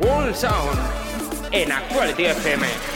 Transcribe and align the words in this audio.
World 0.00 0.36
Sound 0.36 0.78
en 1.50 1.72
Actuality 1.72 2.26
FM. 2.26 2.95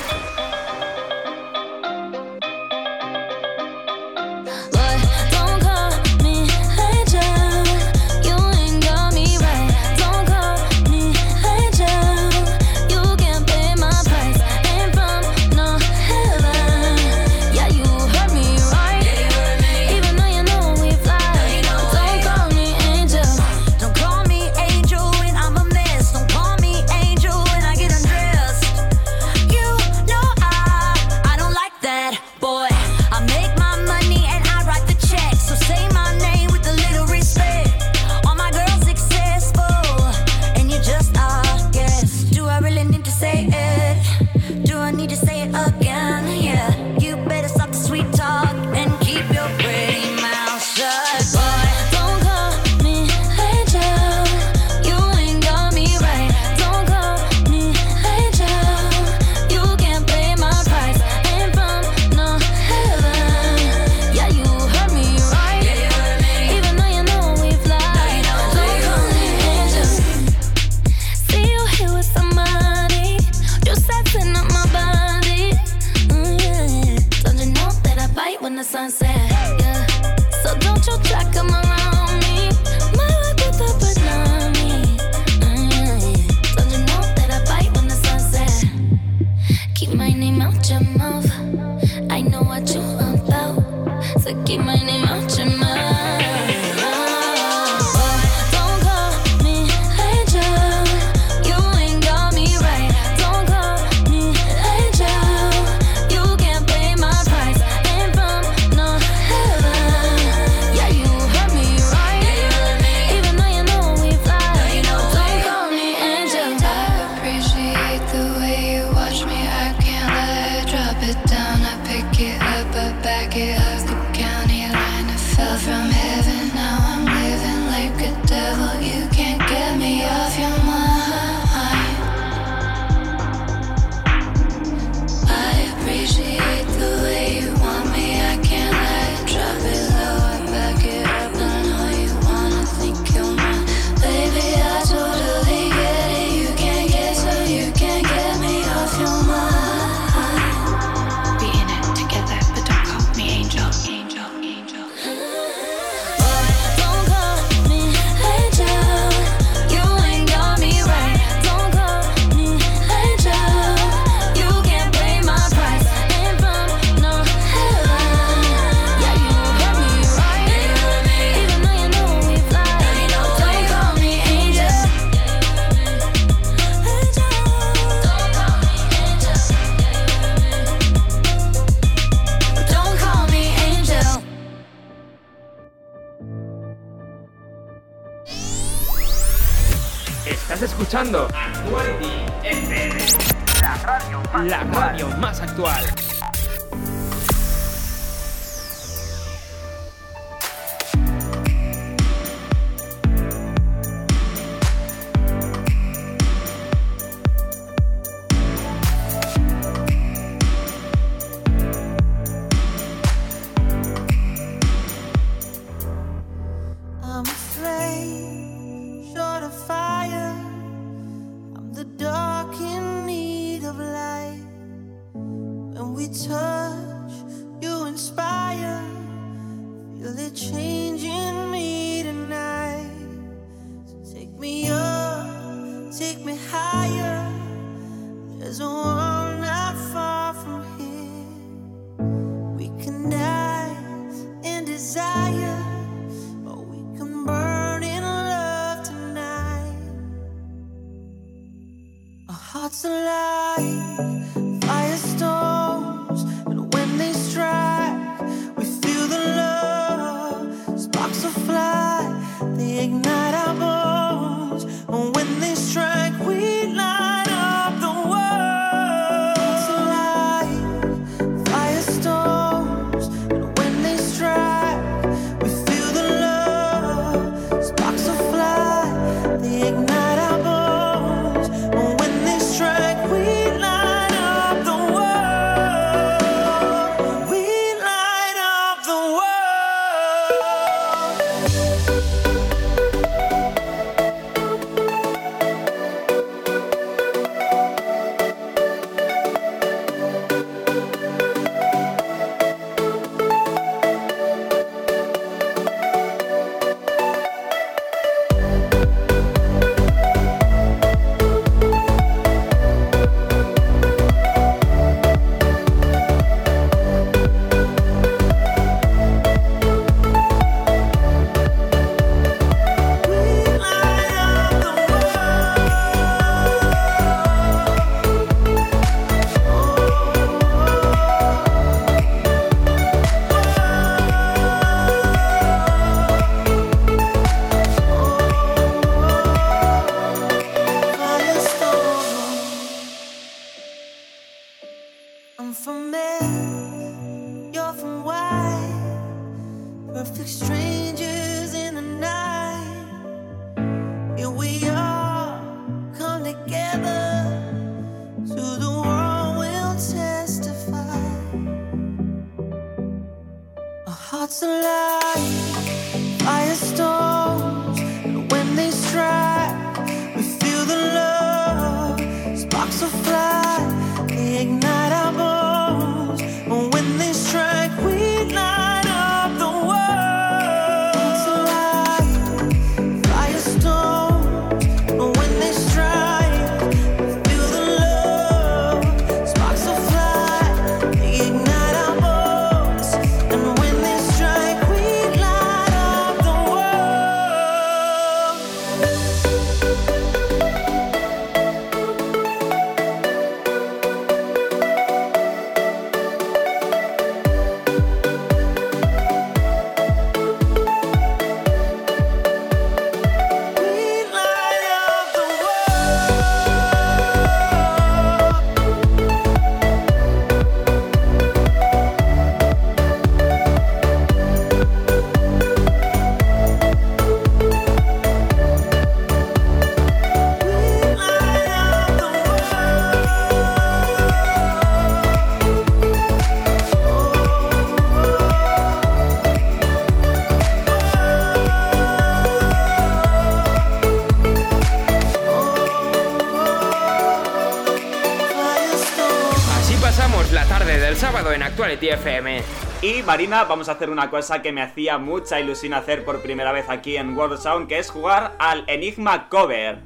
Y 452.81 453.03
Marina, 453.03 453.45
vamos 453.45 453.69
a 453.69 453.73
hacer 453.73 453.91
una 453.91 454.09
cosa 454.09 454.41
que 454.41 454.51
me 454.51 454.63
hacía 454.63 454.97
mucha 454.97 455.39
ilusión 455.39 455.75
hacer 455.75 456.07
por 456.07 456.23
primera 456.23 456.53
vez 456.53 456.71
aquí 456.71 456.97
en 456.97 457.15
World 457.15 457.39
Sound, 457.39 457.69
que 457.69 457.79
es 457.79 457.91
jugar 457.91 458.35
al 458.39 458.65
Enigma 458.67 459.29
Cover. 459.29 459.81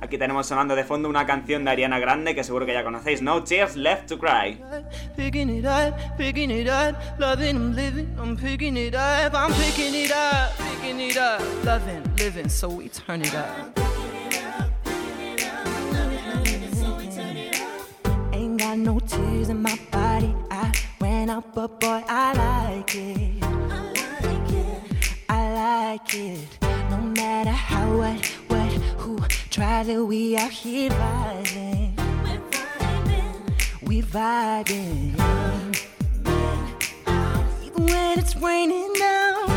Aquí 0.00 0.16
tenemos 0.16 0.46
sonando 0.46 0.74
de 0.74 0.84
fondo 0.84 1.10
una 1.10 1.26
canción 1.26 1.62
de 1.64 1.72
Ariana 1.72 1.98
Grande 1.98 2.34
que 2.34 2.42
seguro 2.42 2.64
que 2.64 2.72
ya 2.72 2.82
conocéis, 2.82 3.20
No 3.20 3.44
Tears 3.44 3.76
Left 3.76 4.08
to 4.08 4.18
Cry. 4.18 4.58
No 18.84 18.98
tears 19.00 19.48
in 19.48 19.60
my 19.62 19.78
body. 19.90 20.34
I 20.50 20.72
went 21.00 21.30
out, 21.30 21.54
but 21.54 21.80
boy, 21.80 22.02
I 22.08 22.32
like 22.32 22.94
it. 22.94 23.42
I 23.42 23.48
like 23.92 24.52
it. 24.52 24.82
I 25.28 25.52
like 25.52 26.14
it. 26.14 26.58
No 26.90 26.98
matter 26.98 27.50
how, 27.50 27.96
what, 27.96 28.24
what, 28.48 28.72
who 28.98 29.18
tries 29.50 29.88
it, 29.88 29.98
we 29.98 30.36
out 30.36 30.50
here 30.50 30.90
vibing. 30.90 31.96
We're 32.26 32.40
vibing. 32.42 33.82
We 33.82 34.02
vibing. 34.02 35.76
Even 37.64 37.86
when 37.86 38.18
it's 38.18 38.36
raining 38.36 38.92
down, 38.98 39.50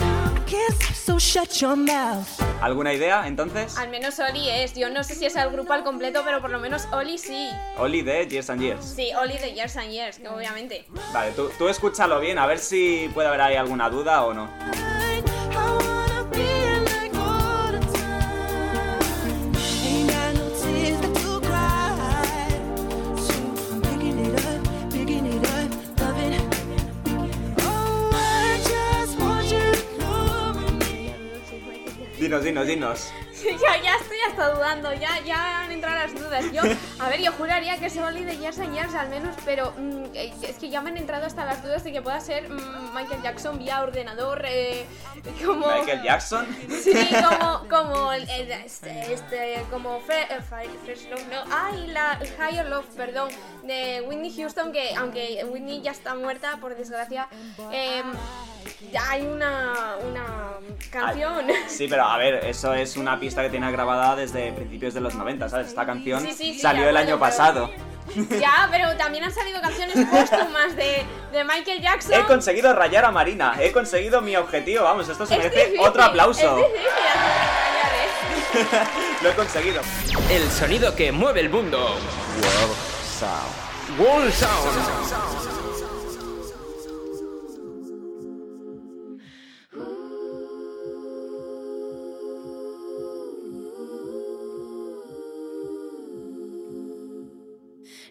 I 0.00 0.42
can't 0.46 0.74
stop, 0.74 0.94
so 0.94 1.18
shut 1.18 1.60
your 1.60 1.76
mouth. 1.76 2.53
¿Alguna 2.64 2.94
idea 2.94 3.26
entonces? 3.26 3.76
Al 3.76 3.90
menos 3.90 4.18
Oli 4.18 4.48
es. 4.48 4.72
Yo 4.72 4.88
no 4.88 5.04
sé 5.04 5.14
si 5.14 5.26
es 5.26 5.36
el 5.36 5.50
grupo 5.50 5.74
al 5.74 5.84
completo, 5.84 6.22
pero 6.24 6.40
por 6.40 6.48
lo 6.48 6.58
menos 6.58 6.88
Oli 6.92 7.18
sí. 7.18 7.50
Oli 7.76 8.00
de 8.00 8.26
Years 8.26 8.48
and 8.48 8.62
Years. 8.62 8.82
Sí, 8.96 9.10
Oli 9.20 9.36
de 9.36 9.52
Years 9.52 9.76
and 9.76 9.90
Years, 9.90 10.18
obviamente. 10.26 10.86
Vale, 11.12 11.32
tú, 11.32 11.50
tú 11.58 11.68
escúchalo 11.68 12.20
bien, 12.20 12.38
a 12.38 12.46
ver 12.46 12.58
si 12.58 13.10
puede 13.12 13.28
haber 13.28 13.42
ahí 13.42 13.56
alguna 13.56 13.90
duda 13.90 14.24
o 14.24 14.32
no. 14.32 14.48
Dinos, 32.42 32.66
dinos, 32.66 32.66
dinos. 32.66 33.12
ya, 33.44 33.80
ya 33.80 33.94
estoy 33.94 34.16
hasta 34.28 34.50
dudando, 34.50 34.92
ya, 34.92 35.20
ya 35.20 35.62
han 35.62 35.70
entrado 35.70 35.94
las 35.94 36.14
dudas. 36.14 36.44
Yo, 36.52 36.62
a 36.98 37.08
ver, 37.08 37.20
yo 37.20 37.30
juraría 37.30 37.78
que 37.78 37.86
es 37.86 37.96
Oli 37.96 38.24
de 38.24 38.36
Years 38.36 38.58
and 38.58 38.74
Years 38.74 38.92
al 38.94 39.08
menos, 39.08 39.36
pero 39.44 39.72
mm, 39.78 40.06
eh, 40.14 40.34
es 40.42 40.56
que 40.56 40.68
ya 40.68 40.80
me 40.80 40.90
han 40.90 40.96
entrado 40.96 41.26
hasta 41.26 41.44
las 41.44 41.62
dudas 41.62 41.84
de 41.84 41.92
que 41.92 42.02
pueda 42.02 42.18
ser 42.20 42.48
mm, 42.48 42.92
Michael 42.92 43.22
Jackson 43.22 43.56
vía 43.56 43.82
ordenador, 43.82 44.44
eh, 44.48 44.84
como... 45.46 45.68
¿Michael 45.68 46.02
Jackson? 46.02 46.44
Sí, 46.82 46.92
como, 47.22 47.68
como, 47.68 48.12
este, 48.12 49.12
este, 49.12 49.64
como 49.70 49.98
eh, 50.08 50.40
First 50.84 51.10
Love, 51.10 51.28
no, 51.30 51.44
ay, 51.52 51.86
la 51.86 52.18
Higher 52.38 52.66
Love, 52.66 52.86
perdón, 52.96 53.28
de 53.62 54.02
Whitney 54.08 54.34
Houston, 54.34 54.72
que 54.72 54.92
aunque 54.96 55.44
Whitney 55.44 55.82
ya 55.82 55.92
está 55.92 56.16
muerta, 56.16 56.56
por 56.60 56.74
desgracia, 56.74 57.28
eh, 58.92 58.98
hay 58.98 59.22
una, 59.22 59.96
una 60.08 60.24
canción. 60.90 61.46
sí, 61.66 61.86
pero 61.88 62.04
a 62.04 62.16
ver, 62.18 62.44
eso 62.44 62.74
es 62.74 62.96
una 62.96 63.18
pista 63.18 63.42
que 63.42 63.50
tiene 63.50 63.70
grabada 63.70 64.16
desde 64.16 64.52
principios 64.52 64.94
de 64.94 65.00
los 65.00 65.14
90, 65.14 65.48
¿sabes? 65.48 65.68
Esta 65.68 65.86
canción 65.86 66.26
salió 66.60 66.88
el 66.88 66.96
año 66.96 67.18
pasado. 67.18 67.70
Ya, 68.38 68.68
pero 68.70 68.94
también 68.96 69.24
han 69.24 69.32
salido 69.32 69.60
canciones 69.60 69.96
póstumas 70.06 70.76
de, 70.76 71.04
de 71.32 71.44
Michael 71.44 71.80
Jackson. 71.80 72.20
He 72.20 72.24
conseguido 72.24 72.72
rayar 72.74 73.04
a 73.06 73.10
Marina, 73.10 73.56
he 73.58 73.72
conseguido 73.72 74.20
mi 74.20 74.36
objetivo, 74.36 74.84
vamos, 74.84 75.08
esto 75.08 75.24
se 75.24 75.38
merece 75.38 75.74
otro 75.80 76.02
aplauso. 76.02 76.58
Es 76.58 76.66
difícil 76.66 76.86
¿eh? 76.86 78.04
Lo 79.22 79.30
he 79.30 79.34
conseguido. 79.34 79.80
El 80.30 80.50
sonido 80.50 80.94
que 80.94 81.12
mueve 81.12 81.40
el 81.40 81.50
mundo. 81.50 81.96
World 82.40 82.76
Sound. 83.18 83.98
World 83.98 84.32
Sound. 84.32 85.63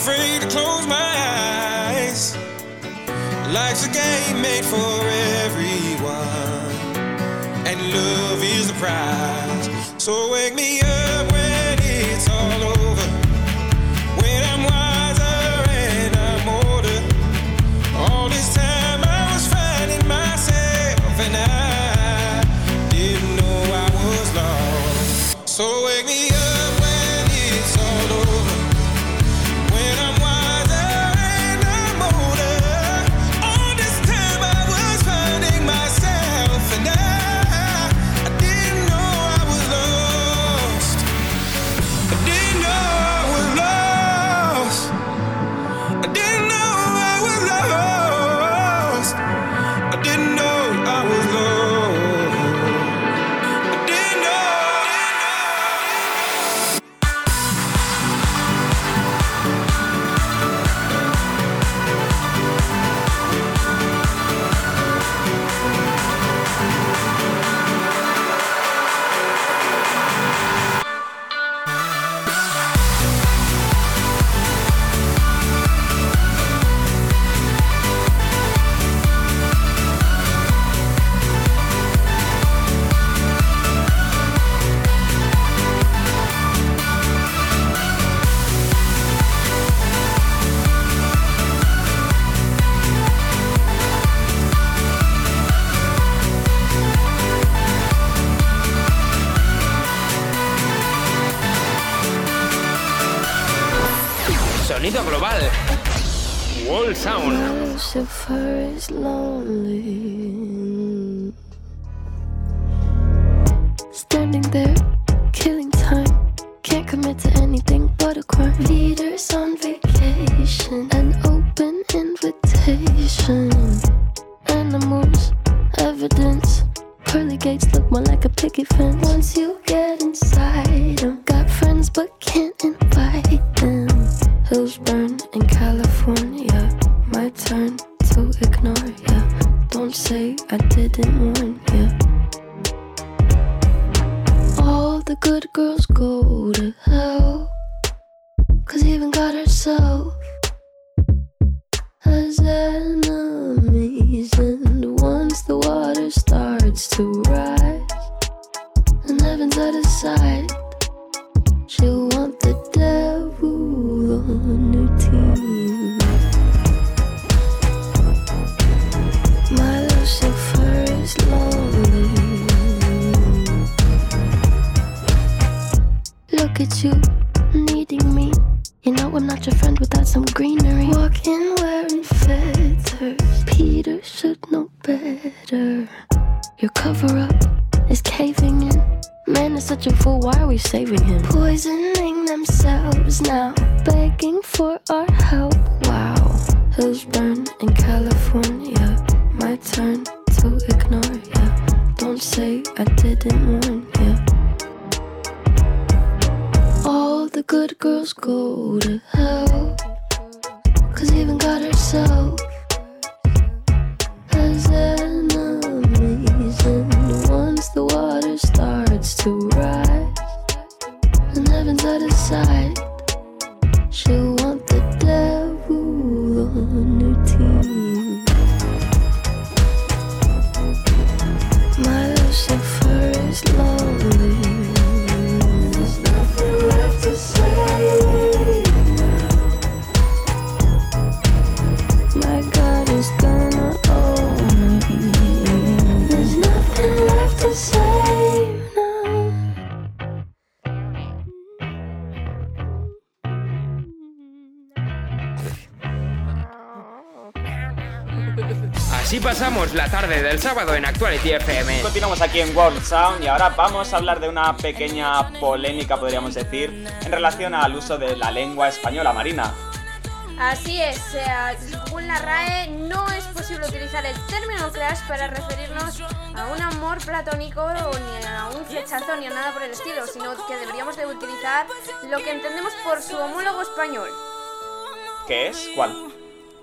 afraid 0.00 0.39
Lucifer 107.92 108.70
is 108.76 108.88
lonely. 108.92 109.99
Sound 262.90 263.22
y 263.22 263.28
ahora 263.28 263.50
vamos 263.50 263.92
a 263.92 263.98
hablar 263.98 264.18
de 264.18 264.28
una 264.28 264.56
pequeña 264.56 265.28
polémica, 265.38 265.96
podríamos 265.96 266.34
decir, 266.34 266.88
en 267.02 267.12
relación 267.12 267.54
al 267.54 267.76
uso 267.76 267.96
de 267.96 268.16
la 268.16 268.32
lengua 268.32 268.66
española 268.66 269.12
marina. 269.12 269.54
Así 270.40 270.82
es, 270.82 271.14
eh, 271.14 271.24
según 271.60 272.08
la 272.08 272.18
RAE, 272.18 272.66
no 272.66 273.06
es 273.10 273.22
posible 273.26 273.68
utilizar 273.68 274.04
el 274.04 274.16
término 274.26 274.72
crash 274.72 274.98
para 275.06 275.28
referirnos 275.28 276.00
a 276.34 276.48
un 276.48 276.60
amor 276.60 276.98
platónico 276.98 277.64
ni 277.72 278.26
a 278.26 278.48
un 278.58 278.64
flechazo 278.64 279.16
ni 279.20 279.26
a 279.26 279.30
nada 279.30 279.52
por 279.52 279.62
el 279.62 279.70
estilo, 279.70 280.04
sino 280.08 280.34
que 280.48 280.56
deberíamos 280.56 280.96
de 280.96 281.06
utilizar 281.06 281.68
lo 282.10 282.18
que 282.18 282.32
entendemos 282.32 282.72
por 282.82 283.00
su 283.00 283.16
homólogo 283.16 283.62
español. 283.62 284.08
¿Qué 285.28 285.46
es? 285.46 285.68
¿Cuál? 285.76 285.94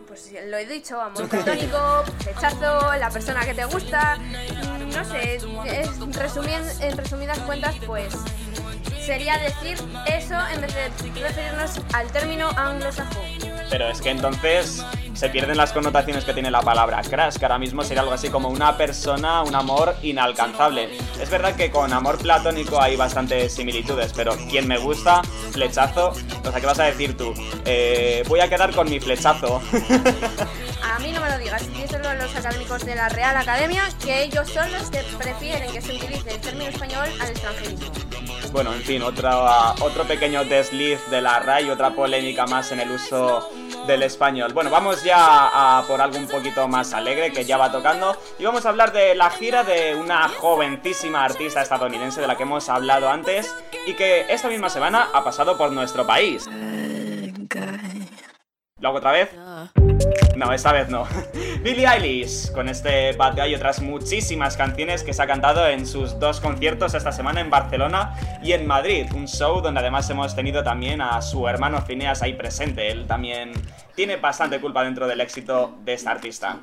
Pues 0.05 0.29
lo 0.45 0.57
he 0.57 0.65
dicho, 0.65 0.99
amor 0.99 1.29
platónico, 1.29 2.03
flechazo, 2.19 2.95
la 2.97 3.09
persona 3.09 3.45
que 3.45 3.53
te 3.53 3.63
gusta, 3.63 4.17
no 4.97 5.05
sé, 5.05 5.35
es, 5.35 5.43
en 6.81 6.97
resumidas 6.97 7.39
cuentas, 7.39 7.75
pues 7.85 8.15
sería 8.99 9.37
decir 9.37 9.77
eso 10.07 10.35
en 10.53 10.61
vez 10.61 10.73
de 10.73 11.21
referirnos 11.21 11.79
al 11.93 12.11
término 12.11 12.49
anglosajón. 12.57 13.23
Pero 13.69 13.89
es 13.89 14.01
que 14.01 14.09
entonces 14.09 14.83
se 15.17 15.29
pierden 15.29 15.57
las 15.57 15.71
connotaciones 15.71 16.23
que 16.25 16.33
tiene 16.33 16.51
la 16.51 16.61
palabra 16.61 17.01
crush, 17.01 17.37
que 17.37 17.45
ahora 17.45 17.57
mismo 17.57 17.83
sería 17.83 18.01
algo 18.01 18.13
así 18.13 18.29
como 18.29 18.49
una 18.49 18.77
persona, 18.77 19.41
un 19.41 19.55
amor 19.55 19.95
inalcanzable. 20.03 20.95
Es 21.19 21.29
verdad 21.31 21.55
que 21.55 21.71
con 21.71 21.91
amor 21.91 22.19
platónico 22.19 22.79
hay 22.79 22.95
bastantes 22.95 23.51
similitudes, 23.51 24.13
pero 24.15 24.37
quien 24.47 24.67
me 24.67 24.77
gusta, 24.77 25.23
flechazo, 25.51 26.09
o 26.09 26.51
sea, 26.51 26.59
¿qué 26.59 26.65
vas 26.67 26.79
a 26.79 26.83
decir 26.83 27.17
tú? 27.17 27.33
Eh, 27.65 28.23
voy 28.27 28.41
a 28.41 28.47
quedar 28.47 28.75
con 28.75 28.87
mi 28.89 28.99
flechazo. 28.99 29.59
A 30.83 30.99
mí 30.99 31.11
no 31.11 31.19
me 31.19 31.29
lo 31.29 31.37
digas, 31.37 31.67
díselo 31.73 32.09
a 32.09 32.15
los 32.15 32.35
académicos 32.35 32.83
de 32.85 32.95
la 32.95 33.09
Real 33.09 33.35
Academia, 33.35 33.83
que 34.03 34.23
ellos 34.23 34.49
son 34.49 34.71
los 34.71 34.89
que 34.89 34.99
prefieren 35.17 35.71
que 35.71 35.81
se 35.81 35.93
utilice 35.93 36.31
el 36.31 36.39
término 36.39 36.69
español 36.69 37.07
al 37.19 37.29
extranjerismo. 37.29 38.06
Bueno, 38.51 38.73
en 38.73 38.81
fin, 38.81 39.01
otra, 39.01 39.73
otro 39.81 40.03
pequeño 40.05 40.43
desliz 40.45 40.99
de 41.09 41.21
la 41.21 41.39
RAI, 41.39 41.69
otra 41.69 41.91
polémica 41.91 42.45
más 42.47 42.71
en 42.71 42.79
el 42.79 42.89
uso 42.91 43.49
del 43.85 44.03
español. 44.03 44.53
Bueno, 44.53 44.69
vamos 44.69 45.03
ya 45.03 45.79
a 45.79 45.83
por 45.87 46.01
algo 46.01 46.17
un 46.17 46.27
poquito 46.27 46.67
más 46.67 46.93
alegre 46.93 47.31
que 47.31 47.45
ya 47.45 47.57
va 47.57 47.71
tocando 47.71 48.15
y 48.39 48.43
vamos 48.43 48.65
a 48.65 48.69
hablar 48.69 48.91
de 48.91 49.15
la 49.15 49.29
gira 49.29 49.63
de 49.63 49.95
una 49.95 50.27
jovencísima 50.29 51.23
artista 51.23 51.61
estadounidense 51.61 52.21
de 52.21 52.27
la 52.27 52.35
que 52.35 52.43
hemos 52.43 52.67
hablado 52.69 53.09
antes 53.09 53.53
y 53.85 53.93
que 53.93 54.25
esta 54.29 54.47
misma 54.49 54.69
semana 54.69 55.09
ha 55.13 55.23
pasado 55.23 55.57
por 55.57 55.71
nuestro 55.71 56.05
país. 56.05 56.47
¿Lo 58.79 58.89
hago 58.89 58.97
otra 58.97 59.11
vez? 59.11 59.29
No, 60.37 60.53
esta 60.53 60.71
vez 60.71 60.87
no. 60.87 61.07
Billie 61.63 61.87
Eilish, 61.87 62.51
con 62.51 62.69
este 62.69 63.13
Bad 63.13 63.35
Guy 63.35 63.49
y 63.49 63.55
otras 63.55 63.81
muchísimas 63.81 64.55
canciones 64.55 65.01
que 65.01 65.11
se 65.11 65.23
ha 65.23 65.25
cantado 65.25 65.67
en 65.67 65.87
sus 65.87 66.19
dos 66.19 66.39
conciertos 66.39 66.93
esta 66.93 67.11
semana 67.11 67.41
en 67.41 67.49
Barcelona 67.49 68.13
y 68.43 68.51
en 68.51 68.67
Madrid. 68.67 69.07
Un 69.15 69.27
show 69.27 69.61
donde 69.61 69.79
además 69.79 70.07
hemos 70.11 70.35
tenido 70.35 70.63
también 70.63 71.01
a 71.01 71.23
su 71.23 71.47
hermano 71.47 71.81
Phineas 71.81 72.21
ahí 72.21 72.33
presente. 72.33 72.91
Él 72.91 73.07
también 73.07 73.51
tiene 73.95 74.17
bastante 74.17 74.61
culpa 74.61 74.83
dentro 74.83 75.07
del 75.07 75.21
éxito 75.21 75.75
de 75.83 75.93
esta 75.93 76.11
artista. 76.11 76.59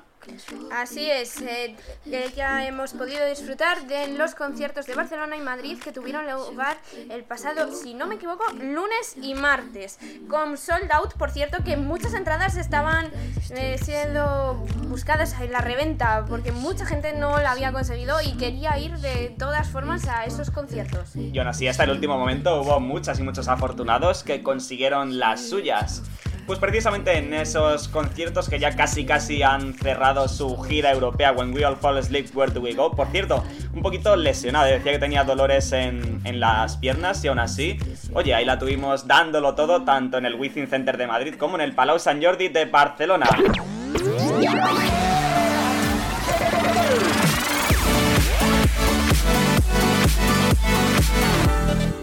Así 0.72 1.10
es, 1.10 1.40
eh, 1.40 1.76
eh, 2.06 2.30
ya 2.36 2.66
hemos 2.66 2.92
podido 2.92 3.24
disfrutar 3.26 3.86
de 3.86 4.08
los 4.08 4.34
conciertos 4.34 4.86
de 4.86 4.94
Barcelona 4.94 5.36
y 5.36 5.40
Madrid 5.40 5.78
que 5.82 5.92
tuvieron 5.92 6.26
lugar 6.30 6.76
el 7.10 7.24
pasado, 7.24 7.72
si 7.74 7.94
no 7.94 8.06
me 8.06 8.16
equivoco, 8.16 8.44
lunes 8.52 9.16
y 9.20 9.34
martes, 9.34 9.98
con 10.28 10.56
sold 10.56 10.90
out, 10.92 11.14
por 11.14 11.30
cierto, 11.30 11.62
que 11.64 11.76
muchas 11.76 12.14
entradas 12.14 12.56
estaban 12.56 13.10
eh, 13.50 13.78
siendo 13.82 14.54
buscadas 14.88 15.38
en 15.40 15.52
la 15.52 15.60
reventa, 15.60 16.24
porque 16.28 16.52
mucha 16.52 16.86
gente 16.86 17.12
no 17.12 17.38
la 17.40 17.52
había 17.52 17.72
conseguido 17.72 18.20
y 18.20 18.32
quería 18.36 18.78
ir 18.78 18.96
de 18.98 19.34
todas 19.38 19.68
formas 19.68 20.06
a 20.08 20.24
esos 20.24 20.50
conciertos. 20.50 21.14
Y 21.16 21.38
aún 21.38 21.48
así, 21.48 21.68
hasta 21.68 21.84
el 21.84 21.90
último 21.90 22.18
momento 22.18 22.60
hubo 22.60 22.80
muchas 22.80 23.18
y 23.18 23.22
muchos 23.22 23.48
afortunados 23.48 24.22
que 24.22 24.42
consiguieron 24.42 25.18
las 25.18 25.48
suyas. 25.48 26.02
Pues 26.46 26.58
precisamente 26.58 27.16
en 27.16 27.32
esos 27.32 27.88
conciertos 27.88 28.50
que 28.50 28.58
ya 28.58 28.76
casi 28.76 29.06
casi 29.06 29.42
han 29.42 29.72
cerrado 29.72 30.28
su 30.28 30.58
gira 30.62 30.92
europea 30.92 31.32
When 31.32 31.54
We 31.54 31.64
All 31.64 31.76
Fall 31.76 31.96
Asleep, 31.96 32.36
Where 32.36 32.52
Do 32.52 32.60
We 32.60 32.74
Go? 32.74 32.94
Por 32.94 33.06
cierto, 33.08 33.42
un 33.72 33.80
poquito 33.80 34.14
lesionado, 34.14 34.66
decía 34.66 34.92
que 34.92 34.98
tenía 34.98 35.24
dolores 35.24 35.72
en, 35.72 36.20
en 36.24 36.40
las 36.40 36.76
piernas 36.76 37.24
y 37.24 37.28
aún 37.28 37.38
así, 37.38 37.78
oye, 38.12 38.34
ahí 38.34 38.44
la 38.44 38.58
tuvimos 38.58 39.06
dándolo 39.06 39.54
todo 39.54 39.84
tanto 39.84 40.18
en 40.18 40.26
el 40.26 40.34
Within 40.34 40.66
Center 40.68 40.98
de 40.98 41.06
Madrid 41.06 41.34
como 41.38 41.56
en 41.56 41.62
el 41.62 41.74
Palau 41.74 41.98
San 41.98 42.22
Jordi 42.22 42.48
de 42.48 42.66
Barcelona. 42.66 43.26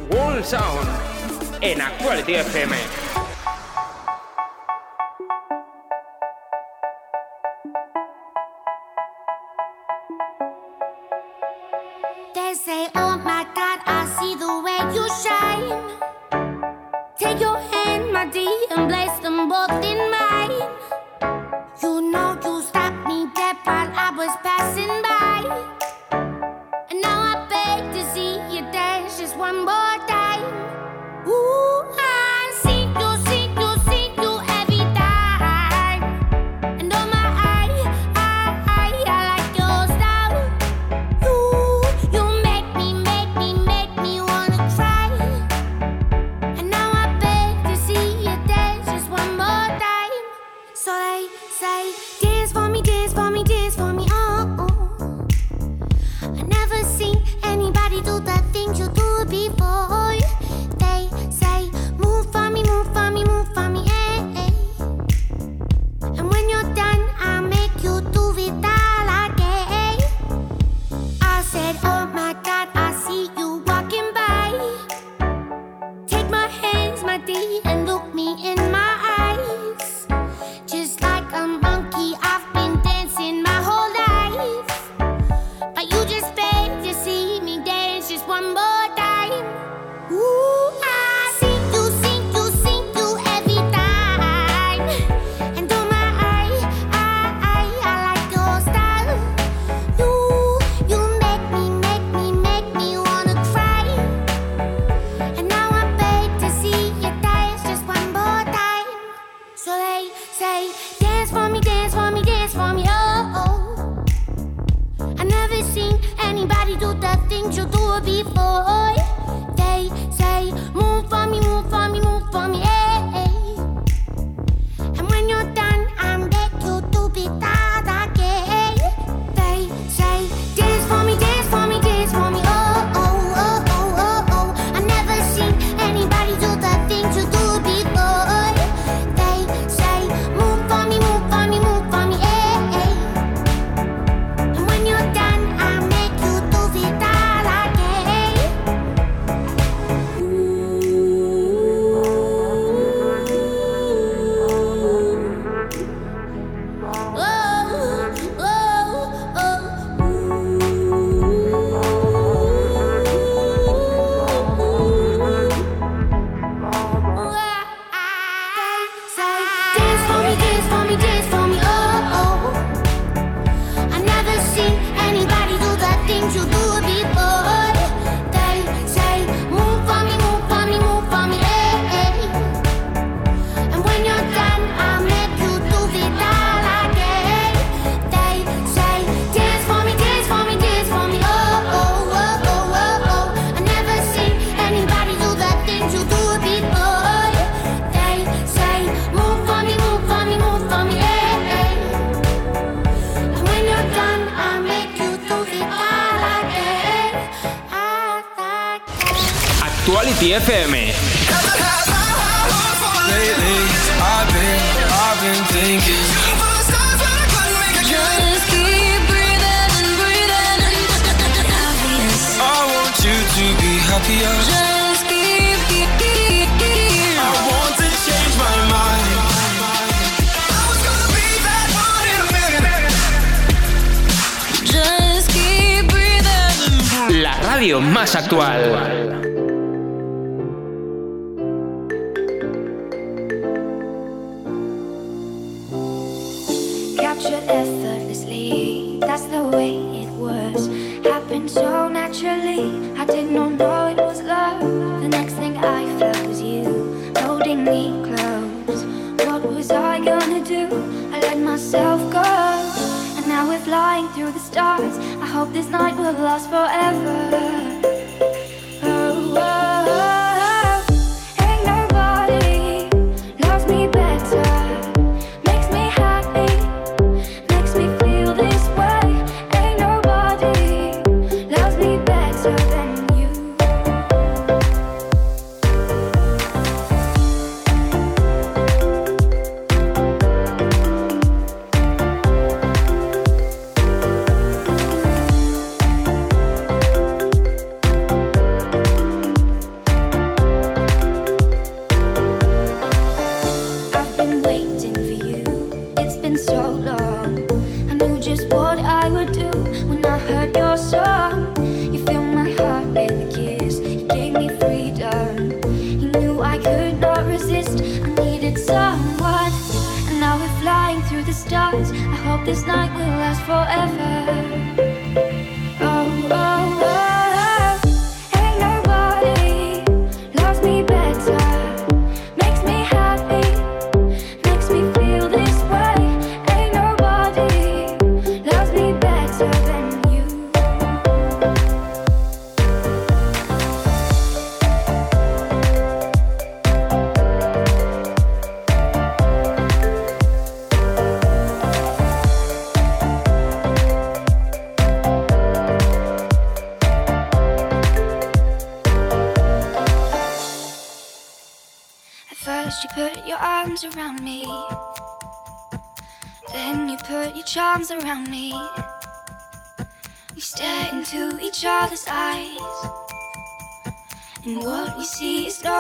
Wall 0.10 0.44
Sound 0.44 0.90
en 1.62 1.80
Actuality 1.80 2.34
FM. 2.36 2.76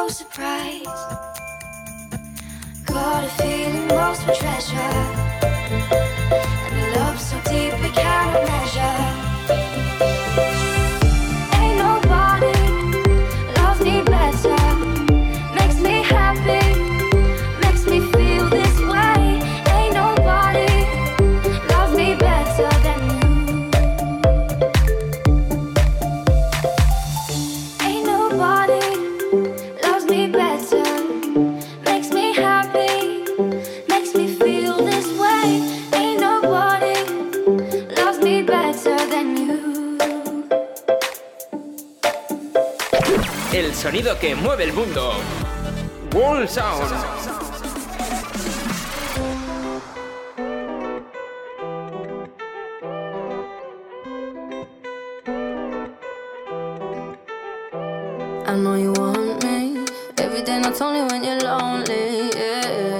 so 0.02 0.08
surprised. 0.08 0.86
Got 2.86 3.24
a 3.24 3.30
feeling 3.38 3.88
most 3.88 4.24
for 4.24 4.34
treasure, 4.34 4.76
and 6.70 6.96
a 6.96 7.00
love 7.00 7.20
so 7.20 7.38
deep 7.52 7.74
we 7.82 7.90
cannot 7.90 8.44
measure. 8.48 9.11
sonido 43.82 44.20
que 44.20 44.36
mueve 44.36 44.66
el 44.66 44.74
mundo. 44.74 45.14
World 46.14 46.48
Sound. 46.48 46.94
I 58.46 58.56
know 58.56 58.76
you 58.76 58.92
want 58.94 59.44
me. 59.44 59.84
Everything 60.20 60.64
I 60.64 60.72
told 60.72 60.96
you 60.96 61.08
when 61.08 61.24
you're 61.24 61.40
lonely. 61.40 62.30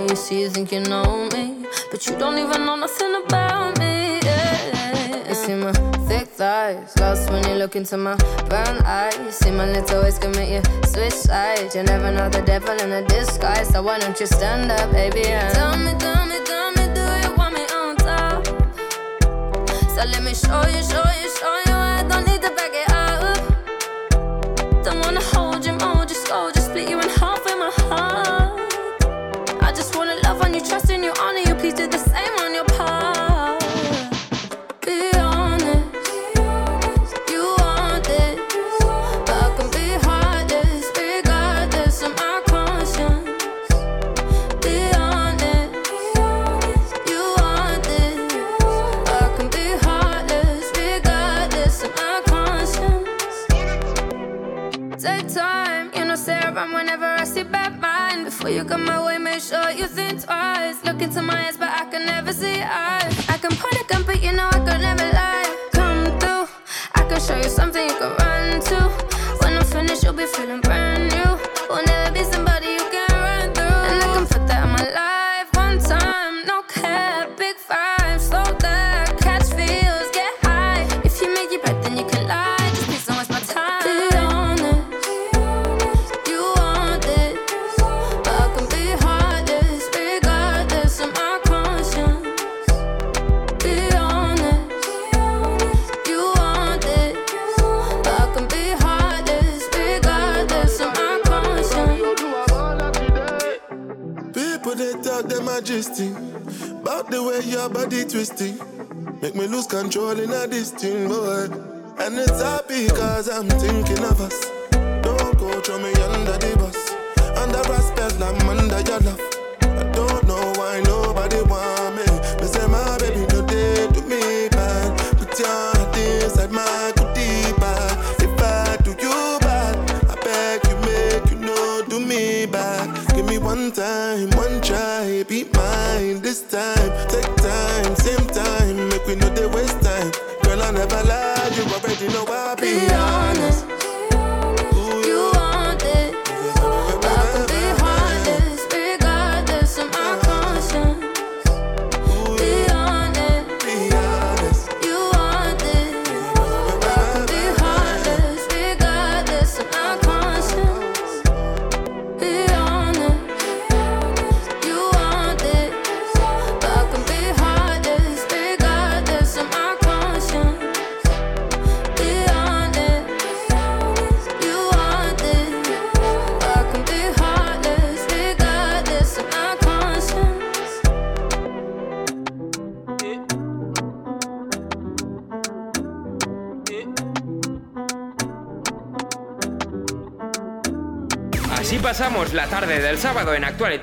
You 0.10 0.16
see, 0.16 0.42
you 0.42 0.50
think 0.50 0.72
you 0.72 0.80
know 0.80 1.30
me, 1.32 1.64
but 1.92 2.08
you 2.08 2.18
don't 2.18 2.40
even 2.40 2.66
know 2.66 2.76
nothing 2.76 3.22
about 3.24 3.78
me. 3.78 4.20
You 5.30 5.36
see 5.36 5.54
my 5.54 5.74
thick 6.08 6.28
thighs, 6.30 6.98
lost 7.00 7.30
when 7.30 7.48
you 7.48 7.54
look 7.54 7.76
into 7.76 7.98
my 7.98 8.16
right. 11.76 11.76
You 11.76 11.84
never 11.84 12.12
know 12.12 12.30
the 12.30 12.42
devil 12.42 12.78
in 12.80 12.92
a 12.92 13.02
disguise. 13.08 13.70
So 13.70 13.82
why 13.82 14.00
don't 14.00 14.20
you 14.20 14.26
stand 14.26 14.72
up, 14.72 14.92
baby? 14.92 15.26
And 15.28 15.54
tell 15.54 15.78
me, 15.78 15.94
tell 16.00 16.26
me, 16.26 16.38
tell 16.46 16.72
me, 16.72 16.88
do 16.94 17.02
you 17.28 17.36
want 17.36 17.54
me 17.54 17.62
on 17.74 17.96
top? 17.98 18.46
So 19.90 20.06
let 20.06 20.24
me 20.24 20.34
show 20.34 20.64
you, 20.68 20.84
show 20.84 21.04
you, 21.22 21.30
show 21.40 21.56
you. 21.68 21.74
I 21.74 22.06
don't 22.08 22.26
need 22.28 22.42
to 22.42 22.50
back 22.56 22.72
it 22.74 22.92
up. 22.92 23.38
Don't 24.84 25.00
wanna 25.02 25.22
hold 25.22 25.66
you, 25.66 25.74
mold 25.74 26.10
you, 26.10 26.16
scold 26.16 26.56
you, 26.56 26.62
split 26.62 26.90
you 26.90 27.00
in 27.00 27.10
half 27.10 27.44
with 27.46 27.58
my 27.58 27.72
heart. 27.90 28.60
I 29.62 29.72
just 29.72 29.96
wanna 29.96 30.16
love 30.24 30.42
on 30.42 30.54
you, 30.54 30.62
trust 30.62 30.90
in 30.90 31.04
you. 31.04 31.11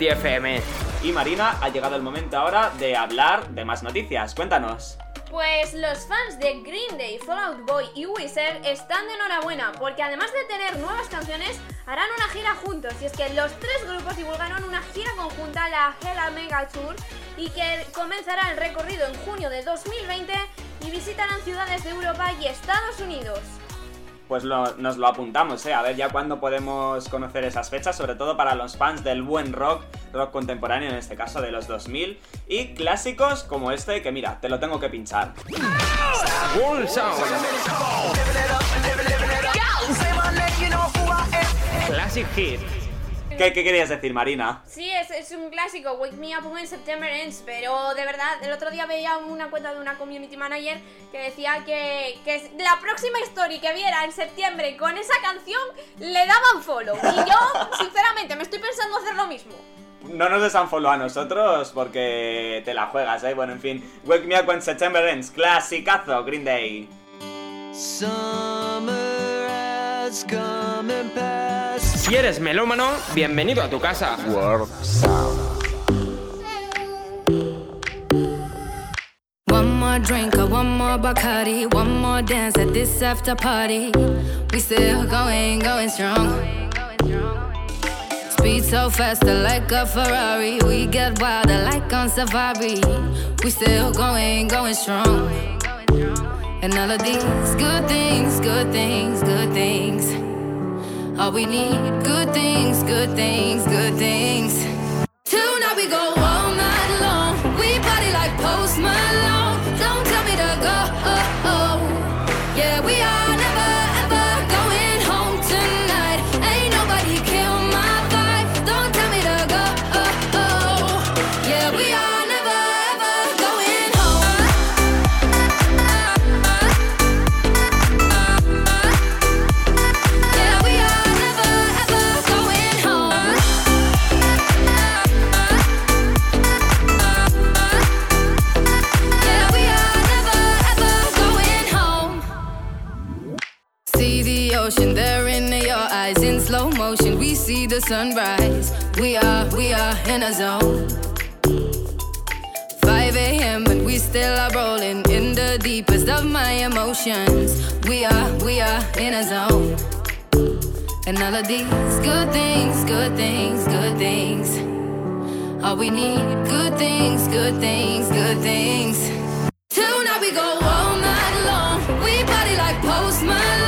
FM. 0.07 0.61
Y 1.03 1.13
Marina, 1.13 1.57
ha 1.61 1.69
llegado 1.69 1.97
el 1.97 2.03
momento 2.03 2.39
ahora 2.39 2.71
de 2.79 2.97
hablar 2.97 3.49
de 3.51 3.65
más 3.65 3.83
noticias. 3.83 4.35
Cuéntanos. 4.35 4.99
Pues 5.31 5.75
los 5.75 6.07
fans 6.07 6.39
de 6.39 6.61
Green 6.63 6.97
Day, 6.97 7.19
Fall 7.19 7.39
Out 7.39 7.67
Boy 7.67 7.85
y 7.95 8.07
Wizard 8.07 8.65
están 8.65 9.07
de 9.07 9.15
enhorabuena 9.15 9.73
porque 9.79 10.03
además 10.03 10.33
de 10.33 10.45
tener 10.45 10.79
nuevas 10.79 11.07
canciones, 11.09 11.61
harán 11.87 12.09
una 12.17 12.29
gira 12.29 12.55
juntos. 12.65 12.95
Y 13.03 13.05
es 13.05 13.13
que 13.13 13.29
los 13.35 13.53
tres 13.61 13.87
grupos 13.87 14.17
divulgaron 14.17 14.65
una 14.65 14.81
gira 14.95 15.11
conjunta, 15.19 15.69
la 15.69 15.95
Hella 16.01 16.31
Mega 16.31 16.67
Tour, 16.69 16.97
y 17.37 17.51
que 17.51 17.85
comenzará 17.95 18.51
el 18.53 18.57
recorrido 18.57 19.07
en 19.07 19.15
junio 19.27 19.51
de 19.51 19.63
2020 19.63 20.33
y 20.87 20.91
visitarán 20.91 21.39
ciudades 21.43 21.85
de 21.85 21.91
Europa 21.91 22.33
y 22.41 22.47
Estados 22.47 22.99
Unidos. 23.01 23.41
Pues 24.29 24.45
lo- 24.45 24.75
nos 24.77 24.97
lo 24.99 25.07
apuntamos, 25.09 25.65
¿eh? 25.67 25.73
A 25.75 25.81
ver 25.83 25.97
ya 25.97 26.09
cuándo 26.11 26.39
podemos 26.41 27.09
conocer 27.09 27.45
esas 27.45 27.71
fechas, 27.71 27.97
sobre 27.97 28.15
todo 28.15 28.37
para 28.37 28.55
los 28.55 28.77
fans 28.77 29.03
del 29.05 29.23
buen 29.23 29.53
rock, 29.55 29.83
rock 30.13 30.31
contemporáneo 30.31 30.91
en 30.91 30.97
este 30.97 31.17
caso 31.17 31.41
de 31.41 31.51
los 31.51 31.67
2000, 31.67 32.19
y 32.47 32.75
clásicos 32.75 33.45
como 33.45 33.73
este 33.73 34.03
que 34.03 34.13
mira, 34.13 34.41
te 34.41 34.49
lo 34.49 34.59
tengo 34.59 34.81
que 34.81 34.89
pinchar. 34.89 35.35
Classic 41.87 42.27
Hit. 42.35 42.61
¿Qué, 43.39 43.53
qué 43.53 43.63
querías 43.63 43.89
decir, 43.89 44.13
Marina? 44.13 44.63
Sí, 44.67 44.91
es, 44.91 45.13
es 45.13 45.31
un 45.31 45.49
clásico, 45.51 45.93
Wake 45.93 46.17
Me 46.17 46.37
Up 46.37 46.53
When 46.53 46.67
September 46.67 47.09
Ends, 47.09 47.43
pero 47.47 47.95
de 47.95 48.05
verdad, 48.05 48.43
el 48.43 48.53
otro 48.53 48.69
día 48.69 48.85
veía 48.85 49.17
una 49.17 49.49
cuenta 49.49 49.73
de 49.73 49.81
una 49.81 49.97
community 49.97 50.37
manager 50.37 50.81
que 51.13 51.19
decía 51.19 51.63
que, 51.65 52.19
que 52.25 52.51
la 52.59 52.81
próxima 52.81 53.19
story 53.27 53.61
que 53.61 53.73
viera 53.75 54.05
en 54.05 54.11
septiembre 54.11 54.77
con 54.77 54.99
esa 54.99 55.15
canción 55.23 55.61
le 56.01 56.27
daban 56.27 56.63
follow. 56.65 56.97
Y 56.97 57.31
yo, 57.31 57.79
sinceramente, 57.79 58.35
me 58.35 58.43
estoy 58.43 58.59
pensando 58.59 58.97
hacer 58.97 59.15
lo 59.15 59.29
mismo. 59.29 59.53
No 60.05 60.29
nos 60.29 60.43
des 60.43 60.53
follow 60.69 60.91
a 60.91 60.97
nosotros 60.97 61.73
porque 61.75 62.63
te 62.65 62.73
la 62.73 62.87
juegas, 62.87 63.25
¿eh? 63.25 63.35
Bueno, 63.35 63.53
en 63.53 63.61
fin. 63.61 63.85
Wake 64.05 64.27
Me 64.27 64.41
Up 64.41 64.49
When 64.49 64.63
September 64.63 65.07
Ends, 65.07 65.31
clasicazo, 65.31 66.25
Green 66.25 66.45
Day. 66.45 66.89
Summer 67.73 69.47
has 69.49 70.25
come 70.25 70.91
and 70.91 71.13
passed. 71.15 71.99
Si 71.99 72.15
eres 72.15 72.41
melómano, 72.41 72.91
bienvenido 73.15 73.63
a 73.63 73.69
tu 73.69 73.79
casa. 73.81 74.17
One 79.51 79.79
more 79.79 79.99
drink 79.99 80.39
one 80.51 80.77
more 80.77 80.99
Bacardi, 80.99 81.73
one 81.75 82.01
more 82.01 82.23
dance 82.23 82.59
at 82.59 82.73
this 82.73 83.03
after 83.03 83.35
party. 83.35 83.93
We 84.53 84.61
still 84.61 85.05
going, 85.07 85.61
going 85.61 85.91
strong. 85.91 86.59
Speed 88.39 88.63
so 88.63 88.89
faster 88.89 89.35
like 89.35 89.69
a 89.73 89.85
Ferrari. 89.85 90.61
We 90.63 90.87
get 90.87 91.21
wilder 91.21 91.61
like 91.65 91.93
on 91.93 92.09
safari. 92.09 92.81
We 93.43 93.51
still 93.51 93.93
going, 93.93 94.47
going 94.47 94.75
strong. 94.75 95.29
And 96.63 96.73
all 96.75 96.89
of 96.89 97.03
these 97.03 97.25
good 97.57 97.89
things, 97.89 98.39
good 98.39 98.71
things, 98.71 99.25
good 99.25 99.53
things. 99.53 100.05
All 101.19 101.33
we 101.33 101.47
need, 101.47 102.05
good 102.05 102.33
things, 102.33 102.85
good 102.85 103.11
things, 103.17 103.65
good 103.65 103.95
things. 103.97 104.55
Tonight 105.25 105.75
we 105.75 105.89
go 105.89 106.15
all 106.17 106.48
the 147.81 147.87
sunrise. 147.87 148.73
We 148.99 149.17
are, 149.17 149.47
we 149.57 149.73
are 149.73 149.95
in 150.09 150.23
a 150.23 150.33
zone. 150.33 150.89
5 152.83 153.17
a.m. 153.17 153.67
and 153.67 153.85
we 153.85 153.99
still 153.99 154.35
are 154.37 154.51
rolling 154.51 155.05
in 155.11 155.35
the 155.35 155.59
deepest 155.63 156.09
of 156.09 156.25
my 156.25 156.51
emotions. 156.69 157.51
We 157.89 158.05
are, 158.05 158.31
we 158.45 158.61
are 158.61 158.83
in 158.99 159.15
a 159.15 159.23
zone. 159.23 159.77
And 161.07 161.23
all 161.23 161.35
of 161.35 161.47
these 161.47 161.69
good 162.09 162.33
things, 162.33 162.85
good 162.85 163.15
things, 163.17 163.65
good 163.65 163.97
things. 163.97 164.49
All 165.63 165.77
we 165.77 165.91
need, 165.91 166.25
good 166.49 166.77
things, 166.79 167.29
good 167.29 167.61
things, 167.61 168.09
good 168.09 168.39
things. 168.39 168.99
Tonight 169.71 170.21
we 170.21 170.33
go 170.33 170.49
all 170.63 170.97
night 170.97 171.37
long. 171.51 171.79
We 172.03 172.25
party 172.25 172.57
like 172.57 172.79
Post 172.83 173.23
Malone. 173.23 173.68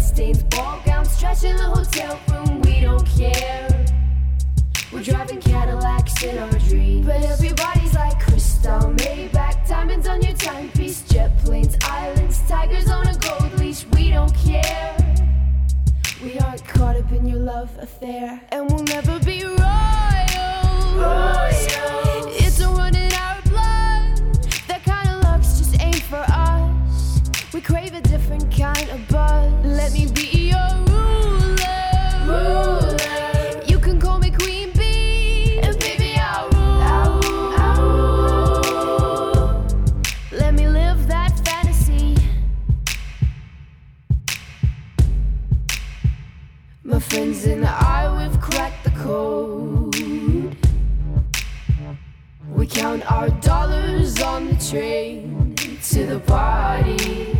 bloodstains, 0.00 0.42
ball 0.44 0.80
gowns, 0.86 1.20
trash 1.20 1.44
in 1.44 1.56
the 1.56 1.62
hotel 1.62 2.18
room. 2.30 2.62
We 2.62 2.80
don't 2.80 3.06
care. 3.06 3.86
We're 4.92 5.02
driving 5.02 5.40
Cadillacs 5.40 6.22
in 6.22 6.38
our 6.38 6.58
dreams. 6.70 7.06
But 7.06 7.22
everybody's 7.22 7.94
like 7.94 8.18
crystal, 8.18 8.80
Maybach, 8.96 9.68
diamonds 9.68 10.08
on 10.08 10.22
your 10.22 10.36
timepiece, 10.36 11.02
jet 11.02 11.36
planes, 11.44 11.76
islands, 11.82 12.40
tigers 12.48 12.88
on 12.90 13.06
a 13.06 13.14
gold 13.18 13.58
leash. 13.58 13.84
We 13.92 14.10
don't 14.10 14.34
care. 14.34 14.96
We 16.22 16.38
aren't 16.38 16.64
caught 16.64 16.96
up 16.96 17.12
in 17.12 17.26
your 17.26 17.38
love 17.38 17.70
affair, 17.78 18.40
and 18.50 18.70
we'll 18.70 18.84
never 18.84 19.18
be 19.20 19.44
royal. 19.44 19.56
Royals. 20.96 21.66
It's 22.40 22.60
a 22.60 22.68
run 22.68 22.96
in 22.96 23.12
our 23.12 23.40
blood. 23.42 24.44
That 24.66 24.82
kind 24.84 25.10
of 25.10 25.22
luck's 25.24 25.58
just 25.58 25.80
ain't 25.80 26.02
for 26.02 26.24
us. 26.26 27.20
We 27.52 27.60
crave 27.60 27.94
it 27.94 28.09
kind 28.60 28.90
of 28.90 29.08
buzz. 29.08 29.50
Let 29.64 29.92
me 29.94 30.06
be 30.12 30.50
your 30.52 30.70
ruler. 30.90 31.80
ruler. 32.26 33.62
You 33.66 33.78
can 33.78 33.98
call 33.98 34.18
me 34.18 34.30
Queen 34.30 34.70
Bee. 34.74 35.60
And 35.62 35.78
baby, 35.78 36.12
I 36.18 36.46
rule. 37.78 39.64
Let 40.30 40.52
me 40.52 40.68
live 40.68 41.06
that 41.08 41.32
fantasy. 41.42 42.18
My 46.84 46.98
friends 46.98 47.46
and 47.46 47.64
I, 47.64 48.00
we've 48.18 48.38
cracked 48.42 48.84
the 48.84 48.90
code. 48.90 49.96
We 52.46 52.66
count 52.66 53.10
our 53.10 53.30
dollars 53.40 54.20
on 54.20 54.48
the 54.48 54.56
train 54.70 55.54
to 55.56 56.04
the 56.04 56.20
party 56.20 57.39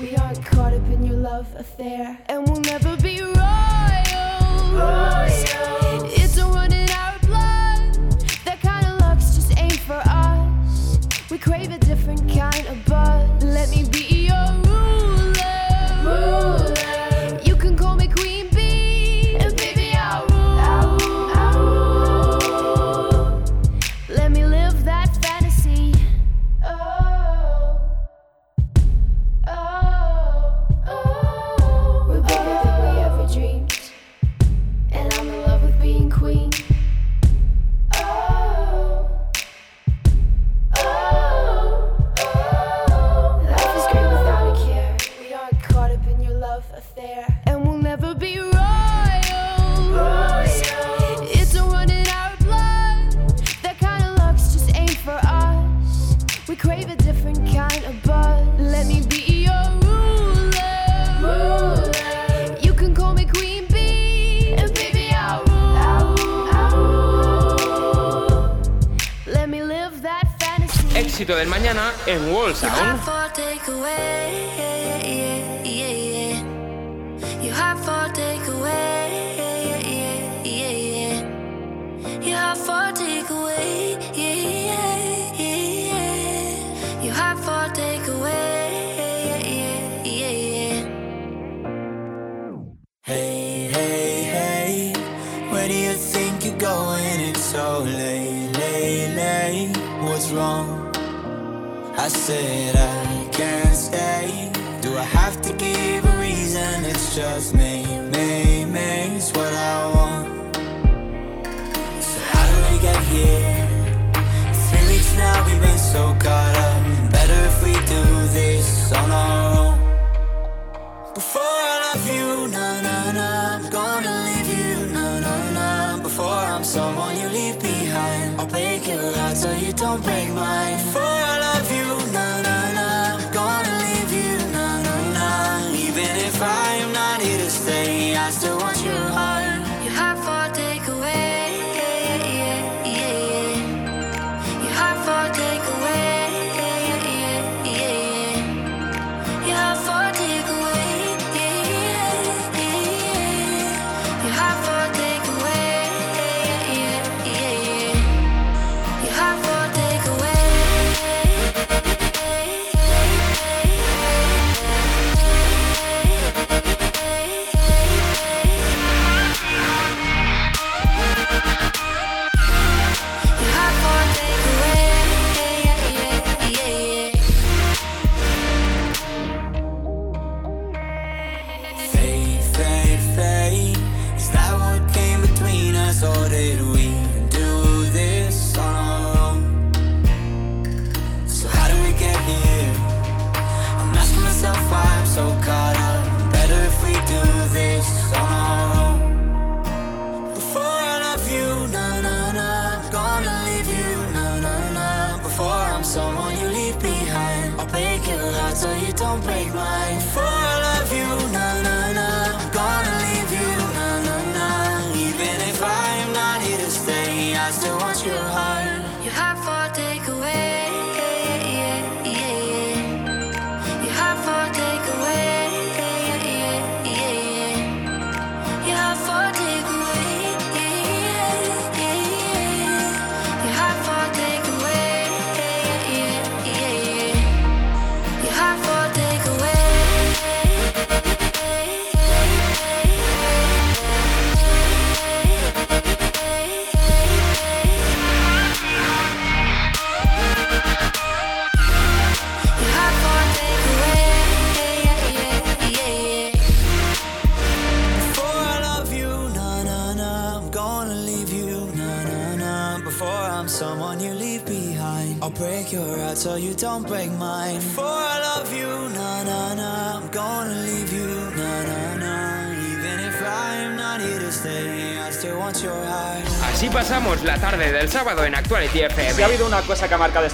We 0.00 0.16
aren't 0.16 0.44
caught 0.44 0.72
up 0.72 0.86
in 0.90 1.04
your 1.04 1.16
love 1.16 1.46
affair, 1.56 2.18
and 2.28 2.46
we'll 2.48 2.60
never 2.60 2.96
be 2.96 3.20
royal. 3.20 3.34
royal. 4.72 5.45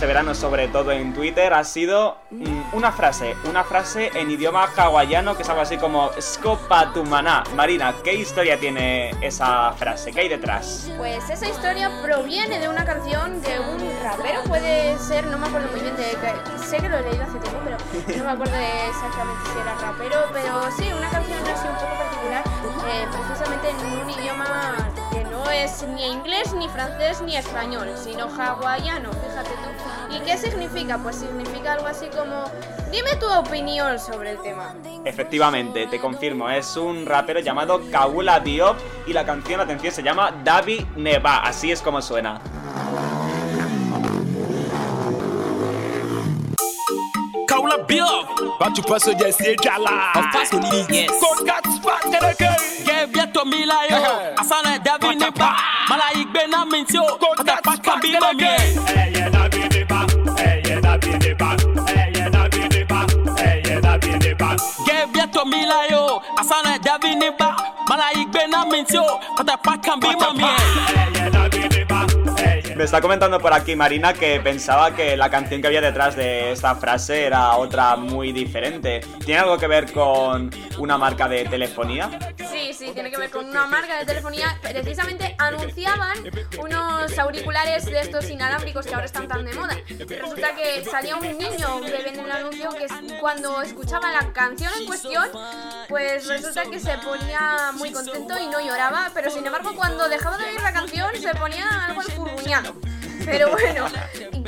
Este 0.02 0.08
verano, 0.08 0.34
sobre 0.34 0.66
todo 0.66 0.90
en 0.90 1.14
Twitter, 1.14 1.54
ha 1.54 1.62
sido 1.62 2.16
mm, 2.32 2.74
una 2.74 2.90
frase, 2.90 3.36
una 3.48 3.62
frase 3.62 4.10
en 4.16 4.32
idioma 4.32 4.68
hawaiano 4.76 5.36
que 5.36 5.44
es 5.44 5.48
algo 5.48 5.60
así 5.62 5.76
como 5.76 6.10
Skopatumana. 6.20 7.44
Marina, 7.54 7.94
¿qué 8.02 8.12
historia 8.12 8.58
tiene 8.58 9.14
esa 9.20 9.70
frase? 9.74 10.10
¿Qué 10.10 10.22
hay 10.22 10.28
detrás? 10.28 10.90
Pues 10.98 11.30
esa 11.30 11.46
historia 11.48 11.88
proviene 12.02 12.58
de 12.58 12.68
una 12.68 12.84
canción 12.84 13.40
de 13.42 13.60
un 13.60 13.78
rapero, 14.02 14.42
puede 14.48 14.98
ser, 14.98 15.24
no 15.28 15.38
me 15.38 15.46
acuerdo 15.46 15.70
muy 15.70 15.82
bien 15.82 15.94
de 15.94 16.16
sé 16.72 16.78
que 16.78 16.88
lo 16.88 16.98
he 16.98 17.02
leído 17.02 17.22
hace 17.22 17.38
tiempo, 17.38 17.60
pero 17.62 17.76
no 18.18 18.24
me 18.24 18.30
acuerdo 18.30 18.56
exactamente 18.88 19.50
si 19.52 19.58
era 19.60 19.74
rapero, 19.76 20.16
pero 20.32 20.70
sí, 20.76 20.92
una 20.98 21.10
canción 21.10 21.38
así 21.46 21.68
un 21.68 21.76
poco 21.76 21.94
particular, 21.96 22.42
eh, 22.90 23.06
precisamente 23.12 23.70
en 23.70 24.00
un 24.00 24.10
idioma 24.10 24.90
que 25.12 25.22
no 25.24 25.48
es 25.48 25.84
ni 25.94 26.10
inglés, 26.10 26.54
ni 26.54 26.68
francés, 26.70 27.20
ni 27.22 27.36
español, 27.36 27.88
sino 27.94 28.24
hawaiano, 28.24 29.12
fíjate 29.12 29.21
tú. 29.21 29.21
¿Y 29.21 29.21
qué 30.24 30.36
significa? 30.36 30.98
Pues 30.98 31.16
significa 31.16 31.72
algo 31.72 31.86
así 31.86 32.06
como, 32.06 32.44
dime 32.90 33.16
tu 33.16 33.26
opinión 33.30 33.98
sobre 33.98 34.32
el 34.32 34.42
tema. 34.42 34.74
Efectivamente, 35.04 35.86
te 35.86 36.00
confirmo, 36.00 36.48
es 36.48 36.76
un 36.76 37.06
rapero 37.06 37.40
llamado 37.40 37.80
Kaula 37.90 38.40
Diop 38.40 38.76
y 39.06 39.12
la 39.12 39.24
canción, 39.24 39.60
atención, 39.60 39.92
se 39.92 40.02
llama 40.02 40.32
Davi 40.44 40.86
Neva, 40.96 41.38
así 41.38 41.72
es 41.72 41.82
como 41.82 42.00
suena. 42.00 42.40
Kaula 47.46 47.76
Bill 47.86 48.06
Batu 48.58 48.82
paso 48.82 49.12
je 49.12 49.30
se 49.30 49.54
jala 49.62 50.12
Of 50.14 50.32
course 50.32 50.52
we 50.54 50.60
need 50.60 50.88
yes. 50.88 51.10
Coach 51.20 51.44
got 51.44 51.66
spot 51.66 52.00
keleke 52.00 52.48
Ge 52.86 53.06
bientôt 53.12 53.44
mila 53.44 53.76
yo 53.90 53.96
Asana 54.40 54.78
Davi 54.78 55.16
ne 55.16 55.30
pa 55.30 55.54
Mala 55.88 56.04
igbe 56.14 56.48
na 56.48 56.64
minti 56.64 56.94
yo 56.94 57.04
Ata 57.38 57.60
paka 57.62 58.00
bi 58.00 58.16
mami 58.18 59.11
Yo. 65.90 66.22
Asana 66.38 66.78
Mala 67.88 68.12
igbe 68.14 68.46
na 68.48 68.58
mami 68.58 68.84
ne 71.68 71.84
pa 71.84 72.06
Me 72.76 72.84
está 72.84 73.00
comentando 73.00 73.40
por 73.40 73.52
aquí 73.52 73.74
Marina 73.74 74.12
que 74.14 74.38
pensaba 74.38 74.94
que 74.94 75.16
la 75.16 75.28
canción 75.30 75.60
que 75.60 75.66
había 75.66 75.80
detrás 75.80 76.14
de 76.14 76.52
esta 76.52 76.76
frase 76.76 77.26
era 77.26 77.56
otra 77.56 77.96
muy 77.96 78.32
diferente. 78.32 79.00
¿Tiene 79.24 79.40
algo 79.40 79.58
que 79.58 79.66
ver 79.66 79.92
con 79.92 80.48
una 80.78 80.96
marca 80.96 81.28
de 81.28 81.44
telefonía? 81.44 82.08
Sí, 82.62 82.72
sí, 82.72 82.90
tiene 82.94 83.10
que 83.10 83.16
ver 83.16 83.28
con 83.28 83.44
una 83.46 83.66
marca 83.66 83.98
de 83.98 84.04
telefonía. 84.04 84.56
Precisamente 84.62 85.34
anunciaban 85.36 86.16
unos 86.60 87.18
auriculares 87.18 87.86
de 87.86 88.00
estos 88.00 88.30
inalámbricos 88.30 88.86
que 88.86 88.94
ahora 88.94 89.06
están 89.06 89.26
tan 89.26 89.44
de 89.44 89.52
moda. 89.54 89.76
Resulta 89.88 90.54
que 90.54 90.84
salía 90.84 91.16
un 91.16 91.26
niño 91.26 91.80
que 91.80 92.02
ven 92.04 92.20
en 92.20 92.24
el 92.24 92.30
anuncio 92.30 92.70
que 92.70 92.86
cuando 93.18 93.60
escuchaba 93.62 94.12
la 94.12 94.32
canción 94.32 94.72
en 94.78 94.86
cuestión, 94.86 95.28
pues 95.88 96.28
resulta 96.28 96.62
que 96.70 96.78
se 96.78 96.96
ponía 96.98 97.72
muy 97.74 97.90
contento 97.90 98.38
y 98.38 98.46
no 98.46 98.60
lloraba, 98.60 99.10
pero 99.12 99.28
sin 99.28 99.44
embargo 99.44 99.74
cuando 99.74 100.08
dejaba 100.08 100.38
de 100.38 100.44
oír 100.44 100.60
la 100.60 100.72
canción 100.72 101.10
se 101.20 101.34
ponía 101.34 101.86
algo 101.86 102.02
enfurruñado. 102.02 102.76
Pero 103.24 103.50
bueno, 103.50 103.86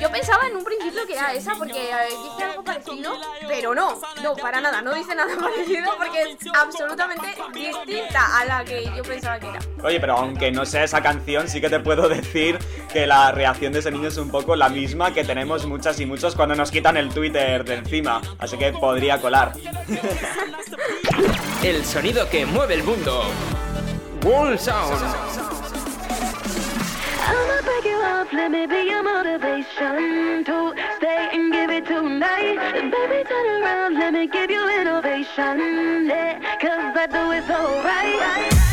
yo 0.00 0.10
pensaba 0.10 0.46
en 0.48 0.56
un 0.56 0.64
principio 0.64 1.06
que 1.06 1.14
era 1.14 1.32
esa 1.32 1.54
porque 1.54 1.90
eh, 1.90 2.08
dice 2.08 2.44
algo 2.44 2.64
parecido, 2.64 3.12
pero 3.48 3.74
no, 3.74 4.00
no, 4.22 4.34
para 4.36 4.60
nada, 4.60 4.82
no 4.82 4.94
dice 4.94 5.14
nada 5.14 5.34
parecido 5.40 5.92
porque 5.96 6.22
es 6.22 6.36
absolutamente 6.54 7.26
distinta 7.52 8.38
a 8.38 8.44
la 8.44 8.64
que 8.64 8.84
yo 8.96 9.02
pensaba 9.02 9.38
que 9.38 9.48
era. 9.48 9.58
Oye, 9.82 10.00
pero 10.00 10.16
aunque 10.16 10.50
no 10.50 10.66
sea 10.66 10.84
esa 10.84 11.02
canción, 11.02 11.48
sí 11.48 11.60
que 11.60 11.70
te 11.70 11.80
puedo 11.80 12.08
decir 12.08 12.58
que 12.92 13.06
la 13.06 13.32
reacción 13.32 13.72
de 13.72 13.80
ese 13.80 13.90
niño 13.90 14.08
es 14.08 14.16
un 14.16 14.30
poco 14.30 14.56
la 14.56 14.68
misma 14.68 15.12
que 15.12 15.24
tenemos 15.24 15.66
muchas 15.66 15.98
y 16.00 16.06
muchos 16.06 16.34
cuando 16.34 16.54
nos 16.54 16.70
quitan 16.70 16.96
el 16.96 17.08
Twitter 17.10 17.64
de 17.64 17.74
encima. 17.74 18.20
Así 18.38 18.56
que 18.56 18.72
podría 18.72 19.20
colar. 19.20 19.52
El 21.62 21.82
sonido 21.82 22.28
que 22.28 22.44
mueve 22.44 22.74
el 22.74 22.84
mundo. 22.84 23.22
World 24.22 24.58
Sound. 24.58 25.53
I'ma 27.26 27.62
break 27.62 27.84
you 27.84 27.96
off, 27.96 28.32
let 28.32 28.50
me 28.50 28.66
be 28.66 28.88
your 28.88 29.02
motivation 29.02 30.44
to 30.44 30.74
stay 30.96 31.30
and 31.32 31.52
give 31.52 31.70
it 31.70 31.86
tonight. 31.86 32.58
Baby, 32.74 33.28
turn 33.28 33.62
around, 33.62 33.94
let 33.94 34.12
me 34.12 34.26
give 34.26 34.50
you 34.50 34.68
innovation. 34.80 36.06
Yeah, 36.06 36.38
cause 36.60 36.96
I 36.96 37.06
do 37.06 37.32
it 37.32 37.44
so 37.46 37.82
right. 37.82 38.52
You 38.52 38.63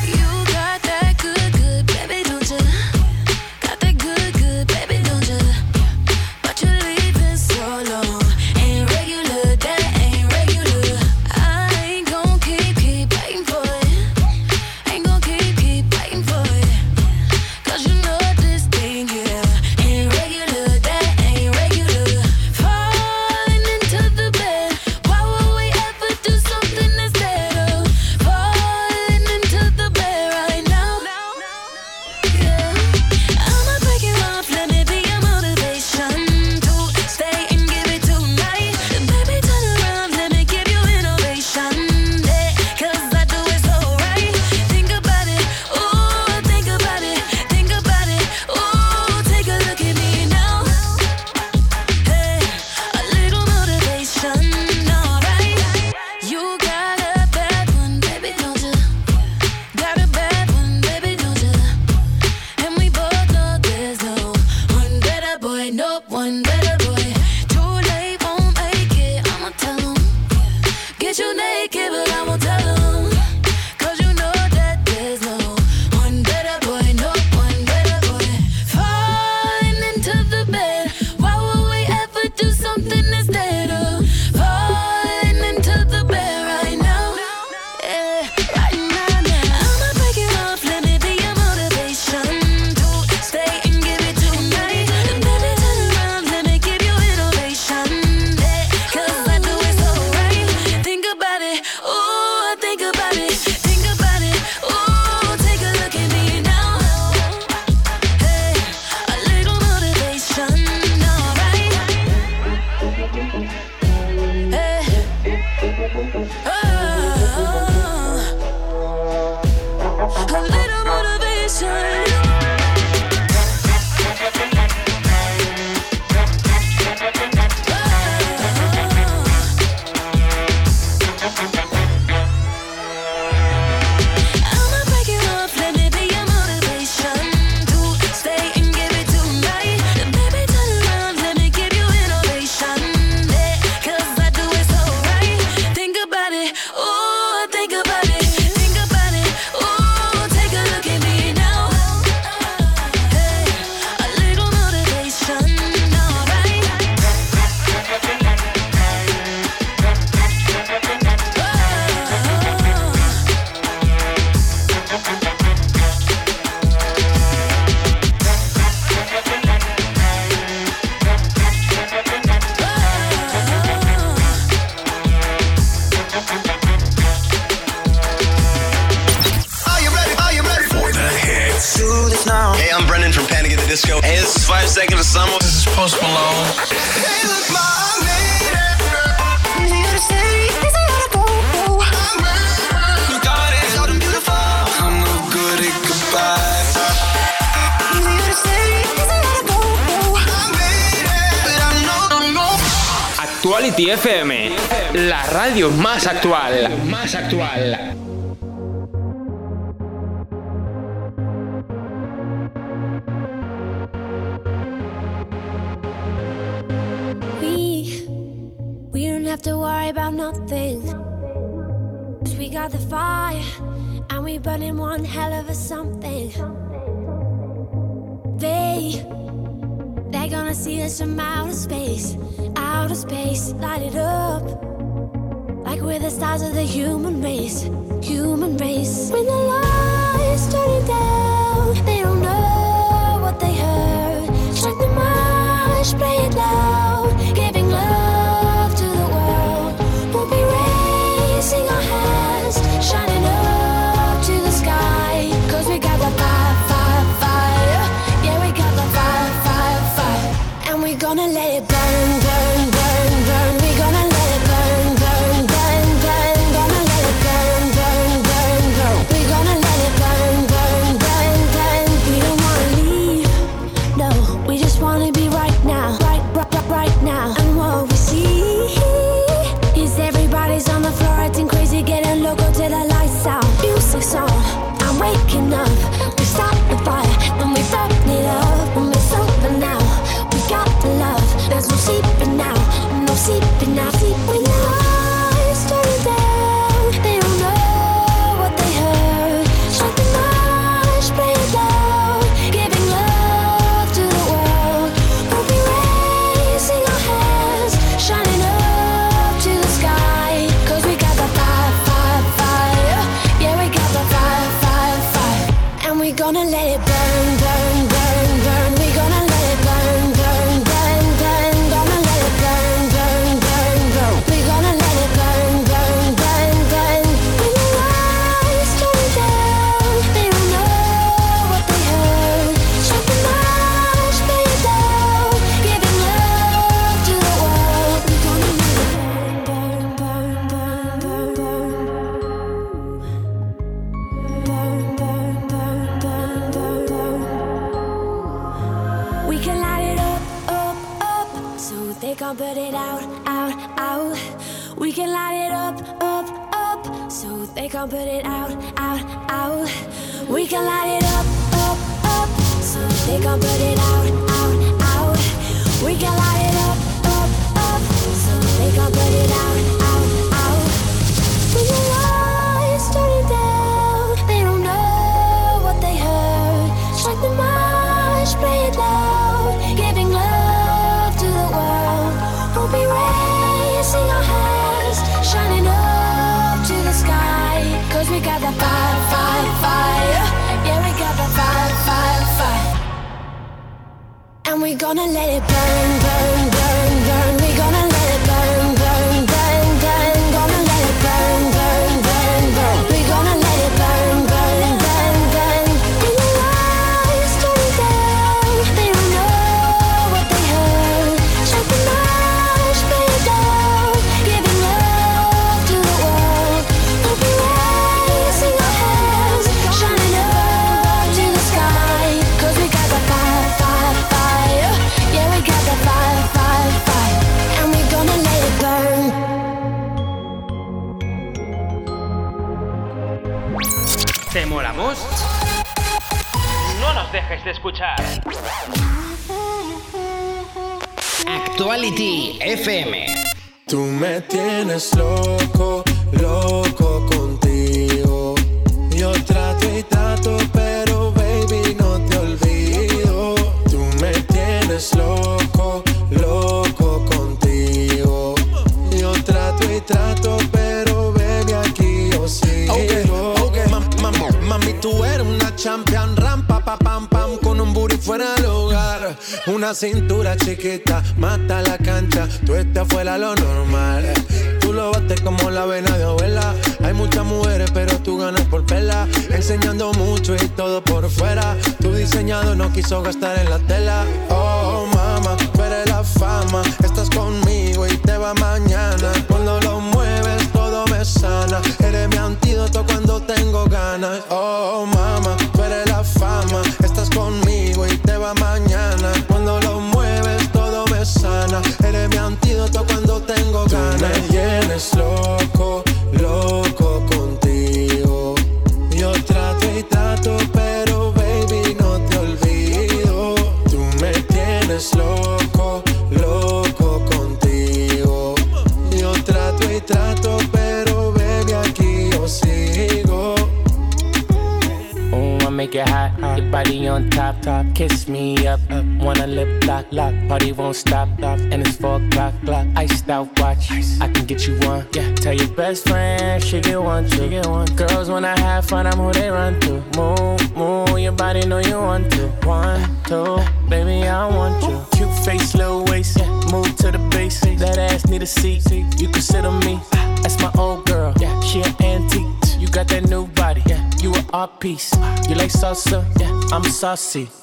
Saci. 556.81 557.40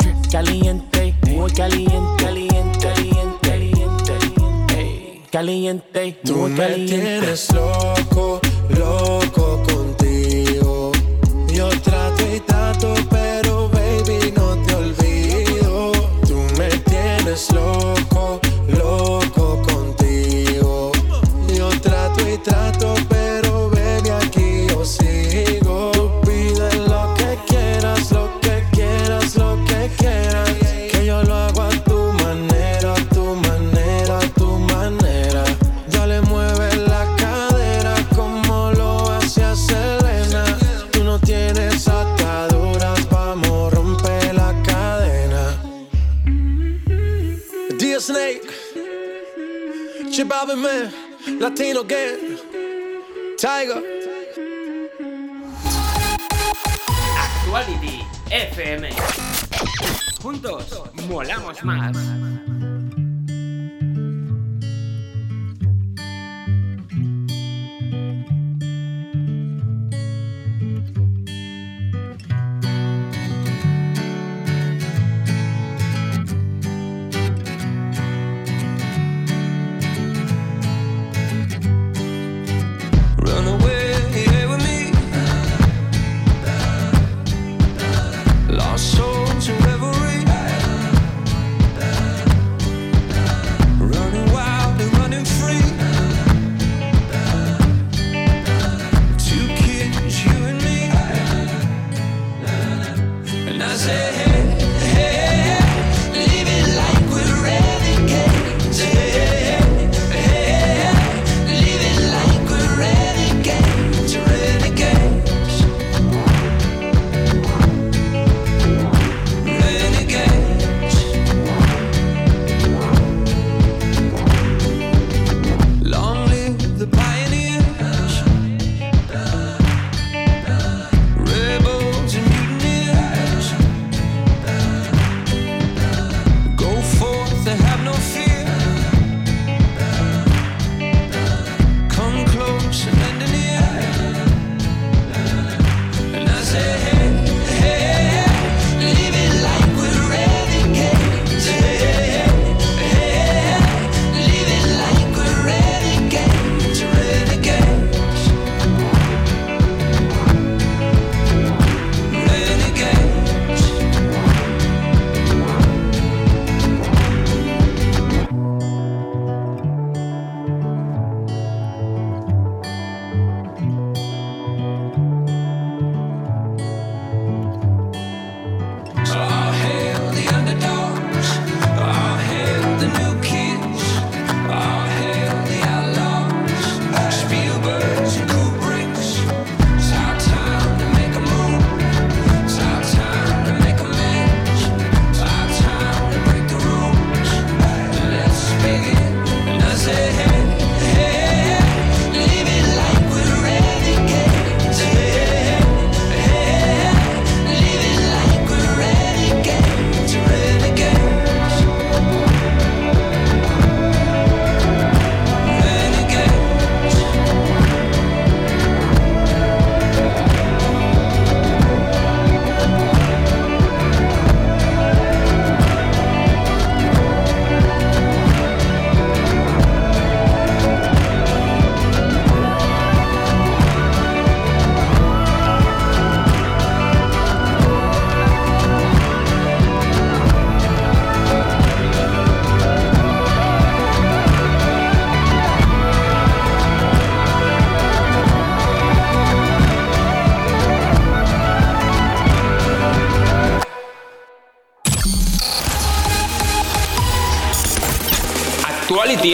Snake, 48.09 48.43
Chibabi 50.09 50.57
Man, 50.57 51.39
Latino 51.39 51.83
Gang, 51.85 52.39
Tiger. 53.37 53.83
Actuality 57.19 58.01
FM. 58.31 58.89
Juntos, 60.23 60.83
molamos 61.07 61.63
más. 61.63 61.97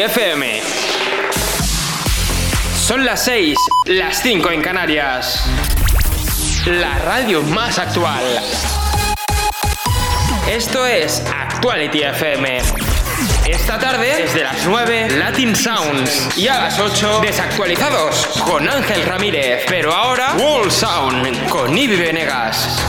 FM. 0.01 0.61
Son 2.86 3.05
las 3.05 3.24
6, 3.24 3.57
las 3.86 4.22
5 4.22 4.51
en 4.51 4.62
Canarias. 4.62 5.45
La 6.66 6.99
radio 6.99 7.42
más 7.42 7.78
actual. 7.78 8.22
Esto 10.49 10.86
es 10.86 11.22
Actuality 11.26 12.03
FM. 12.03 12.59
Esta 13.47 13.78
tarde, 13.78 14.22
desde 14.22 14.42
las 14.42 14.66
9, 14.66 15.11
Latin 15.11 15.55
Sounds. 15.55 16.36
Y 16.36 16.49
a 16.49 16.61
las 16.61 16.78
8, 16.78 17.20
Desactualizados, 17.22 18.26
con 18.47 18.68
Ángel 18.68 19.05
Ramírez. 19.05 19.64
Pero 19.68 19.92
ahora, 19.92 20.34
Wall 20.38 20.70
Sound, 20.70 21.49
con 21.49 21.76
Ibi 21.76 21.97
Venegas. 21.97 22.84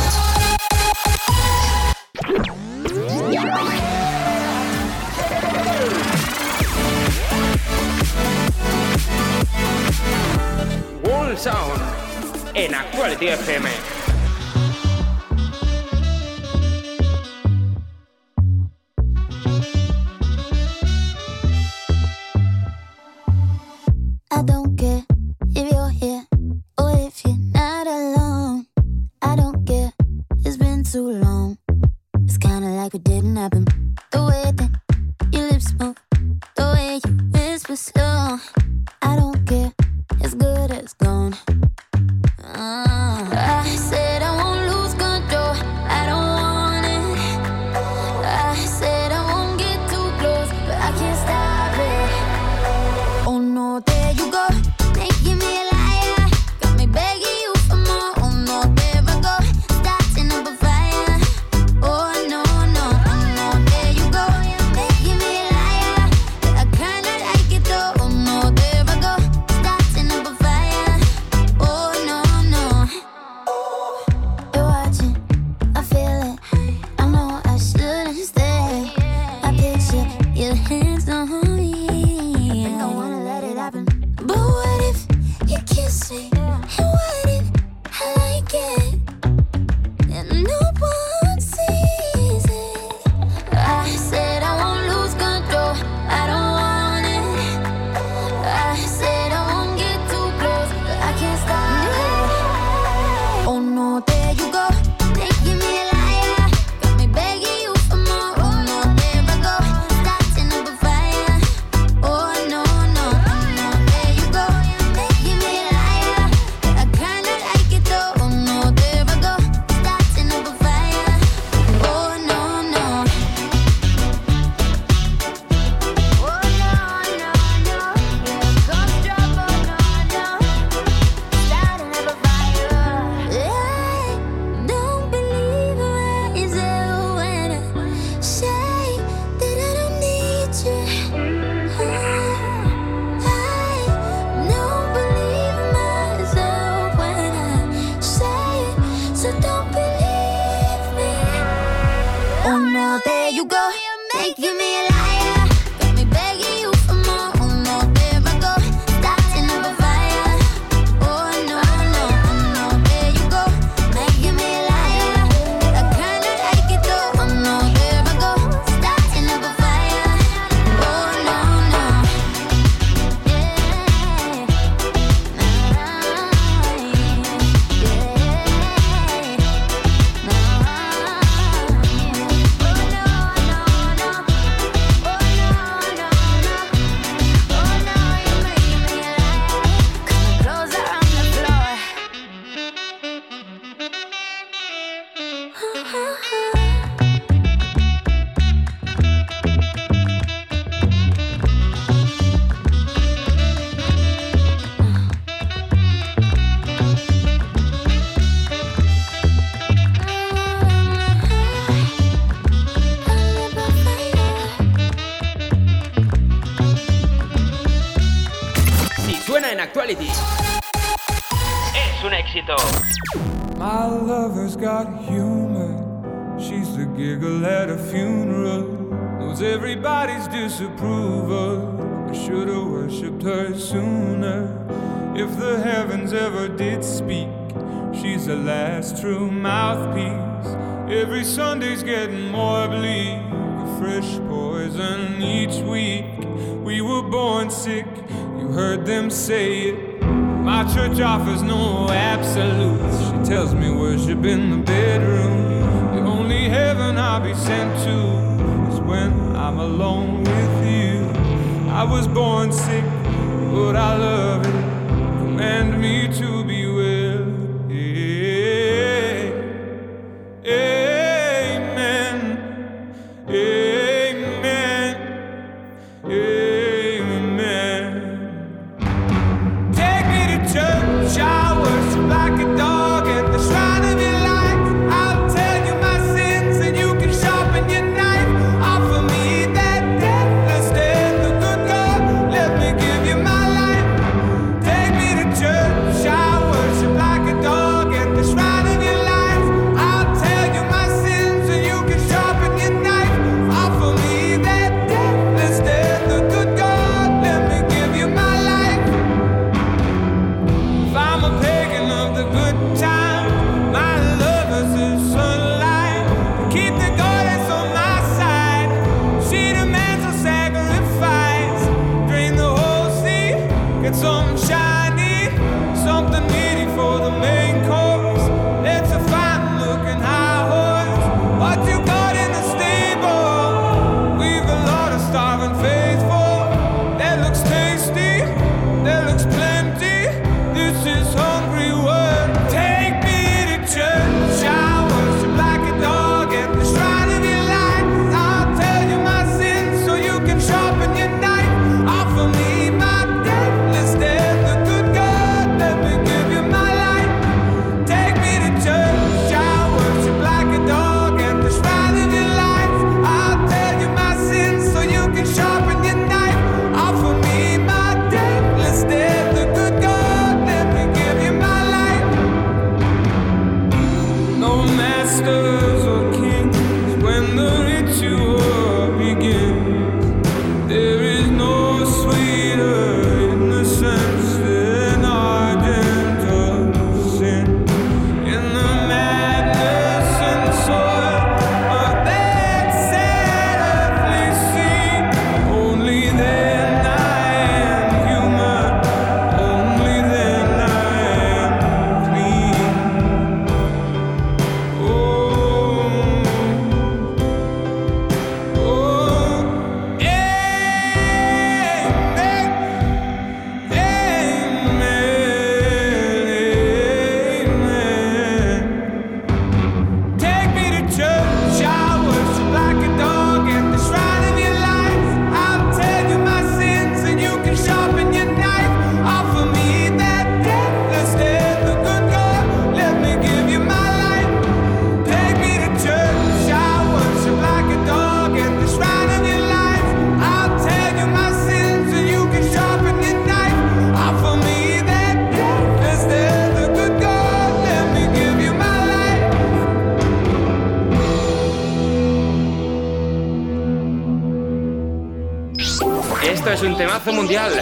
Un 456.76 456.80
temazo 456.80 457.14
mundial. 457.14 457.54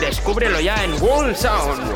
Descúbrelo 0.00 0.60
ya 0.60 0.84
en 0.84 1.02
World 1.02 1.36
Sound. 1.36 1.95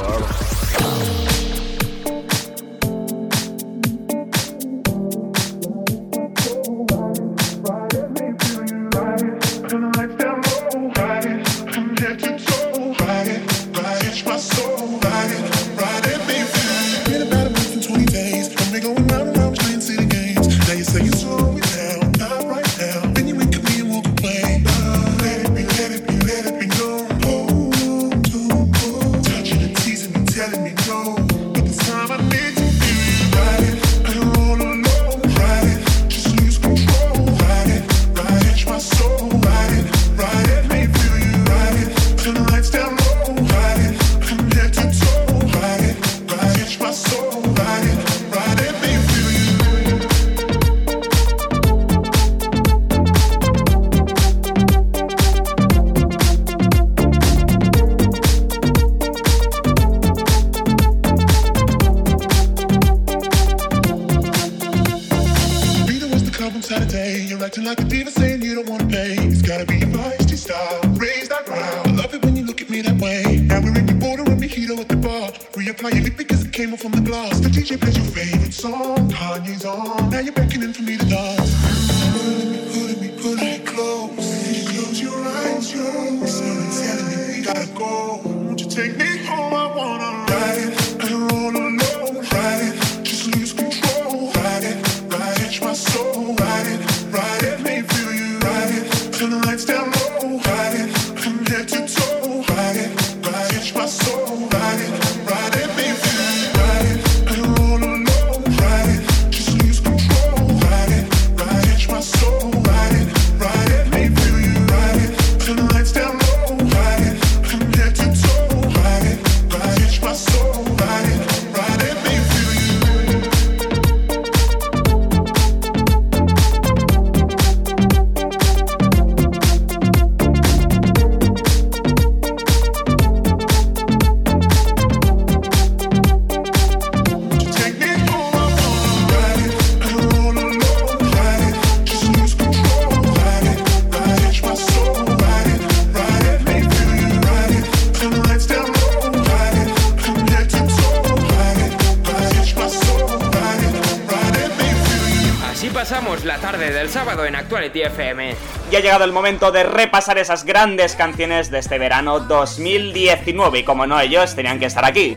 Y 158.70 158.76
ha 158.76 158.80
llegado 158.80 159.04
el 159.04 159.12
momento 159.12 159.52
de 159.52 159.64
repasar 159.64 160.18
esas 160.18 160.44
grandes 160.44 160.96
canciones 160.96 161.50
de 161.50 161.58
este 161.58 161.78
verano 161.78 162.20
2019 162.20 163.58
y 163.58 163.64
como 163.64 163.86
no 163.86 164.00
ellos 164.00 164.34
tenían 164.34 164.58
que 164.58 164.66
estar 164.66 164.84
aquí. 164.84 165.16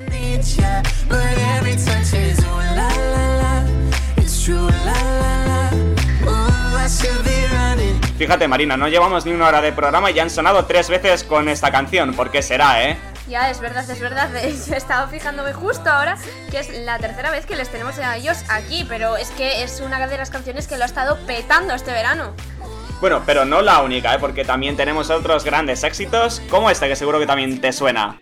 Fíjate 8.18 8.48
Marina, 8.48 8.78
no 8.78 8.88
llevamos 8.88 9.26
ni 9.26 9.32
una 9.32 9.48
hora 9.48 9.62
de 9.62 9.72
programa 9.72 10.12
y 10.12 10.20
han 10.20 10.30
sonado 10.30 10.66
tres 10.66 10.90
veces 10.90 11.24
con 11.24 11.50
esta 11.50 11.72
canción. 11.72 12.14
¿Por 12.14 12.32
qué 12.32 12.42
será, 12.42 12.84
eh? 12.84 12.98
Ya, 13.34 13.50
es 13.50 13.60
verdad, 13.62 13.90
es 13.90 14.00
verdad. 14.00 14.30
Yo 14.68 14.76
he 14.76 14.78
estado 14.78 15.08
fijándome 15.08 15.54
justo 15.54 15.90
ahora 15.90 16.20
que 16.52 16.60
es 16.60 16.70
la 16.70 17.00
tercera 17.00 17.32
vez 17.32 17.48
que 17.48 17.56
les 17.56 17.68
tenemos 17.68 17.98
a 17.98 18.16
ellos 18.16 18.38
aquí, 18.48 18.86
pero 18.88 19.18
es 19.18 19.32
que 19.32 19.64
es 19.64 19.80
una 19.80 20.06
de 20.06 20.20
las 20.20 20.30
canciones 20.30 20.68
que 20.68 20.78
lo 20.78 20.84
ha 20.84 20.86
estado 20.86 21.18
petando 21.26 21.74
este 21.74 21.92
verano. 21.92 22.36
Bueno, 23.02 23.24
pero 23.26 23.44
no 23.44 23.64
la 23.64 23.82
única, 23.82 24.14
¿eh? 24.14 24.20
porque 24.20 24.46
también 24.46 24.78
tenemos 24.78 25.10
otros 25.10 25.44
grandes 25.44 25.84
éxitos, 25.84 26.44
como 26.48 26.70
este 26.70 26.88
que 26.88 26.96
seguro 26.96 27.18
que 27.18 27.26
también 27.26 27.60
te 27.60 27.74
suena. 27.74 28.22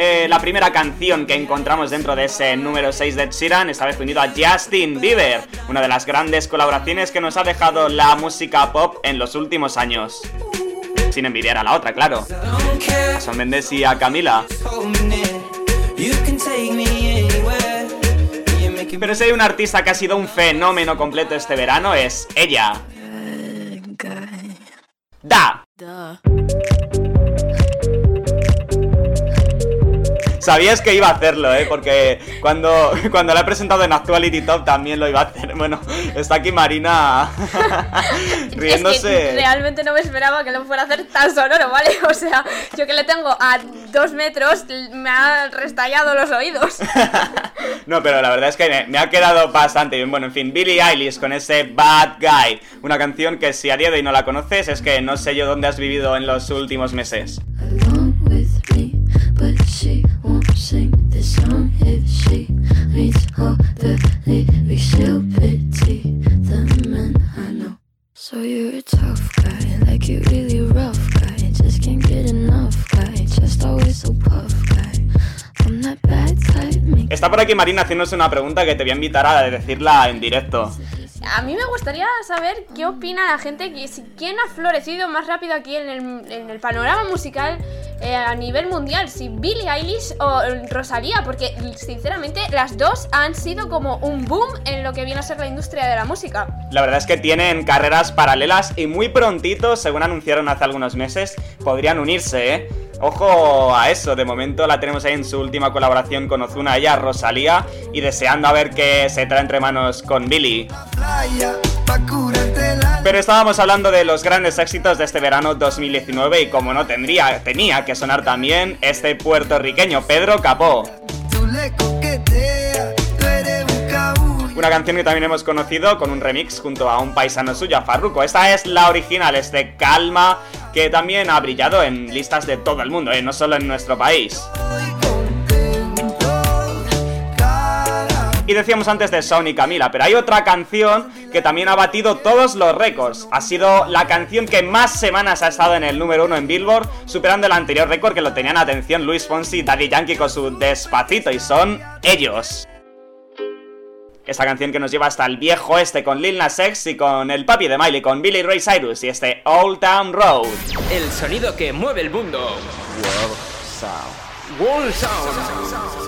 Eh, 0.00 0.28
la 0.28 0.38
primera 0.38 0.70
canción 0.70 1.26
que 1.26 1.34
encontramos 1.34 1.90
dentro 1.90 2.14
de 2.14 2.26
ese 2.26 2.56
número 2.56 2.92
6 2.92 3.16
de 3.16 3.22
Ed 3.24 3.30
Sheeran, 3.32 3.68
esta 3.68 3.84
vez 3.84 3.98
unido 3.98 4.20
a 4.20 4.28
Justin 4.28 5.00
Bieber, 5.00 5.40
una 5.68 5.82
de 5.82 5.88
las 5.88 6.06
grandes 6.06 6.48
colaboraciones 6.48 7.10
que 7.10 7.20
nos 7.20 7.36
ha 7.36 7.44
dejado 7.44 7.88
la 7.88 8.16
música 8.16 8.72
pop 8.72 8.96
en 9.02 9.18
los 9.18 9.34
últimos 9.34 9.76
años. 9.76 10.22
Sin 11.10 11.26
envidiar 11.26 11.58
a 11.58 11.62
la 11.62 11.74
otra, 11.74 11.92
claro. 11.92 12.26
A 12.30 13.18
Shawn 13.20 13.36
Mendes 13.36 13.70
y 13.72 13.84
a 13.84 13.98
Camila. 13.98 14.46
Pero 19.00 19.14
si 19.14 19.24
hay 19.24 19.30
un 19.32 19.40
artista 19.40 19.84
que 19.84 19.90
ha 19.90 19.94
sido 19.94 20.16
un 20.16 20.26
fenómeno 20.26 20.96
completo 20.96 21.34
este 21.34 21.54
verano 21.54 21.94
es 21.94 22.26
ella. 22.34 22.72
Sabías 30.48 30.80
que 30.80 30.94
iba 30.94 31.08
a 31.08 31.10
hacerlo, 31.10 31.52
¿eh? 31.52 31.66
Porque 31.68 32.18
cuando, 32.40 32.92
cuando 33.10 33.34
la 33.34 33.40
he 33.40 33.44
presentado 33.44 33.84
en 33.84 33.92
Actuality 33.92 34.40
Top 34.40 34.64
también 34.64 34.98
lo 34.98 35.06
iba 35.06 35.20
a 35.20 35.24
hacer. 35.24 35.54
Bueno, 35.54 35.78
está 36.16 36.36
aquí 36.36 36.52
Marina 36.52 37.28
Es 38.50 38.56
riéndose. 38.56 39.08
que 39.08 39.32
realmente 39.32 39.84
no 39.84 39.92
me 39.92 40.00
esperaba 40.00 40.44
que 40.44 40.50
lo 40.50 40.64
fuera 40.64 40.84
a 40.84 40.86
hacer 40.86 41.04
tan 41.08 41.34
sonoro, 41.34 41.68
¿vale? 41.70 41.90
O 42.08 42.14
sea, 42.14 42.46
yo 42.78 42.86
que 42.86 42.94
le 42.94 43.04
tengo 43.04 43.28
a 43.28 43.58
dos 43.92 44.12
metros, 44.12 44.64
me 44.90 45.10
ha 45.10 45.50
restallado 45.50 46.14
los 46.14 46.30
oídos. 46.30 46.78
No, 47.84 48.02
pero 48.02 48.22
la 48.22 48.30
verdad 48.30 48.50
es 48.50 48.56
que 48.56 48.68
me, 48.68 48.86
me 48.86 48.98
ha 48.98 49.10
quedado 49.10 49.50
bastante 49.50 49.96
bien. 49.96 50.10
Bueno, 50.10 50.26
en 50.26 50.32
fin, 50.32 50.52
Billie 50.52 50.80
Eilish 50.80 51.18
con 51.18 51.32
ese 51.32 51.64
Bad 51.64 52.16
Guy. 52.20 52.60
Una 52.82 52.98
canción 52.98 53.38
que 53.38 53.52
si 53.52 53.70
a 53.70 53.76
día 53.76 53.90
de 53.90 53.96
hoy 53.96 54.02
no 54.02 54.12
la 54.12 54.24
conoces 54.24 54.68
es 54.68 54.80
que 54.82 55.00
no 55.00 55.16
sé 55.16 55.34
yo 55.34 55.46
dónde 55.46 55.68
has 55.68 55.78
vivido 55.78 56.16
en 56.16 56.26
los 56.26 56.50
últimos 56.50 56.92
meses. 56.92 57.40
The 63.76 63.94
I 67.36 67.52
know. 67.52 67.78
So 68.14 68.42
you're 68.42 68.74
a 68.76 68.82
tough 68.82 69.36
guy, 69.36 69.78
like 69.86 70.08
really 70.30 70.60
rough 70.60 70.98
Está 77.10 77.30
por 77.30 77.40
aquí 77.40 77.54
Marina 77.54 77.82
haciéndose 77.82 78.14
una 78.14 78.28
pregunta 78.28 78.64
que 78.64 78.74
te 78.74 78.84
voy 78.84 78.90
a 78.90 78.94
invitar 78.94 79.26
a 79.26 79.50
decirla 79.50 80.10
en 80.10 80.20
directo. 80.20 80.70
A 81.26 81.42
mí 81.42 81.54
me 81.54 81.64
gustaría 81.66 82.06
saber 82.26 82.66
qué 82.74 82.86
opina 82.86 83.32
la 83.32 83.38
gente, 83.38 83.72
quién 84.16 84.36
ha 84.38 84.54
florecido 84.54 85.08
más 85.08 85.26
rápido 85.26 85.54
aquí 85.54 85.76
en 85.76 86.24
el, 86.30 86.60
panorama 86.60 87.04
musical 87.08 87.58
eh, 88.00 88.14
a 88.14 88.34
nivel 88.34 88.68
mundial, 88.68 89.08
si 89.08 89.28
Billie 89.28 89.68
Eilish 89.68 90.14
o 90.20 90.40
Rosalía, 90.70 91.22
porque 91.24 91.54
sinceramente 91.76 92.40
las 92.50 92.76
dos 92.76 93.08
han 93.12 93.34
sido 93.34 93.68
como 93.68 93.96
un 93.98 94.24
boom 94.24 94.48
en 94.64 94.82
lo 94.84 94.92
que 94.92 95.04
viene 95.04 95.20
a 95.20 95.22
ser 95.22 95.38
la 95.38 95.46
industria 95.46 95.86
de 95.86 95.96
la 95.96 96.04
música. 96.04 96.46
La 96.70 96.80
verdad 96.80 96.98
es 96.98 97.06
que 97.06 97.16
tienen 97.16 97.64
carreras 97.64 98.12
paralelas 98.12 98.72
y 98.76 98.86
muy 98.86 99.08
prontito, 99.08 99.76
según 99.76 100.02
anunciaron 100.02 100.48
hace 100.48 100.64
algunos 100.64 100.94
meses, 100.94 101.34
podrían 101.62 101.98
unirse, 101.98 102.54
¿eh? 102.54 102.87
Ojo 103.00 103.76
a 103.76 103.90
eso, 103.90 104.16
de 104.16 104.24
momento 104.24 104.66
la 104.66 104.80
tenemos 104.80 105.04
ahí 105.04 105.14
en 105.14 105.24
su 105.24 105.38
última 105.38 105.72
colaboración 105.72 106.26
con 106.26 106.42
Ozuna, 106.42 106.76
ella, 106.76 106.96
Rosalía, 106.96 107.64
y 107.92 108.00
deseando 108.00 108.48
a 108.48 108.52
ver 108.52 108.70
qué 108.70 109.08
se 109.08 109.26
trae 109.26 109.40
entre 109.40 109.60
manos 109.60 110.02
con 110.02 110.28
Billy. 110.28 110.68
Pero 113.04 113.18
estábamos 113.18 113.58
hablando 113.60 113.92
de 113.92 114.04
los 114.04 114.24
grandes 114.24 114.58
éxitos 114.58 114.98
de 114.98 115.04
este 115.04 115.20
verano 115.20 115.54
2019 115.54 116.42
y 116.42 116.50
como 116.50 116.74
no 116.74 116.86
tendría, 116.86 117.42
tenía 117.44 117.84
que 117.84 117.94
sonar 117.94 118.24
también 118.24 118.78
este 118.80 119.14
puertorriqueño 119.14 120.02
Pedro 120.02 120.40
Capó. 120.40 120.82
Una 124.58 124.70
canción 124.70 124.96
que 124.96 125.04
también 125.04 125.22
hemos 125.22 125.44
conocido 125.44 125.96
con 125.98 126.10
un 126.10 126.20
remix 126.20 126.58
junto 126.58 126.90
a 126.90 126.98
un 126.98 127.14
paisano 127.14 127.54
suyo, 127.54 127.80
Farruko. 127.82 128.24
Esta 128.24 128.52
es 128.52 128.66
la 128.66 128.88
original, 128.88 129.36
este 129.36 129.76
Calma, 129.76 130.38
que 130.74 130.90
también 130.90 131.30
ha 131.30 131.38
brillado 131.38 131.80
en 131.84 132.12
listas 132.12 132.44
de 132.44 132.56
todo 132.56 132.82
el 132.82 132.90
mundo, 132.90 133.12
¿eh? 133.12 133.22
no 133.22 133.32
solo 133.32 133.54
en 133.54 133.68
nuestro 133.68 133.96
país. 133.96 134.42
Y 138.48 138.52
decíamos 138.52 138.88
antes 138.88 139.12
de 139.12 139.22
Son 139.22 139.46
y 139.46 139.54
Camila, 139.54 139.92
pero 139.92 140.02
hay 140.02 140.14
otra 140.14 140.42
canción 140.42 141.08
que 141.30 141.40
también 141.40 141.68
ha 141.68 141.76
batido 141.76 142.16
todos 142.16 142.56
los 142.56 142.74
récords. 142.74 143.28
Ha 143.30 143.40
sido 143.40 143.86
la 143.86 144.08
canción 144.08 144.46
que 144.46 144.64
más 144.64 144.98
semanas 144.98 145.42
ha 145.42 145.48
estado 145.48 145.76
en 145.76 145.84
el 145.84 146.00
número 146.00 146.24
uno 146.24 146.34
en 146.34 146.48
Billboard, 146.48 146.88
superando 147.04 147.46
el 147.46 147.52
anterior 147.52 147.88
récord 147.88 148.12
que 148.12 148.22
lo 148.22 148.32
tenían 148.32 148.56
atención 148.56 149.06
Luis 149.06 149.24
Fonsi 149.24 149.58
y 149.58 149.62
Daddy 149.62 149.88
Yankee 149.88 150.16
con 150.16 150.28
su 150.28 150.58
Despacito, 150.58 151.30
y 151.30 151.38
son 151.38 151.80
ellos. 152.02 152.66
Esta 154.28 154.44
canción 154.44 154.70
que 154.72 154.78
nos 154.78 154.90
lleva 154.90 155.06
hasta 155.06 155.24
el 155.24 155.38
viejo 155.38 155.78
este 155.78 156.04
con 156.04 156.20
Lil 156.20 156.36
Nas 156.36 156.58
X 156.58 156.86
y 156.88 156.96
con 156.98 157.30
el 157.30 157.46
papi 157.46 157.66
de 157.66 157.78
Miley, 157.78 158.02
con 158.02 158.20
Billy 158.20 158.42
Ray 158.42 158.60
Cyrus 158.60 159.02
y 159.02 159.08
este 159.08 159.40
Old 159.44 159.80
Town 159.80 160.12
Road. 160.12 160.46
El 160.92 161.10
sonido 161.10 161.56
que 161.56 161.72
mueve 161.72 162.02
el 162.02 162.10
mundo. 162.10 162.38
World 164.60 164.92
Sound. 164.92 165.08
You 165.98 166.07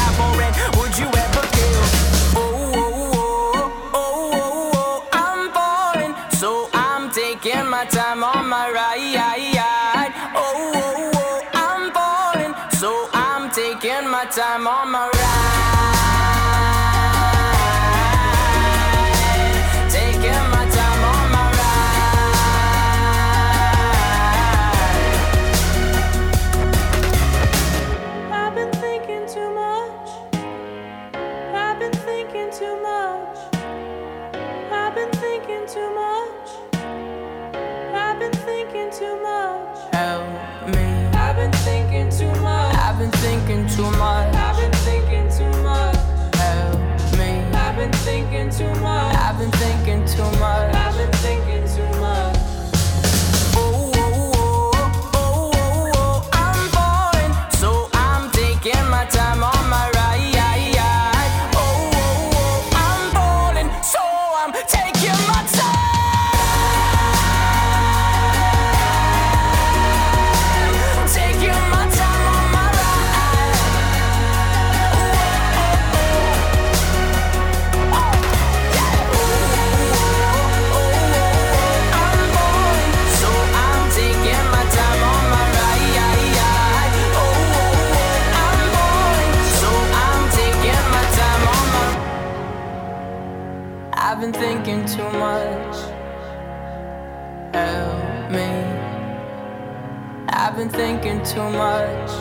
too 101.31 101.49
much. 101.49 102.11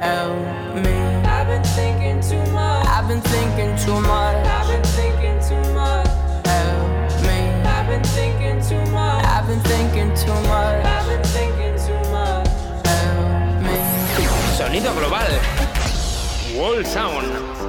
Help 0.00 0.76
me. 0.76 0.94
I've 1.26 1.48
been 1.48 1.64
thinking 1.74 2.20
too 2.20 2.52
much. 2.52 2.86
I've 2.86 3.08
been 3.08 3.20
thinking 3.20 3.76
too 3.84 4.00
much. 4.00 4.46
I've 4.46 4.68
been 4.68 4.84
thinking 4.84 5.38
too 5.48 5.74
much. 5.74 6.06
Help 6.46 7.22
me. 7.26 7.38
I've 7.66 7.88
been 7.88 8.04
thinking 8.04 8.60
too 8.62 8.84
much. 8.92 9.24
I've 9.24 9.48
been 9.48 9.60
thinking 9.60 10.14
too 10.14 10.38
much. 10.52 10.84
I've 10.86 11.06
been 11.08 11.24
thinking 11.34 11.74
too 11.84 12.10
much. 12.12 12.46
Help 12.86 13.62
me. 13.64 13.74
Sonido 14.56 14.92
global. 14.94 15.34
Wall 16.56 16.84
sound. 16.84 17.61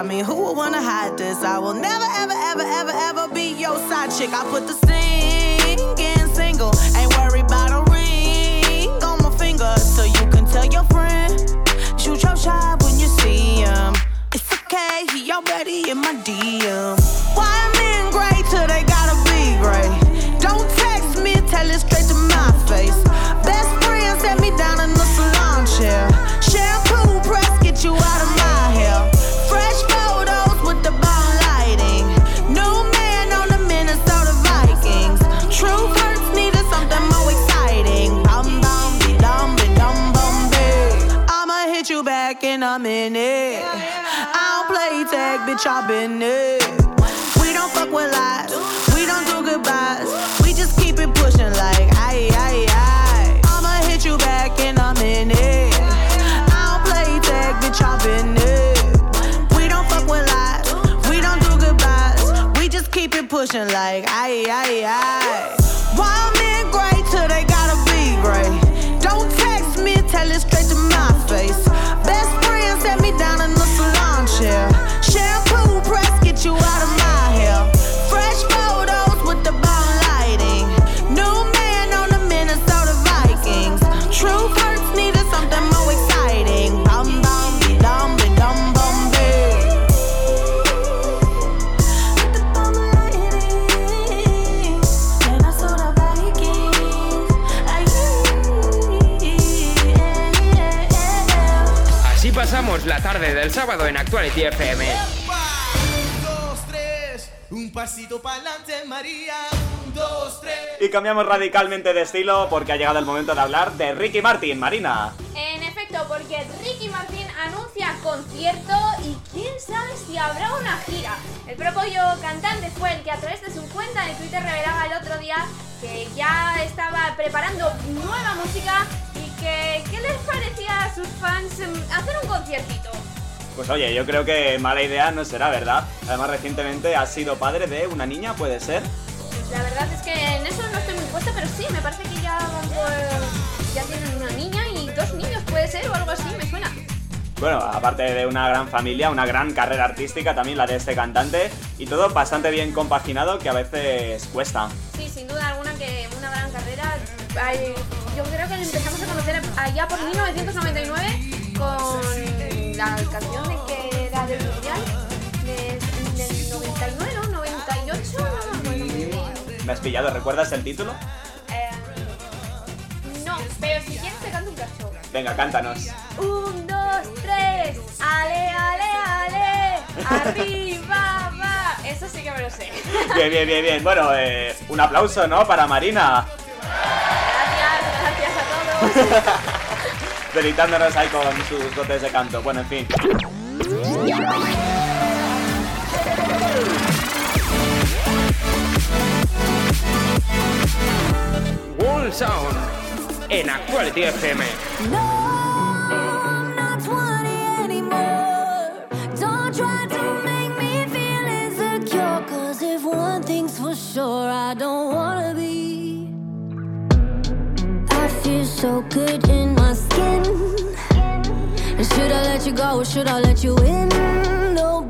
I 0.00 0.02
mean, 0.02 0.24
who 0.24 0.34
would 0.46 0.56
wanna 0.56 0.80
hide 0.80 1.18
this? 1.18 1.44
I 1.44 1.58
will 1.58 1.74
never, 1.74 2.06
ever, 2.16 2.32
ever, 2.32 2.62
ever, 2.62 2.90
ever 2.90 3.34
be 3.34 3.52
your 3.52 3.76
side 3.90 4.10
chick. 4.10 4.30
I 4.32 4.44
put 4.50 4.66
the 4.66 4.72
singing 4.72 6.34
single. 6.34 6.72
Ain't 6.96 7.14
worried 7.18 7.44
about 7.44 7.70
a 7.70 7.92
ring 7.92 8.88
on 9.02 9.22
my 9.22 9.30
finger. 9.36 9.76
So 9.76 10.04
you 10.04 10.24
can 10.32 10.46
tell 10.46 10.64
your 10.64 10.84
friend, 10.84 11.38
shoot 12.00 12.22
your 12.22 12.34
shot 12.34 12.82
when 12.82 12.98
you 12.98 13.08
see 13.20 13.60
him. 13.60 13.94
It's 14.32 14.50
okay, 14.50 15.04
he 15.12 15.30
already 15.30 15.90
in 15.90 15.98
my 15.98 16.14
DM. 16.24 16.99
Back 42.70 42.86
in 42.86 43.12
minute. 43.12 43.62
I 43.64 44.44
don't 44.54 44.68
play 44.70 45.04
tag, 45.10 45.40
bitch, 45.40 45.66
I 45.66 45.86
been 45.88 46.22
it. 46.22 46.62
We 47.40 47.52
don't 47.52 47.72
fuck 47.72 47.90
with 47.90 48.12
lies. 48.12 48.50
We 48.94 49.06
don't 49.06 49.26
do 49.26 49.42
goodbyes. 49.50 50.06
We 50.44 50.52
just 50.54 50.78
keep 50.78 50.98
it 50.98 51.12
pushing 51.14 51.52
like 51.54 51.88
aye 51.98 52.30
aye 52.32 52.66
aye. 52.68 53.40
I'ma 53.44 53.88
hit 53.88 54.04
you 54.04 54.18
back 54.18 54.58
and 54.60 54.78
I'm 54.78 54.96
in 54.98 55.28
minute. 55.28 55.74
I 56.52 56.62
don't 56.70 56.84
play 56.86 57.18
tag, 57.28 57.54
bitch, 57.62 57.82
I 57.82 57.98
been 58.04 58.36
it. 58.38 59.56
We 59.56 59.68
don't 59.68 59.88
fuck 59.88 60.06
with 60.06 60.26
lies. 60.28 61.08
We 61.08 61.20
don't 61.20 61.40
do 61.42 61.58
goodbyes. 61.66 62.58
We 62.58 62.68
just 62.68 62.92
keep 62.92 63.14
it 63.14 63.28
pushing 63.28 63.68
like 63.68 64.04
aye 64.08 64.44
aye 64.48 64.84
aye. 64.86 65.59
Sábado 103.70 103.86
en 103.86 103.96
Actuality 103.96 104.42
FM. 104.42 104.84
Un, 104.84 106.22
dos, 106.24 106.58
tres, 106.68 107.30
un 107.50 107.72
pasito 107.72 108.20
para 108.20 108.36
adelante, 108.36 108.84
María. 108.86 109.36
Un, 109.86 109.94
dos, 109.94 110.40
tres. 110.40 110.56
Y 110.80 110.90
cambiamos 110.90 111.24
radicalmente 111.24 111.92
de 111.92 112.02
estilo 112.02 112.48
porque 112.50 112.72
ha 112.72 112.76
llegado 112.76 112.98
el 112.98 113.04
momento 113.04 113.32
de 113.32 113.40
hablar 113.40 113.74
de 113.74 113.94
Ricky 113.94 114.22
Martin, 114.22 114.58
Marina. 114.58 115.12
En 115.36 115.62
efecto, 115.62 116.04
porque 116.08 116.44
Ricky 116.64 116.88
Martin 116.88 117.24
anuncia 117.38 117.94
concierto 118.02 118.74
y 119.04 119.16
quién 119.30 119.54
sabe 119.60 119.92
si 120.04 120.18
habrá 120.18 120.52
una 120.56 120.76
gira. 120.78 121.16
El 121.46 121.54
propio 121.54 122.02
cantante 122.20 122.72
fue 122.76 122.92
el 122.92 123.02
que 123.04 123.12
a 123.12 123.18
través 123.18 123.40
de 123.40 123.52
su 123.52 123.62
cuenta 123.68 124.04
de 124.04 124.14
Twitter 124.14 124.42
revelaba 124.42 124.86
el 124.86 125.00
otro 125.00 125.16
día 125.18 125.46
que 125.80 126.08
ya 126.16 126.56
estaba 126.64 127.14
preparando 127.16 127.72
nueva 127.90 128.34
música 128.34 128.84
y 129.14 129.30
que 129.40 129.84
qué 129.92 130.00
les 130.00 130.18
parecía 130.26 130.86
a 130.86 130.92
sus 130.92 131.06
fans 131.20 131.60
em, 131.60 131.72
hacer 131.92 132.16
un 132.20 132.28
conciertito. 132.28 132.90
Pues 133.60 133.68
oye, 133.68 133.92
yo 133.92 134.06
creo 134.06 134.24
que 134.24 134.58
mala 134.58 134.82
idea 134.82 135.10
no 135.10 135.22
será, 135.22 135.50
¿verdad? 135.50 135.84
Además, 136.08 136.30
recientemente 136.30 136.96
has 136.96 137.12
sido 137.12 137.36
padre 137.36 137.66
de 137.66 137.86
una 137.88 138.06
niña, 138.06 138.32
¿puede 138.32 138.58
ser? 138.58 138.82
La 139.52 139.62
verdad 139.62 139.86
es 139.92 140.00
que 140.00 140.14
en 140.14 140.46
eso 140.46 140.62
no 140.72 140.78
estoy 140.78 140.94
muy 140.94 141.04
puesta, 141.04 141.30
pero 141.34 141.46
sí, 141.58 141.66
me 141.70 141.78
parece 141.82 142.04
que 142.04 142.22
ya 142.22 142.38
van 142.38 142.68
por- 142.70 143.74
ya 143.74 143.82
tienen 143.82 144.16
una 144.16 144.30
niña 144.30 144.66
y 144.66 144.88
dos 144.88 145.12
niños, 145.12 145.42
puede 145.50 145.68
ser, 145.68 145.86
o 145.90 145.94
algo 145.94 146.10
así, 146.10 146.22
me 146.38 146.48
suena. 146.48 146.72
Bueno, 147.38 147.58
aparte 147.58 148.02
de 148.02 148.24
una 148.24 148.48
gran 148.48 148.66
familia, 148.66 149.10
una 149.10 149.26
gran 149.26 149.52
carrera 149.52 149.84
artística 149.84 150.34
también 150.34 150.56
la 150.56 150.66
de 150.66 150.76
este 150.76 150.94
cantante 150.94 151.50
y 151.78 151.84
todo 151.84 152.08
bastante 152.08 152.50
bien 152.50 152.72
compaginado 152.72 153.38
que 153.38 153.50
a 153.50 153.52
veces 153.52 154.26
cuesta. 154.32 154.70
Sí, 154.96 155.06
sin 155.14 155.28
duda 155.28 155.48
alguna 155.48 155.74
que 155.74 156.08
una 156.16 156.30
gran 156.30 156.50
carrera. 156.50 156.96
Yo 158.16 158.24
creo 158.24 158.48
que 158.48 158.54
empezamos 158.54 159.02
a 159.02 159.04
conocer 159.06 159.42
allá 159.58 159.86
por 159.86 160.02
1999 160.02 161.52
con 161.58 162.29
la 162.86 163.10
canción 163.10 163.48
de 163.48 163.56
que 163.66 164.06
era 164.06 164.26
del 164.26 164.42
Mundial, 164.42 164.80
de- 165.44 165.78
del 166.16 166.50
99, 166.50 167.12
¿no? 167.14 167.26
98, 167.28 168.18
no 168.18 168.22
me 168.24 168.28
acuerdo 168.28 168.54
muy 168.64 168.88
bien. 168.90 169.10
¿Me 169.66 169.72
has 169.72 169.80
pillado? 169.80 170.10
¿Recuerdas 170.10 170.50
el 170.52 170.64
título? 170.64 170.92
Eh, 171.50 171.70
no, 173.26 173.36
pero 173.60 173.80
si 173.84 173.98
quieres 173.98 174.18
te 174.20 174.30
canto 174.30 174.50
un 174.50 174.56
cacho. 174.56 174.90
Venga, 175.12 175.36
cántanos. 175.36 175.78
Un, 176.18 176.66
dos, 176.66 177.14
tres, 177.22 177.78
ale, 178.00 178.48
ale, 178.48 178.84
ale, 179.04 179.78
arriba, 180.08 181.32
va. 181.40 181.76
Eso 181.86 182.06
sí 182.08 182.22
que 182.22 182.30
me 182.30 182.42
lo 182.42 182.50
sé. 182.50 182.70
Bien, 183.14 183.30
bien, 183.30 183.46
bien, 183.46 183.62
bien. 183.62 183.84
Bueno, 183.84 184.10
eh, 184.14 184.56
un 184.68 184.80
aplauso, 184.80 185.26
¿no? 185.26 185.46
Para 185.46 185.66
Marina. 185.66 186.26
Gracias, 186.62 187.82
gracias 188.00 188.32
a 188.36 188.42
todos. 189.20 189.34
Deleitándonos 190.34 190.96
ahí 190.96 191.08
con 191.08 191.22
sus 191.48 191.74
dotes 191.74 192.02
de 192.02 192.08
canto. 192.08 192.40
Bueno, 192.40 192.60
en 192.60 192.66
fin. 192.66 192.86
World 201.78 202.12
Sound 202.12 202.56
en 203.28 203.50
Actuality 203.50 204.02
FM. 204.04 204.44
not 206.54 206.80
20 206.80 207.28
anymore. 207.64 208.86
Don't 209.16 209.52
try 209.54 209.86
to 209.88 210.22
make 210.24 210.56
me 210.58 210.86
feel 210.86 211.26
insecure. 211.26 212.24
Cause 212.28 212.62
if 212.62 212.84
one 212.84 213.22
thing's 213.24 213.58
for 213.58 213.74
sure, 213.74 214.28
I 214.28 214.54
don't 214.54 214.94
wanna 214.94 215.34
be. 215.34 215.49
Feel 218.30 218.44
so 218.44 218.82
good 218.82 219.28
in 219.28 219.56
my 219.56 219.72
skin. 219.72 220.22
And 221.76 221.86
should 221.92 222.12
I 222.12 222.22
let 222.30 222.46
you 222.46 222.52
go 222.52 222.78
or 222.78 222.84
should 222.84 223.08
I 223.08 223.18
let 223.18 223.42
you 223.42 223.56
in? 223.58 223.88
No, 224.54 224.82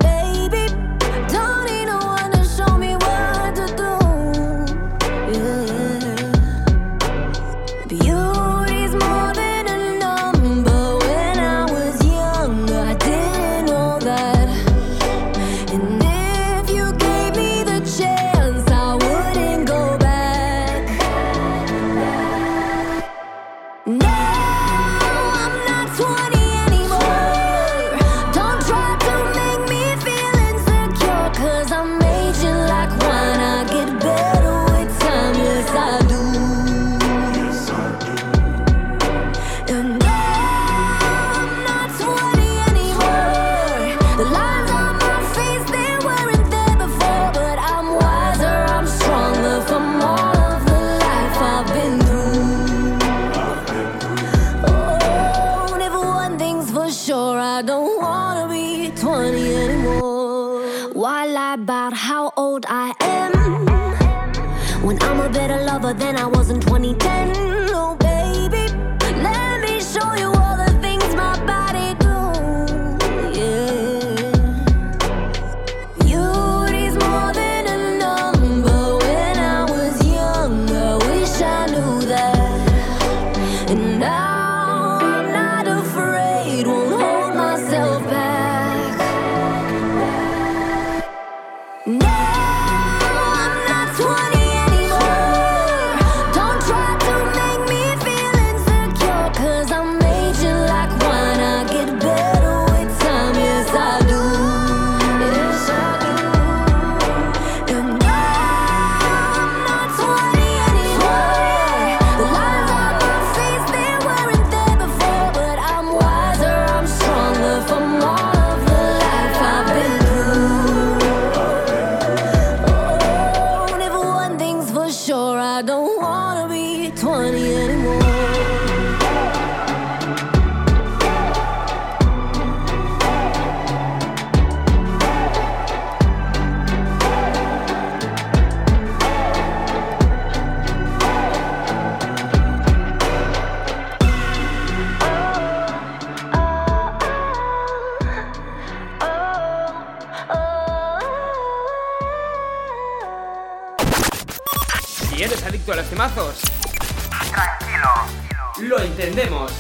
Aprendemos. 159.10 159.50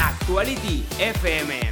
Actuality 0.00 0.84
FM. 0.98 1.65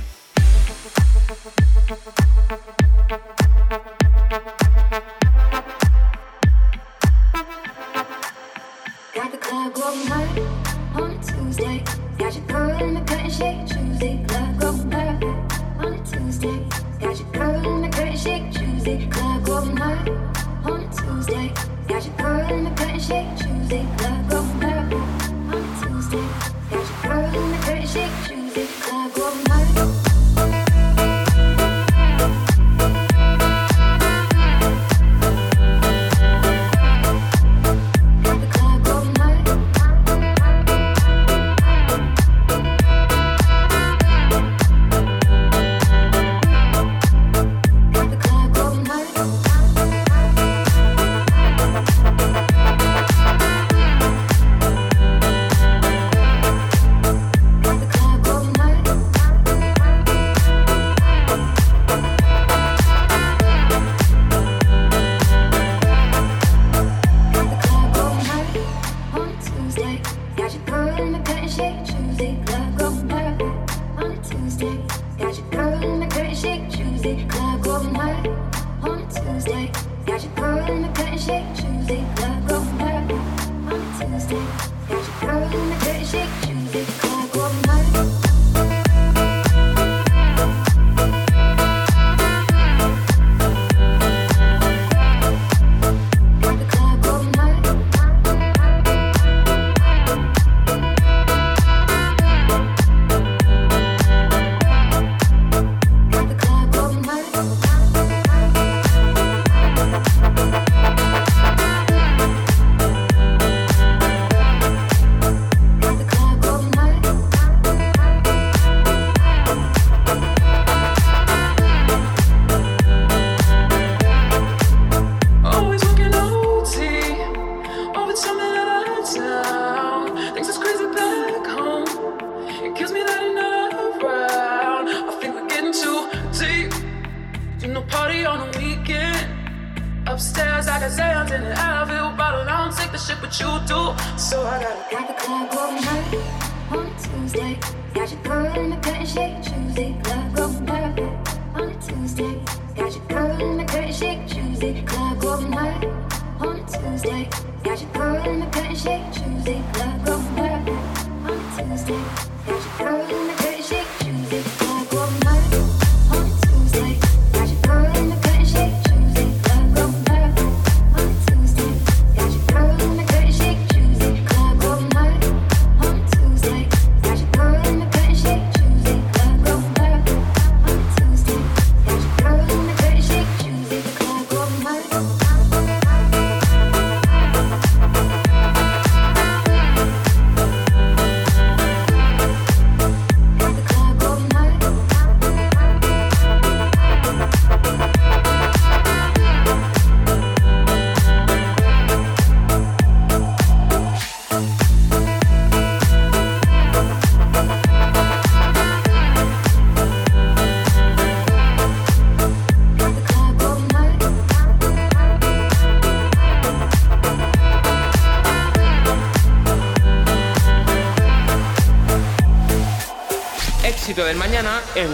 8 224.04 224.06
del 224.06 224.16
mañana 224.18 224.60
en 224.74 224.90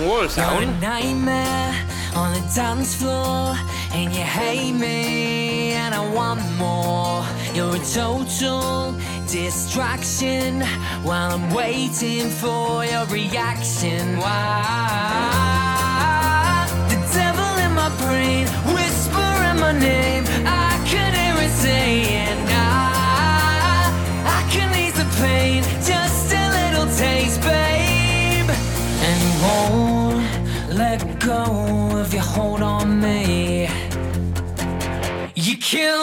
on 2.14 2.32
the 2.32 2.40
dance 2.54 2.94
floor 2.94 3.56
and 3.92 4.14
you 4.14 4.22
hate 4.22 4.72
me 4.72 5.72
and 5.72 5.94
I 5.94 6.00
want 6.14 6.40
more. 6.56 7.24
You're 7.52 7.74
a 7.74 7.78
total 7.80 8.94
distraction 9.26 10.62
while 11.02 11.32
I'm 11.32 11.52
waiting 11.52 12.30
for 12.30 12.84
your 12.84 13.06
reaction. 13.06 14.18
Why? 14.18 14.62
The 16.88 16.96
devil 17.12 17.58
in 17.64 17.72
my 17.74 17.90
brain 18.02 18.46
whispering 18.74 19.58
my 19.60 19.72
name. 19.72 20.09
kill 35.70 35.99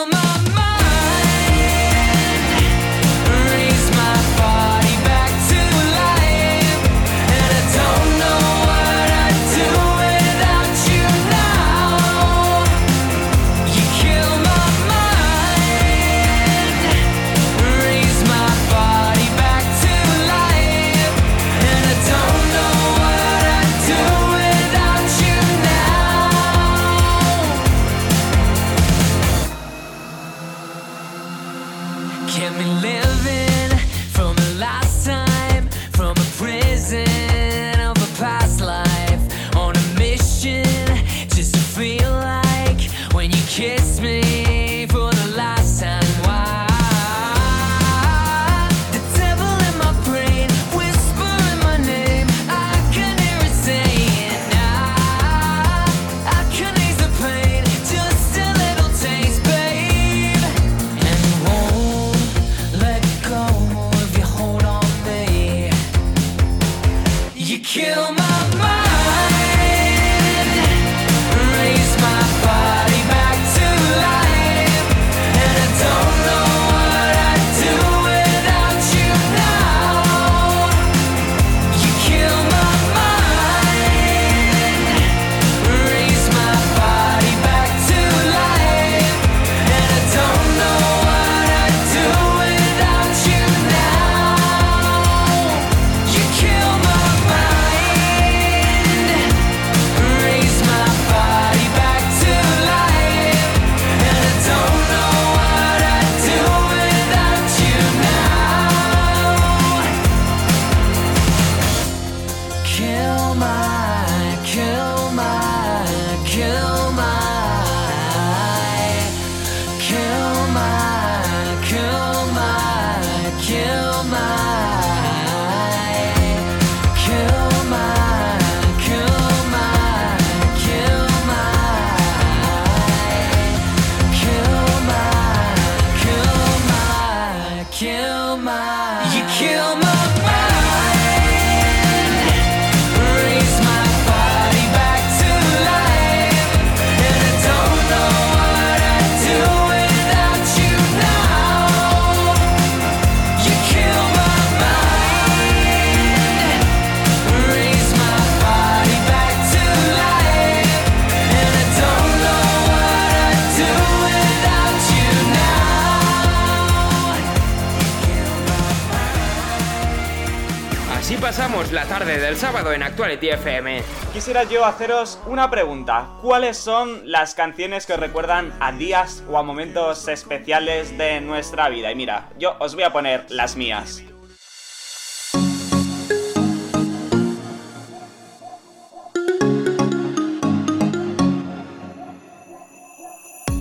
la 171.72 171.86
tarde 171.86 172.20
del 172.20 172.38
sábado 172.38 172.72
en 172.72 172.84
Actuality 172.84 173.30
FM. 173.30 173.82
Quisiera 174.14 174.44
yo 174.44 174.64
haceros 174.64 175.20
una 175.26 175.50
pregunta. 175.50 176.08
¿Cuáles 176.22 176.58
son 176.58 177.10
las 177.12 177.36
canciones 177.36 177.86
que 177.86 177.94
os 177.94 178.00
recuerdan 178.00 178.54
a 178.60 178.72
días 178.72 179.24
o 179.30 179.38
a 179.38 179.44
momentos 179.44 180.08
especiales 180.08 180.98
de 180.98 181.20
nuestra 181.20 181.68
vida? 181.70 181.92
Y 181.92 181.96
mira, 181.96 182.30
yo 182.38 182.56
os 182.60 182.76
voy 182.76 182.84
a 182.84 182.92
poner 182.92 183.26
las 183.30 183.56
mías. 183.58 184.04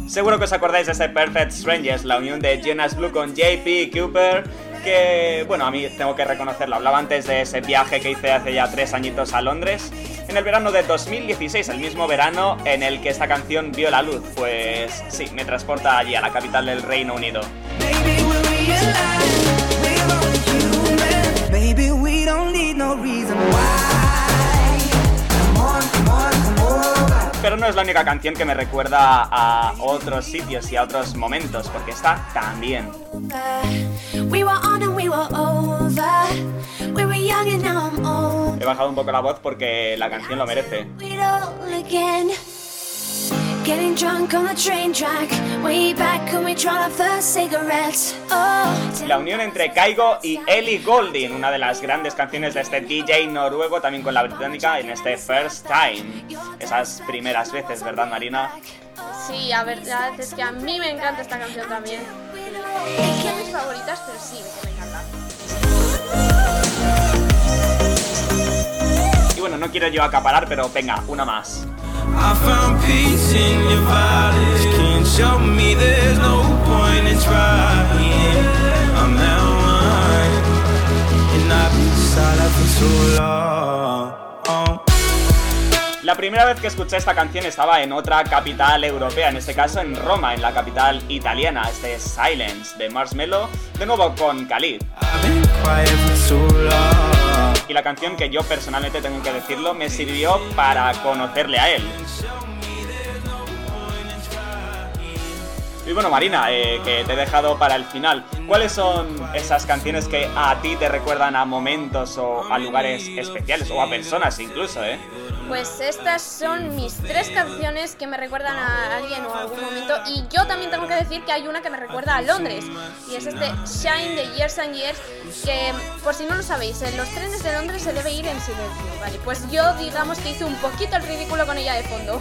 Seguro 0.06 0.38
que 0.38 0.44
os 0.44 0.52
acordáis 0.52 0.86
de 0.86 0.92
ese 0.92 1.08
Perfect 1.08 1.50
Strangers, 1.50 2.04
la 2.04 2.16
unión 2.16 2.40
de 2.40 2.62
Jonas 2.62 2.96
Blue 2.96 3.12
con 3.12 3.34
JP 3.34 3.92
Cooper, 3.92 4.44
que, 4.86 5.44
bueno, 5.48 5.66
a 5.66 5.72
mí 5.72 5.84
tengo 5.98 6.14
que 6.14 6.24
reconocerlo, 6.24 6.76
hablaba 6.76 6.98
antes 6.98 7.26
de 7.26 7.40
ese 7.40 7.60
viaje 7.60 8.00
que 8.00 8.12
hice 8.12 8.30
hace 8.30 8.54
ya 8.54 8.70
tres 8.70 8.94
añitos 8.94 9.32
a 9.32 9.42
Londres, 9.42 9.90
en 10.28 10.36
el 10.36 10.44
verano 10.44 10.70
de 10.70 10.84
2016, 10.84 11.68
el 11.70 11.78
mismo 11.78 12.06
verano 12.06 12.56
en 12.64 12.84
el 12.84 13.00
que 13.00 13.08
esta 13.08 13.26
canción 13.26 13.72
vio 13.72 13.90
la 13.90 14.02
luz, 14.02 14.22
pues 14.36 15.02
sí, 15.08 15.26
me 15.34 15.44
transporta 15.44 15.98
allí, 15.98 16.14
a 16.14 16.20
la 16.20 16.30
capital 16.30 16.66
del 16.66 16.82
Reino 16.82 17.14
Unido. 17.14 17.40
Baby, 17.80 18.16
Pero 27.42 27.56
no 27.56 27.66
es 27.66 27.74
la 27.74 27.82
única 27.82 28.04
canción 28.04 28.34
que 28.34 28.44
me 28.44 28.54
recuerda 28.54 29.28
a 29.30 29.74
otros 29.78 30.24
sitios 30.24 30.70
y 30.72 30.76
a 30.76 30.82
otros 30.82 31.14
momentos, 31.14 31.68
porque 31.68 31.92
está 31.92 32.26
también. 32.34 32.90
He 38.60 38.64
bajado 38.64 38.88
un 38.88 38.94
poco 38.94 39.12
la 39.12 39.20
voz 39.20 39.38
porque 39.40 39.96
la 39.98 40.10
canción 40.10 40.38
lo 40.38 40.46
merece. 40.46 40.86
Getting 43.66 43.96
drunk 43.96 44.32
on 44.32 44.44
the 44.46 44.54
train 44.54 44.92
track. 44.92 45.28
Way 45.64 45.92
back 45.94 46.32
when 46.32 46.44
we 46.44 46.54
tried 46.54 46.84
our 46.84 46.90
first 46.90 47.34
cigarettes. 47.34 48.14
Oh, 48.30 48.72
La 49.08 49.18
unión 49.18 49.40
entre 49.40 49.72
Kaigo 49.72 50.18
y 50.22 50.38
Ellie 50.46 50.78
Goulding, 50.78 51.32
una 51.32 51.50
de 51.50 51.58
las 51.58 51.80
grandes 51.80 52.14
canciones 52.14 52.54
de 52.54 52.60
este 52.60 52.80
DJ 52.80 53.26
noruego, 53.26 53.80
también 53.80 54.04
con 54.04 54.14
la 54.14 54.22
británica, 54.22 54.78
en 54.78 54.90
este 54.90 55.16
First 55.16 55.66
Time. 55.66 56.04
Esas 56.60 57.02
primeras 57.08 57.50
veces, 57.50 57.82
¿verdad, 57.82 58.08
Marina? 58.08 58.52
Sí, 59.26 59.48
la 59.48 59.64
verdad 59.64 60.12
es 60.16 60.32
que 60.32 60.42
a 60.42 60.52
mí 60.52 60.78
me 60.78 60.90
encanta 60.90 61.22
esta 61.22 61.36
canción 61.36 61.68
también. 61.68 62.02
No 62.04 63.22
son 63.22 63.36
mis 63.36 63.50
favoritas, 63.50 64.00
pero 64.06 64.18
sí, 64.20 64.44
me 64.62 64.70
encanta. 64.70 65.02
Y 69.36 69.40
bueno, 69.40 69.56
no 69.56 69.68
quiero 69.72 69.88
yo 69.88 70.04
acaparar, 70.04 70.46
pero 70.48 70.70
venga, 70.72 71.02
una 71.08 71.24
más. 71.24 71.66
I 72.28 72.34
found 72.46 72.82
peace 72.84 73.32
in 73.32 73.70
your 73.70 73.82
violence. 73.82 74.64
Can't 74.76 75.06
show 75.06 75.38
me 75.38 75.74
there's 75.74 76.18
no 76.18 76.42
point 76.68 77.06
in 77.06 77.18
trying. 77.20 78.44
I'm 79.00 79.14
mine, 79.14 80.34
and 81.34 81.52
I've 81.52 81.72
been 81.72 81.96
silent 82.12 82.52
for 82.56 82.68
too 82.78 83.18
long. 83.18 84.25
La 86.06 86.14
primera 86.14 86.44
vez 86.44 86.60
que 86.60 86.68
escuché 86.68 86.98
esta 86.98 87.16
canción 87.16 87.44
estaba 87.46 87.82
en 87.82 87.90
otra 87.90 88.22
capital 88.22 88.84
europea, 88.84 89.28
en 89.28 89.38
este 89.38 89.54
caso 89.54 89.80
en 89.80 89.96
Roma, 89.96 90.34
en 90.34 90.40
la 90.40 90.54
capital 90.54 91.02
italiana. 91.08 91.68
Este 91.68 91.96
es 91.96 92.04
Silence 92.04 92.78
de 92.78 92.88
Marshmello, 92.88 93.48
de 93.76 93.86
nuevo 93.86 94.14
con 94.14 94.46
Khalid. 94.46 94.82
Y 97.66 97.72
la 97.72 97.82
canción 97.82 98.14
que 98.14 98.30
yo 98.30 98.44
personalmente 98.44 99.02
tengo 99.02 99.20
que 99.20 99.32
decirlo 99.32 99.74
me 99.74 99.90
sirvió 99.90 100.40
para 100.54 100.92
conocerle 101.02 101.58
a 101.58 101.74
él. 101.74 101.82
Y 105.86 105.92
bueno, 105.92 106.10
Marina, 106.10 106.50
eh, 106.50 106.80
que 106.84 107.04
te 107.04 107.12
he 107.12 107.16
dejado 107.16 107.56
para 107.58 107.76
el 107.76 107.84
final. 107.84 108.24
¿Cuáles 108.48 108.72
son 108.72 109.06
esas 109.34 109.66
canciones 109.66 110.08
que 110.08 110.28
a 110.34 110.60
ti 110.60 110.74
te 110.74 110.88
recuerdan 110.88 111.36
a 111.36 111.44
momentos 111.44 112.18
o 112.18 112.42
a 112.52 112.58
lugares 112.58 113.06
especiales 113.06 113.70
o 113.70 113.80
a 113.80 113.88
personas 113.88 114.36
incluso, 114.40 114.84
eh? 114.84 114.98
Pues 115.46 115.80
estas 115.80 116.22
son 116.22 116.74
mis 116.74 116.94
tres 116.96 117.30
canciones 117.30 117.94
que 117.94 118.08
me 118.08 118.16
recuerdan 118.16 118.56
a 118.56 118.96
alguien 118.96 119.24
o 119.26 119.32
a 119.32 119.42
algún 119.42 119.60
momento. 119.60 119.94
Y 120.06 120.24
yo 120.28 120.44
también 120.48 120.72
tengo 120.72 120.88
que 120.88 120.94
decir 120.94 121.24
que 121.24 121.30
hay 121.30 121.46
una 121.46 121.62
que 121.62 121.70
me 121.70 121.76
recuerda 121.76 122.16
a 122.16 122.22
Londres. 122.22 122.64
Y 123.08 123.14
es 123.14 123.26
este 123.26 123.52
Shine 123.64 124.16
de 124.16 124.36
Years 124.36 124.58
and 124.58 124.74
Years. 124.74 124.98
Que, 125.44 125.72
por 126.02 126.14
si 126.14 126.24
no 126.24 126.34
lo 126.34 126.42
sabéis, 126.42 126.82
en 126.82 126.96
los 126.96 127.08
trenes 127.10 127.44
de 127.44 127.52
Londres 127.52 127.82
se 127.82 127.92
debe 127.92 128.10
ir 128.10 128.26
en 128.26 128.40
silencio. 128.40 129.00
Vale, 129.00 129.20
pues 129.24 129.48
yo 129.52 129.72
digamos 129.74 130.18
que 130.18 130.30
hice 130.30 130.44
un 130.44 130.56
poquito 130.56 130.96
el 130.96 131.04
ridículo 131.04 131.46
con 131.46 131.56
ella 131.56 131.74
de 131.74 131.84
fondo. 131.84 132.20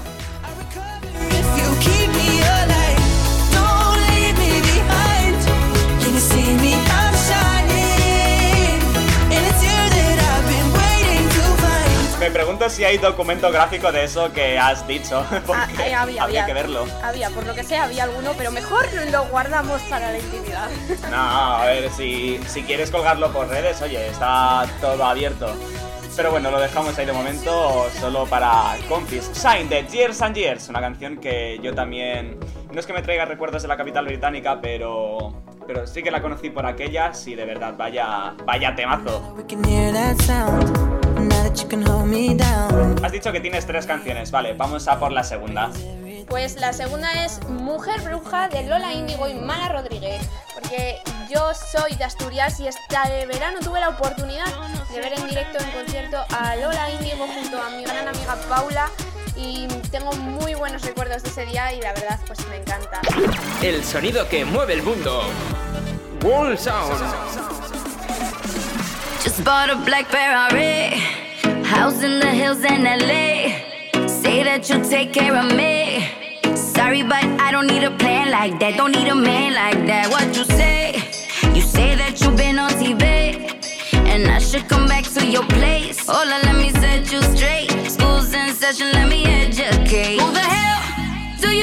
Me 12.26 12.32
pregunto 12.32 12.68
si 12.72 12.84
hay 12.84 12.98
documento 12.98 13.52
gráfico 13.52 13.92
de 13.92 14.06
eso 14.06 14.34
que 14.34 14.58
has 14.58 14.88
dicho. 14.88 15.24
Porque 15.46 15.94
ah, 15.94 16.08
eh, 16.10 16.20
había, 16.20 16.46
que 16.46 16.54
verlo. 16.54 16.88
Había, 17.04 17.30
por 17.30 17.46
lo 17.46 17.54
que 17.54 17.64
sea, 17.64 17.84
había 17.84 18.06
alguno, 18.06 18.32
pero 18.36 18.52
mejor 18.52 18.88
lo 19.12 19.26
guardamos 19.26 19.80
para 19.84 20.12
la 20.12 20.18
intimidad. 20.18 20.70
No, 21.12 21.18
a 21.18 21.66
ver, 21.66 21.92
si, 21.92 22.40
si 22.48 22.64
quieres 22.64 22.90
colgarlo 22.90 23.32
por 23.32 23.48
redes, 23.48 23.80
oye, 23.84 24.08
está 24.08 24.66
todo 24.82 25.06
abierto. 25.06 25.54
Pero 26.16 26.32
bueno, 26.32 26.50
lo 26.50 26.60
dejamos 26.60 26.98
ahí 26.98 27.06
de 27.06 27.14
momento, 27.14 27.88
solo 28.00 28.26
para 28.26 28.76
confis. 28.90 29.30
Sign 29.34 29.70
de 29.70 29.86
Years 29.86 30.22
and 30.24 30.36
Years, 30.36 30.70
una 30.70 30.82
canción 30.82 31.18
que 31.18 31.60
yo 31.62 31.76
también. 31.76 32.40
No 32.72 32.80
es 32.80 32.88
que 32.88 32.94
me 32.94 33.04
traiga 33.04 33.26
recuerdos 33.26 33.62
de 33.62 33.68
la 33.68 33.78
capital 33.78 34.06
británica, 34.06 34.60
pero 34.60 35.44
pero 35.68 35.88
sí 35.88 36.04
que 36.04 36.12
la 36.12 36.22
conocí 36.22 36.50
por 36.50 36.66
aquellas 36.66 37.26
y 37.28 37.36
de 37.36 37.46
verdad, 37.46 37.76
vaya, 37.78 38.34
vaya 38.46 38.76
temazo. 38.76 39.36
Has 43.04 43.12
dicho 43.12 43.32
que 43.32 43.40
tienes 43.40 43.66
tres 43.66 43.86
canciones, 43.86 44.32
vale, 44.32 44.54
vamos 44.54 44.88
a 44.88 45.00
por 45.00 45.12
la 45.12 45.24
segunda. 45.24 45.72
Pues 46.28 46.60
la 46.60 46.74
segunda 46.74 47.26
es 47.26 47.40
Mujer 47.48 48.02
Bruja 48.02 48.48
de 48.50 48.64
Lola 48.64 48.94
Índigo 48.94 49.28
y 49.28 49.36
Mala 49.36 49.70
Rodríguez. 49.70 50.22
Porque 50.54 50.98
yo 51.30 51.54
soy 51.54 51.96
de 51.96 52.04
Asturias 52.04 52.60
y 52.60 52.68
este 52.68 53.26
verano 53.28 53.60
tuve 53.62 53.80
la 53.80 53.90
oportunidad 53.90 54.46
de 54.92 55.00
ver 55.00 55.14
en 55.14 55.28
directo 55.28 55.64
en 55.64 55.72
concierto 55.72 56.18
a 56.36 56.56
Lola 56.56 56.90
Índigo 56.92 57.28
junto 57.28 57.62
a 57.62 57.70
mi 57.70 57.84
gran 57.84 58.08
amiga 58.08 58.36
Paula. 58.50 58.90
Y 59.38 59.68
tengo 59.92 60.12
muy 60.14 60.56
buenos 60.56 60.82
recuerdos 60.84 61.24
de 61.24 61.30
ese 61.30 61.46
día 61.46 61.74
y 61.74 61.82
la 61.82 61.94
verdad 61.94 62.20
pues 62.26 62.40
me 62.48 62.58
encanta. 62.58 63.02
El 63.62 63.84
sonido 63.84 64.28
que 64.30 64.46
mueve 64.46 64.74
el 64.74 64.84
mundo. 64.84 65.24
World 66.24 66.58
Sound. 66.58 67.00
Just 69.24 69.44
bought 69.44 69.70
a 69.70 69.76
black 69.76 70.08
Ferrari, 70.08 71.02
house 71.64 72.04
in 72.04 72.20
the 72.20 72.30
hills 72.30 72.64
in 72.64 72.84
LA. 72.84 74.08
Say 74.08 74.44
that 74.44 74.70
you'll 74.70 74.88
take 74.88 75.12
care 75.14 75.36
of 75.36 75.52
me. 75.56 76.10
Sorry, 76.56 77.04
but 77.04 77.24
I 77.40 77.52
don't 77.52 77.68
need 77.68 77.84
a 77.84 77.92
plan 77.92 78.32
like 78.32 78.60
that. 78.60 78.78
Don't 78.78 78.92
need 78.92 79.08
a 79.08 79.16
man 79.16 79.54
like 79.56 79.86
that. 79.88 80.10
What 80.10 80.36
you 80.38 80.46
say? 80.46 80.96
You 81.54 81.62
say 81.62 81.96
that 81.96 82.22
you've 82.22 82.38
been 82.38 82.60
on 82.60 82.70
TV, 82.72 83.02
and 83.94 84.28
I 84.28 84.40
should 84.40 84.68
come 84.68 84.88
back 84.88 85.06
to 85.14 85.26
your 85.26 85.44
place. 85.44 86.06
Hola, 86.08 86.40
let 86.44 86.56
me 86.56 86.70
set 86.70 87.12
you 87.12 87.22
straight. 87.36 87.72
School's 87.90 88.34
in 88.34 88.54
session, 88.54 88.92
let 88.94 89.10
me 89.10 89.25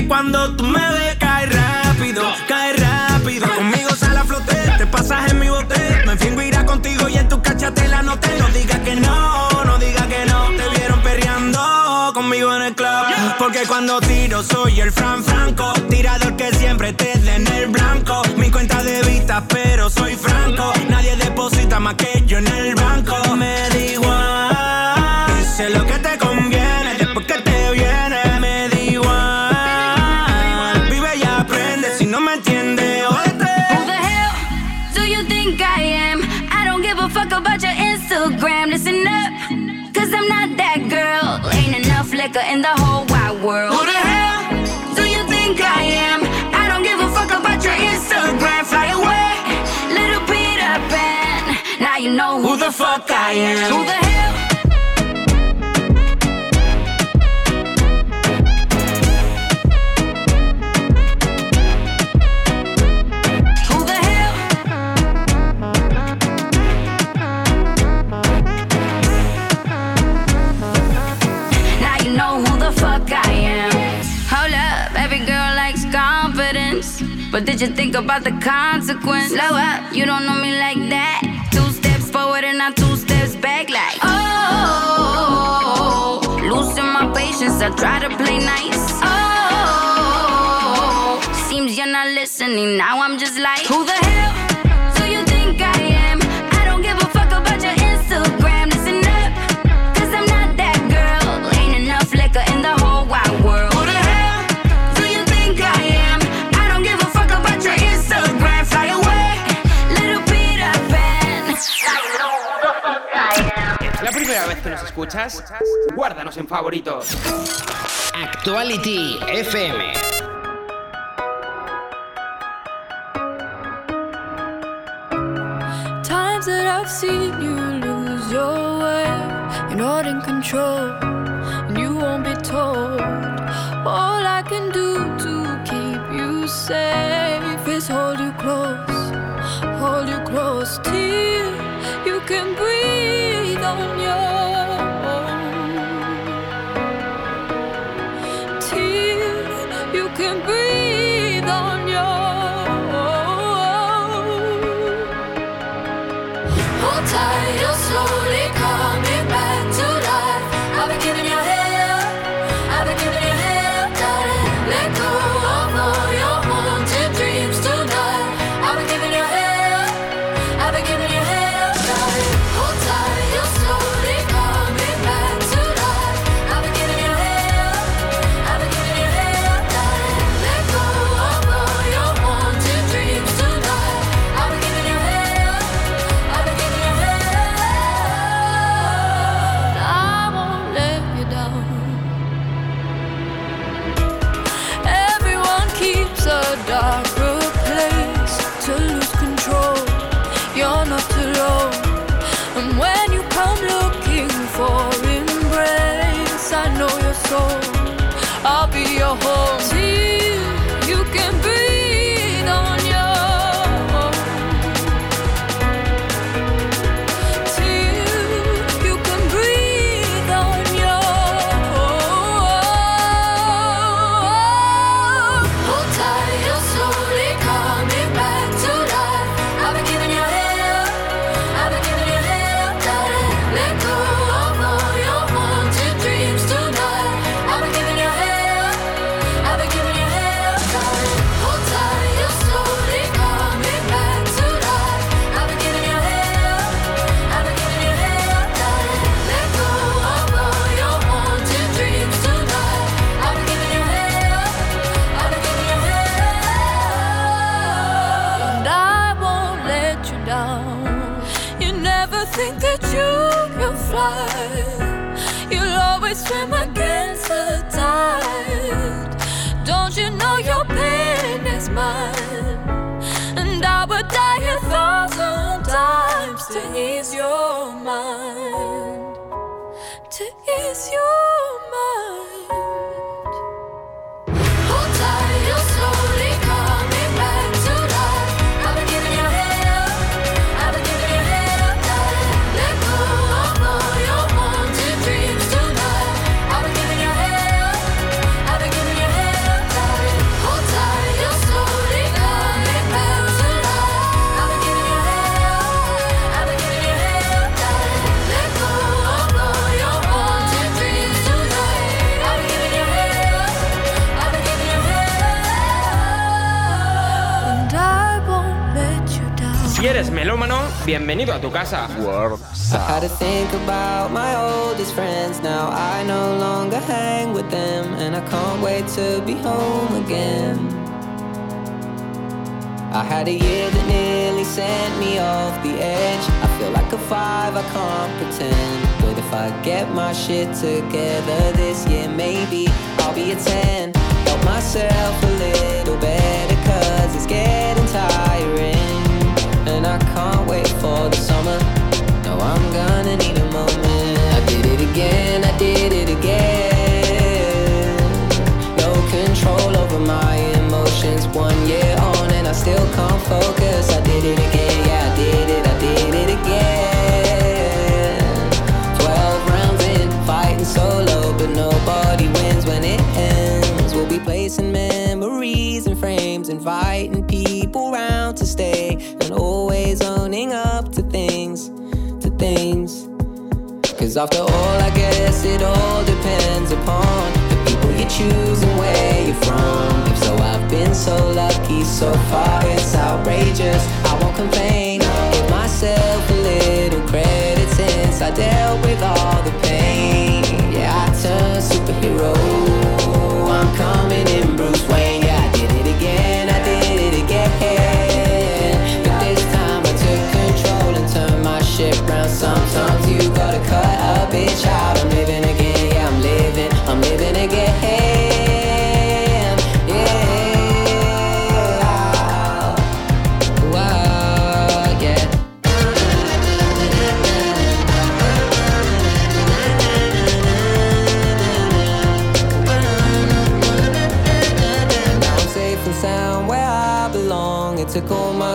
Que 0.00 0.08
cuando 0.08 0.54
tú 0.56 0.64
me 0.64 0.92
ves, 0.92 1.16
cae 1.18 1.46
rápido, 1.46 2.22
cae 2.46 2.72
rápido. 2.74 3.46
Conmigo 3.54 3.90
sale 3.96 4.18
a 4.18 4.24
flote, 4.24 4.54
te 4.76 4.86
pasas 4.86 5.30
en 5.30 5.38
mi 5.38 5.48
bote. 5.48 6.02
Me 6.06 6.16
fingo 6.16 6.42
irá 6.42 6.64
contigo 6.64 7.08
y 7.08 7.16
en 7.16 7.28
tu 7.28 7.36
no 7.36 8.18
te. 8.18 8.38
No 8.38 8.48
digas 8.48 8.78
que 8.80 8.94
no, 8.94 9.64
no 9.64 9.78
digas 9.78 10.06
que 10.06 10.24
no. 10.26 10.46
Te 10.56 10.78
vieron 10.78 11.00
perreando 11.02 12.12
conmigo 12.14 12.54
en 12.54 12.62
el 12.62 12.74
club. 12.74 12.88
Porque 13.38 13.62
cuando 13.66 14.00
tiro 14.00 14.42
soy 14.42 14.80
el 14.80 14.92
Fran 14.92 15.24
Franco. 15.24 15.72
Tirador 15.88 16.36
que 16.36 16.52
siempre 16.54 16.92
te 16.92 17.18
dé 17.18 17.36
en 17.36 17.46
el 17.46 17.66
blanco. 17.68 18.22
Mi 18.36 18.50
cuenta 18.50 18.82
de 18.82 19.02
vista, 19.02 19.42
pero 19.48 19.90
soy 19.90 20.14
franco. 20.14 20.72
Nadie 20.88 21.16
deposita 21.16 21.80
más 21.80 21.94
que 21.94 22.22
yo 22.26 22.38
en 22.38 22.46
el 22.46 22.74
banco. 22.74 23.17
Fuck 52.78 53.10
I 53.10 53.32
am. 53.32 53.72
Who 53.72 53.80
the 53.90 53.98
hell? 54.06 54.34
Who 63.68 63.78
the 63.90 63.98
hell? 64.08 64.34
Now 71.82 71.96
you 72.04 72.12
know 72.16 72.32
who 72.44 72.52
the 72.64 72.72
fuck 72.80 73.10
I 73.10 73.32
am. 73.58 73.72
Hold 74.32 74.54
up, 74.54 74.94
every 75.04 75.22
girl 75.26 75.50
likes 75.56 75.84
confidence. 75.86 77.02
But 77.32 77.44
did 77.44 77.60
you 77.60 77.66
think 77.78 77.96
about 77.96 78.22
the 78.22 78.34
consequence? 78.40 79.32
Slow 79.32 79.52
up, 79.68 79.92
you 79.92 80.06
don't 80.06 80.24
know 80.26 80.40
me 80.40 80.52
like 80.60 80.78
that. 80.90 80.97
I 87.68 87.70
try 87.72 87.98
to 88.00 88.08
play 88.16 88.38
nice. 88.38 88.92
Oh, 91.02 91.20
seems 91.50 91.76
you're 91.76 91.86
not 91.86 92.08
listening. 92.14 92.78
Now 92.78 93.02
I'm 93.02 93.18
just 93.18 93.38
like, 93.38 93.66
who 93.66 93.84
the 93.84 93.92
hell 93.92 94.07
escuchas? 115.08 115.62
Guárdanos 115.94 116.36
en 116.36 116.46
favoritos. 116.46 117.16
Actuality 118.14 119.18
FM. 119.28 119.92
Times 126.02 126.46
that 126.46 126.66
I've 126.66 126.90
seen 126.90 127.40
you 127.40 127.56
lose 127.80 128.30
your 128.32 128.78
way, 128.80 129.06
you're 129.68 129.76
not 129.76 130.06
in 130.06 130.20
control, 130.22 130.90
and 131.68 131.78
you 131.78 131.96
won't 131.96 132.24
be 132.24 132.34
told. 132.42 133.00
All 133.86 134.26
I 134.26 134.42
can 134.42 134.70
do 134.72 134.96
to 135.18 135.62
keep 135.64 136.00
you 136.18 136.46
safe 136.46 137.66
is 137.68 137.88
hold 137.88 138.18
you 138.20 138.32
close, 138.32 139.12
hold 139.80 140.08
you 140.08 140.18
close 140.26 140.78
till 140.82 141.48
you 142.06 142.20
can 142.26 142.54
breathe 142.56 143.62
on 143.62 144.00
your 144.00 144.57
bienvenido 320.88 321.34
a 321.34 321.38
tu 321.38 321.50
casa. 321.50 321.86
I 322.72 322.78
had 322.78 323.02
to 323.02 323.10
think 323.10 323.52
about 323.62 324.10
my 324.10 324.34
oldest 324.36 324.94
friends. 324.94 325.38
Now 325.42 325.68
I 325.68 326.02
no 326.04 326.38
longer 326.38 326.80
hang 326.80 327.34
with 327.34 327.50
them, 327.50 327.92
and 328.00 328.16
I 328.16 328.22
can't 328.30 328.62
wait 328.62 328.88
to 328.96 329.20
be 329.26 329.34
home 329.34 330.02
again. 330.02 330.56
I 332.90 333.04
had 333.04 333.28
a 333.28 333.32
year 333.32 333.68
that 333.68 333.86
nearly 333.86 334.44
sent 334.44 334.98
me 334.98 335.18
off 335.18 335.62
the 335.62 335.74
edge. 335.78 336.24
I 336.42 336.48
feel 336.58 336.70
like 336.70 336.90
a 336.90 336.98
five, 336.98 337.54
I 337.54 337.64
can't 337.74 338.12
pretend. 338.16 338.78
But 339.02 339.18
if 339.18 339.30
I 339.30 339.50
get 339.62 339.92
my 339.92 340.14
shit 340.14 340.48
together 340.54 341.52
this 341.52 341.86
year, 341.86 342.08
maybe 342.08 342.66
I'll 343.00 343.14
be 343.14 343.32
a 343.32 343.36
10. 343.36 343.92
Help 344.24 344.42
myself 344.42 345.22
a 345.22 345.32
little 345.36 345.98
better, 345.98 346.56
cause 346.64 347.14
it's 347.14 347.26
getting 347.26 347.86
tiring. 347.92 348.88
And 349.68 349.86
I 349.86 349.98
can't 349.98 350.32
wait 350.32 350.37
for 350.80 351.08
the 351.10 351.16
summer. 351.16 351.58
No, 352.24 352.38
I'm 352.38 352.72
gonna 352.72 353.16
need 353.16 353.36
a 353.38 353.44
moment. 353.50 354.18
I 354.36 354.40
did 354.46 354.64
it 354.66 354.80
again, 354.90 355.44
I 355.44 355.52
did 355.58 355.92
it 355.92 356.08
again. 356.18 357.96
No 358.76 358.90
control 359.10 359.76
over 359.76 359.98
my 359.98 360.36
emotions. 360.62 361.26
One 361.28 361.66
year 361.66 361.96
on, 361.98 362.30
and 362.32 362.46
I 362.46 362.52
still 362.52 362.86
can't 362.94 363.22
focus. 363.22 363.90
I 363.90 364.00
did 364.02 364.24
it 364.24 364.38
again, 364.38 364.86
yeah, 364.88 365.10
I 365.10 365.12
did 365.16 365.48
it, 365.56 365.66
I 365.66 365.74
did 365.86 366.14
it 366.22 366.30
again. 366.38 368.20
Twelve 368.98 369.40
rounds 369.50 369.84
in, 369.84 370.08
fighting 370.26 370.64
solo, 370.64 371.32
but 371.38 371.50
nobody 371.50 372.28
wins 372.28 372.64
when 372.66 372.84
it 372.84 373.00
ends. 373.16 373.94
We'll 373.94 374.06
be 374.08 374.20
placing 374.20 374.70
memories 374.72 375.88
frames, 375.98 376.48
inviting 376.48 377.26
after 384.18 384.40
all, 384.40 384.78
I 384.80 384.90
guess 384.96 385.44
it 385.44 385.62
all 385.62 386.04
depends 386.04 386.72
upon 386.72 387.32
the 387.50 387.56
people 387.66 387.90
you 387.92 388.04
choose 388.08 388.62
and 388.62 388.78
where 388.78 389.24
you're 389.24 389.34
from. 389.36 390.10
If 390.10 390.18
so, 390.18 390.34
I've 390.36 390.68
been 390.68 390.92
so 390.92 391.16
lucky 391.32 391.84
so 391.84 392.12
far, 392.30 392.60
it's 392.66 392.96
outrageous. 392.96 393.86
I 394.04 394.18
won't 394.20 394.34
complain, 394.34 395.00
give 395.00 395.50
myself 395.50 396.30
a 396.30 396.34
little 396.34 397.06
credit 397.06 397.68
since 397.70 398.20
I 398.20 398.30
dealt 398.34 398.84
with 398.84 399.00
all 399.02 399.42
the 399.44 399.52
pain. 399.62 400.42
Yeah, 400.72 400.90
I 400.92 401.06
turned 401.22 401.62
superhero. 401.62 402.34
I'm 403.48 403.70
coming 403.76 404.26
in 404.26 404.56
Bruce 404.56 404.86
Wayne. 404.88 405.22
Yeah, 405.22 405.46
I 405.46 405.52
did 405.52 405.70
it 405.70 405.96
again, 405.96 406.48
I 406.48 406.64
did 406.64 407.12
it 407.12 407.22
again. 407.22 407.44
But 409.04 409.20
this 409.22 409.44
time 409.54 409.82
I 409.86 409.92
took 410.02 410.22
control 410.34 410.94
and 410.96 411.08
turned 411.12 411.44
my 411.44 411.62
shit 411.62 412.00
round. 412.08 412.30
Sometimes 412.30 413.07
bitch. 414.46 414.97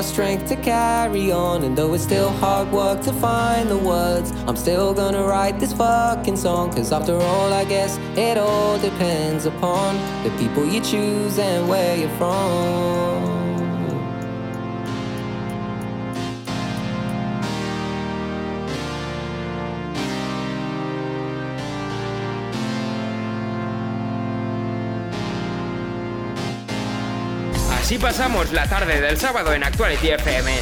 Strength 0.03 0.47
to 0.49 0.55
carry 0.57 1.31
on. 1.31 1.63
And 1.63 1.77
though 1.77 1.93
it's 1.93 2.03
still 2.03 2.29
hard 2.29 2.71
work 2.71 3.01
to 3.01 3.13
find 3.13 3.69
the 3.69 3.77
words, 3.77 4.31
I'm 4.47 4.57
still 4.57 4.93
gonna 4.93 5.23
write 5.23 5.59
this 5.59 5.73
fucking 5.73 6.37
song. 6.37 6.71
Cause 6.71 6.91
after 6.91 7.15
all, 7.15 7.53
I 7.53 7.65
guess 7.65 7.97
it 8.15 8.37
all 8.37 8.77
depends 8.79 9.45
upon 9.45 9.95
the 10.23 10.29
people 10.37 10.65
you 10.65 10.81
choose 10.81 11.39
and 11.39 11.67
where 11.67 11.97
you're 11.97 12.17
from. 12.17 13.32
Así 27.93 28.01
pasamos 28.01 28.51
la 28.51 28.67
tarde 28.67 28.99
del 29.01 29.19
sábado 29.19 29.53
en 29.53 29.63
Actuality 29.63 30.09
FM. 30.09 30.59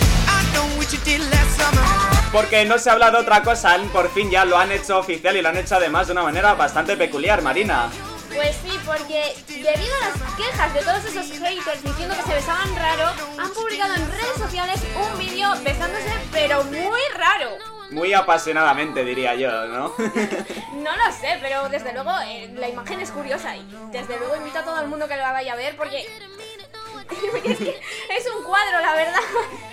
Porque 2.34 2.66
no 2.66 2.78
se 2.78 2.90
habla 2.90 3.10
de 3.10 3.20
otra 3.20 3.42
cosa, 3.42 3.78
por 3.94 4.12
fin 4.12 4.30
ya 4.30 4.44
lo 4.44 4.58
han 4.58 4.70
hecho 4.70 5.00
oficial 5.00 5.38
y 5.38 5.42
lo 5.42 5.48
han 5.48 5.56
hecho 5.56 5.76
además 5.76 6.08
de 6.08 6.12
una 6.12 6.24
manera 6.24 6.56
bastante 6.56 6.98
peculiar, 6.98 7.42
Marina. 7.42 7.90
Pues 8.36 8.58
sí, 8.62 8.78
porque 8.86 9.34
debido 9.48 9.96
a 9.96 10.10
las 10.10 10.36
quejas 10.36 10.74
de 10.74 10.82
todos 10.82 11.06
esos 11.06 11.32
haters 11.40 11.82
diciendo 11.82 12.16
que 12.18 12.24
se 12.24 12.34
besaban 12.34 12.76
raro, 12.76 13.12
han 13.40 13.50
publicado 13.52 13.96
en 13.96 14.12
redes 14.12 14.38
sociales 14.38 14.82
un 14.94 15.18
vídeo 15.18 15.52
besándose 15.64 16.12
pero 16.34 16.66
muy 16.66 17.02
raro. 17.18 17.58
Muy 17.92 18.14
apasionadamente, 18.14 19.04
diría 19.04 19.36
yo, 19.36 19.68
¿no? 19.68 19.94
No 20.82 20.96
lo 20.96 21.12
sé, 21.12 21.38
pero 21.42 21.70
desde 21.70 21.94
luego 21.94 22.10
eh, 22.26 22.50
la 22.56 22.68
imagen 22.68 23.02
es 23.02 23.12
curiosa 23.12 23.56
y 23.56 23.64
desde 23.92 24.18
luego 24.18 24.36
invito 24.36 24.60
a 24.60 24.64
todo 24.64 24.82
el 24.82 24.88
mundo 24.88 25.08
que 25.08 25.16
la 25.16 25.32
vaya 25.32 25.54
a 25.54 25.56
ver 25.56 25.78
porque 25.78 26.06
Porque 26.08 26.31
es 27.44 28.28
un 28.36 28.44
cuadro, 28.44 28.80
la 28.82 28.96
verdad. 28.96 29.20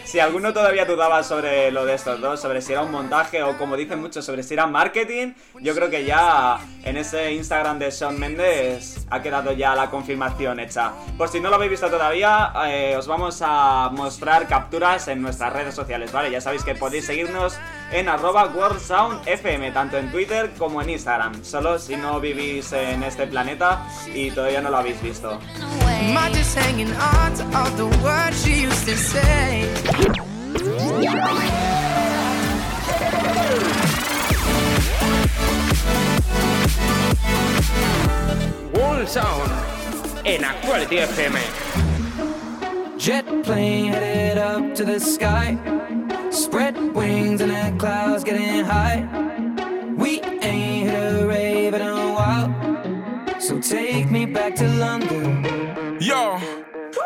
Si 0.05 0.19
alguno 0.19 0.55
todavía 0.55 0.86
dudaba 0.86 1.23
sobre 1.23 1.70
lo 1.70 1.85
de 1.85 1.94
estos 1.94 2.20
dos, 2.20 2.40
sobre 2.40 2.62
si 2.62 2.73
era 2.73 2.82
un 2.82 2.90
montaje 2.90 3.43
o 3.43 3.59
como 3.59 3.77
dicen 3.77 4.01
muchos, 4.01 4.24
sobre 4.24 4.43
si 4.43 4.55
era 4.55 4.66
marketing, 4.66 5.35
yo 5.60 5.74
creo 5.74 5.90
que 5.90 6.05
ya 6.05 6.59
en 6.82 6.97
ese 6.97 7.32
Instagram 7.32 7.78
de 7.78 7.90
Sean 7.90 8.19
Mendes 8.19 9.06
ha 9.10 9.20
quedado 9.20 9.52
ya 9.52 9.74
la 9.74 9.90
confirmación 9.90 10.60
hecha. 10.60 10.93
Por 11.19 11.28
si 11.28 11.40
no 11.40 11.51
lo 11.51 11.56
habéis 11.56 11.73
visto 11.73 11.90
todavía, 11.90 12.52
eh, 12.69 12.97
os 12.97 13.06
vamos 13.06 13.43
a 13.44 13.90
mostrar 13.93 14.48
capturas 14.48 15.09
en 15.09 15.20
nuestras 15.20 15.52
redes 15.52 15.74
sociales, 15.74 16.10
¿vale? 16.10 16.31
Ya 16.31 16.40
sabéis 16.40 16.65
que 16.65 16.74
podéis 16.74 17.05
seguirnos 17.05 17.59
en 17.93 18.09
arroba 18.09 18.47
WorldSoundFM, 18.47 19.73
tanto 19.73 19.97
en 19.97 20.10
Twitter 20.10 20.52
como 20.59 20.82
en 20.82 20.90
Instagram. 20.90 21.43
Solo 21.44 21.78
si 21.78 21.97
no 21.97 22.20
vivís 22.20 22.73
en 22.73 23.02
este 23.02 23.27
planeta 23.27 23.86
y 24.12 24.31
todavía 24.31 24.60
no 24.60 24.70
lo 24.70 24.78
habéis 24.78 25.01
visto. 25.02 25.39
Wall 38.73 39.09
Sound 39.09 39.52
en 40.24 40.44
Actuality 40.44 40.98
FM. 40.98 41.88
Jet 42.99 43.25
plane 43.45 43.93
headed 43.93 44.39
up 44.39 44.75
to 44.75 44.85
the 44.85 44.99
sky. 44.99 45.57
Spread 46.31 46.77
wings 46.97 47.41
and 47.41 47.53
the 47.53 47.79
clouds 47.79 48.25
getting 48.25 48.65
high. 48.65 49.07
We 49.97 50.20
ain't 50.20 50.91
hit 50.91 51.23
a 51.23 51.25
rave 51.25 51.75
in 51.75 51.81
a 51.83 52.12
while. 52.12 53.41
So 53.41 53.61
take 53.61 54.11
me 54.11 54.27
back 54.27 54.57
to 54.57 54.66
London. 54.66 55.99
Yo, 56.01 56.41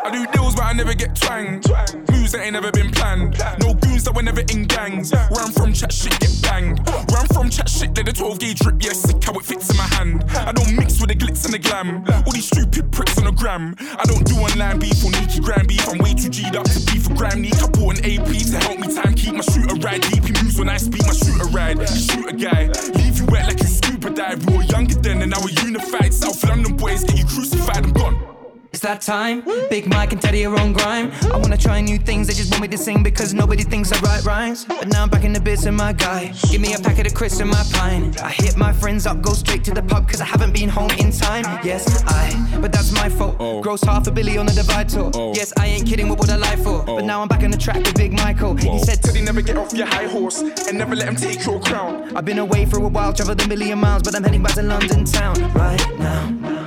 I 0.05 0.11
do 0.11 0.25
deals, 0.33 0.55
but 0.55 0.63
I 0.63 0.73
never 0.73 0.93
get 0.93 1.15
twanged. 1.15 1.69
Moves 2.11 2.33
that 2.33 2.41
ain't 2.43 2.53
never 2.53 2.71
been 2.71 2.91
planned. 2.91 3.39
No 3.61 3.73
goons 3.73 4.03
that 4.03 4.13
were 4.13 4.21
never 4.21 4.41
in 4.41 4.65
gangs. 4.65 5.11
Where 5.11 5.39
I'm 5.39 5.51
from, 5.51 5.71
chat 5.71 5.93
shit 5.93 6.19
get 6.19 6.35
banged. 6.41 6.85
Where 6.87 7.19
I'm 7.19 7.27
from, 7.27 7.49
chat 7.49 7.69
shit, 7.69 7.95
let 7.95 8.05
the 8.05 8.11
12 8.11 8.39
gauge 8.39 8.59
drip. 8.59 8.83
Yeah, 8.83 8.91
sick 8.91 9.23
how 9.23 9.33
it 9.33 9.45
fits 9.45 9.69
in 9.69 9.77
my 9.77 9.87
hand. 9.95 10.23
I 10.35 10.51
don't 10.51 10.75
mix 10.75 10.99
with 10.99 11.09
the 11.09 11.15
glitz 11.15 11.45
and 11.45 11.53
the 11.53 11.59
glam. 11.59 12.03
All 12.25 12.31
these 12.33 12.47
stupid 12.47 12.91
pricks 12.91 13.17
on 13.17 13.25
the 13.25 13.31
gram. 13.31 13.75
I 13.79 14.03
don't 14.03 14.25
do 14.25 14.35
online 14.35 14.79
beef 14.79 15.03
or 15.05 15.11
Nikki 15.11 15.39
gram 15.39 15.65
beef. 15.67 15.87
I'm 15.87 15.99
way 15.99 16.13
too 16.13 16.29
G'd 16.29 16.55
up 16.55 16.65
to 16.65 16.79
beef 16.91 17.03
for 17.07 17.15
gram. 17.15 17.39
I 17.45 17.67
bought 17.71 17.99
an 17.99 18.03
AP 18.03 18.27
to 18.27 18.57
help 18.59 18.79
me 18.79 18.93
time 18.93 19.15
keep 19.15 19.35
my 19.35 19.41
shooter 19.41 19.75
ride. 19.79 20.01
Deep 20.11 20.23
moves 20.43 20.59
when 20.59 20.67
I 20.67 20.77
speak 20.77 21.07
my 21.07 21.13
shooter 21.13 21.47
ride. 21.55 21.79
Shoot 21.87 22.27
a 22.27 22.35
guy, 22.35 22.67
leave 22.99 23.19
you 23.19 23.25
wet 23.27 23.47
like 23.47 23.59
you 23.59 23.67
scuba 23.67 24.09
dive. 24.09 24.45
We 24.47 24.57
were 24.57 24.63
younger 24.63 24.95
then 24.95 25.21
and 25.21 25.31
now 25.31 25.39
we're 25.39 25.55
unified. 25.63 26.13
South 26.13 26.43
London 26.43 26.75
boys 26.75 27.03
get 27.03 27.17
you 27.17 27.25
crucified. 27.25 27.85
I'm 27.85 27.93
gone. 27.93 28.42
It's 28.73 28.81
that 28.81 29.01
time. 29.01 29.43
Big 29.69 29.85
Mike 29.87 30.13
and 30.13 30.19
Teddy 30.21 30.43
are 30.47 30.59
on 30.59 30.73
grime. 30.73 31.11
I 31.31 31.37
wanna 31.37 31.57
try 31.57 31.79
new 31.79 31.99
things, 31.99 32.25
they 32.25 32.33
just 32.33 32.49
want 32.49 32.63
me 32.63 32.67
to 32.69 32.77
sing 32.77 33.03
because 33.03 33.31
nobody 33.31 33.61
thinks 33.61 33.91
I 33.91 33.99
write 33.99 34.25
rhymes. 34.25 34.65
But 34.65 34.87
now 34.87 35.03
I'm 35.03 35.09
back 35.09 35.23
in 35.23 35.31
the 35.31 35.39
bits 35.39 35.67
of 35.67 35.75
my 35.75 35.93
guy. 35.93 36.33
Give 36.49 36.59
me 36.59 36.73
a 36.73 36.79
packet 36.79 37.05
of 37.05 37.13
crisps 37.13 37.39
and 37.39 37.51
my 37.51 37.63
pine. 37.71 38.15
I 38.17 38.31
hit 38.31 38.57
my 38.57 38.73
friends 38.73 39.05
up, 39.05 39.21
go 39.21 39.33
straight 39.33 39.63
to 39.65 39.75
the 39.75 39.83
pub 39.83 40.07
because 40.07 40.21
I 40.21 40.25
haven't 40.25 40.53
been 40.53 40.69
home 40.69 40.89
in 40.97 41.11
time. 41.11 41.43
Yes, 41.63 42.03
I, 42.07 42.57
but 42.59 42.71
that's 42.71 42.91
my 42.91 43.09
fault. 43.09 43.35
Oh. 43.39 43.61
Gross 43.61 43.83
half 43.83 44.07
a 44.07 44.11
billy 44.11 44.39
on 44.39 44.47
the 44.47 44.53
divide 44.53 44.89
tour. 44.89 45.11
Oh. 45.13 45.35
Yes, 45.35 45.53
I 45.55 45.67
ain't 45.67 45.85
kidding, 45.85 46.09
what 46.09 46.17
would 46.17 46.31
I 46.31 46.37
lie 46.37 46.55
for? 46.55 46.83
But 46.83 47.03
oh. 47.03 47.05
now 47.05 47.21
I'm 47.21 47.27
back 47.27 47.43
on 47.43 47.51
the 47.51 47.57
track 47.57 47.77
with 47.77 47.93
Big 47.93 48.11
Michael. 48.11 48.55
He 48.55 48.79
said, 48.79 49.03
Teddy, 49.03 49.21
never 49.21 49.43
get 49.43 49.55
off 49.55 49.71
your 49.73 49.85
high 49.85 50.07
horse 50.07 50.41
and 50.41 50.79
never 50.79 50.95
let 50.95 51.07
him 51.07 51.15
take 51.15 51.45
your 51.45 51.61
crown. 51.61 52.17
I've 52.17 52.25
been 52.25 52.39
away 52.39 52.65
for 52.65 52.77
a 52.77 52.87
while, 52.87 53.13
traveled 53.13 53.39
a 53.39 53.47
million 53.47 53.77
miles, 53.77 54.01
but 54.01 54.15
I'm 54.15 54.23
heading 54.23 54.41
back 54.41 54.55
to 54.55 54.63
London 54.63 55.05
town 55.05 55.35
right 55.53 55.99
now. 55.99 56.63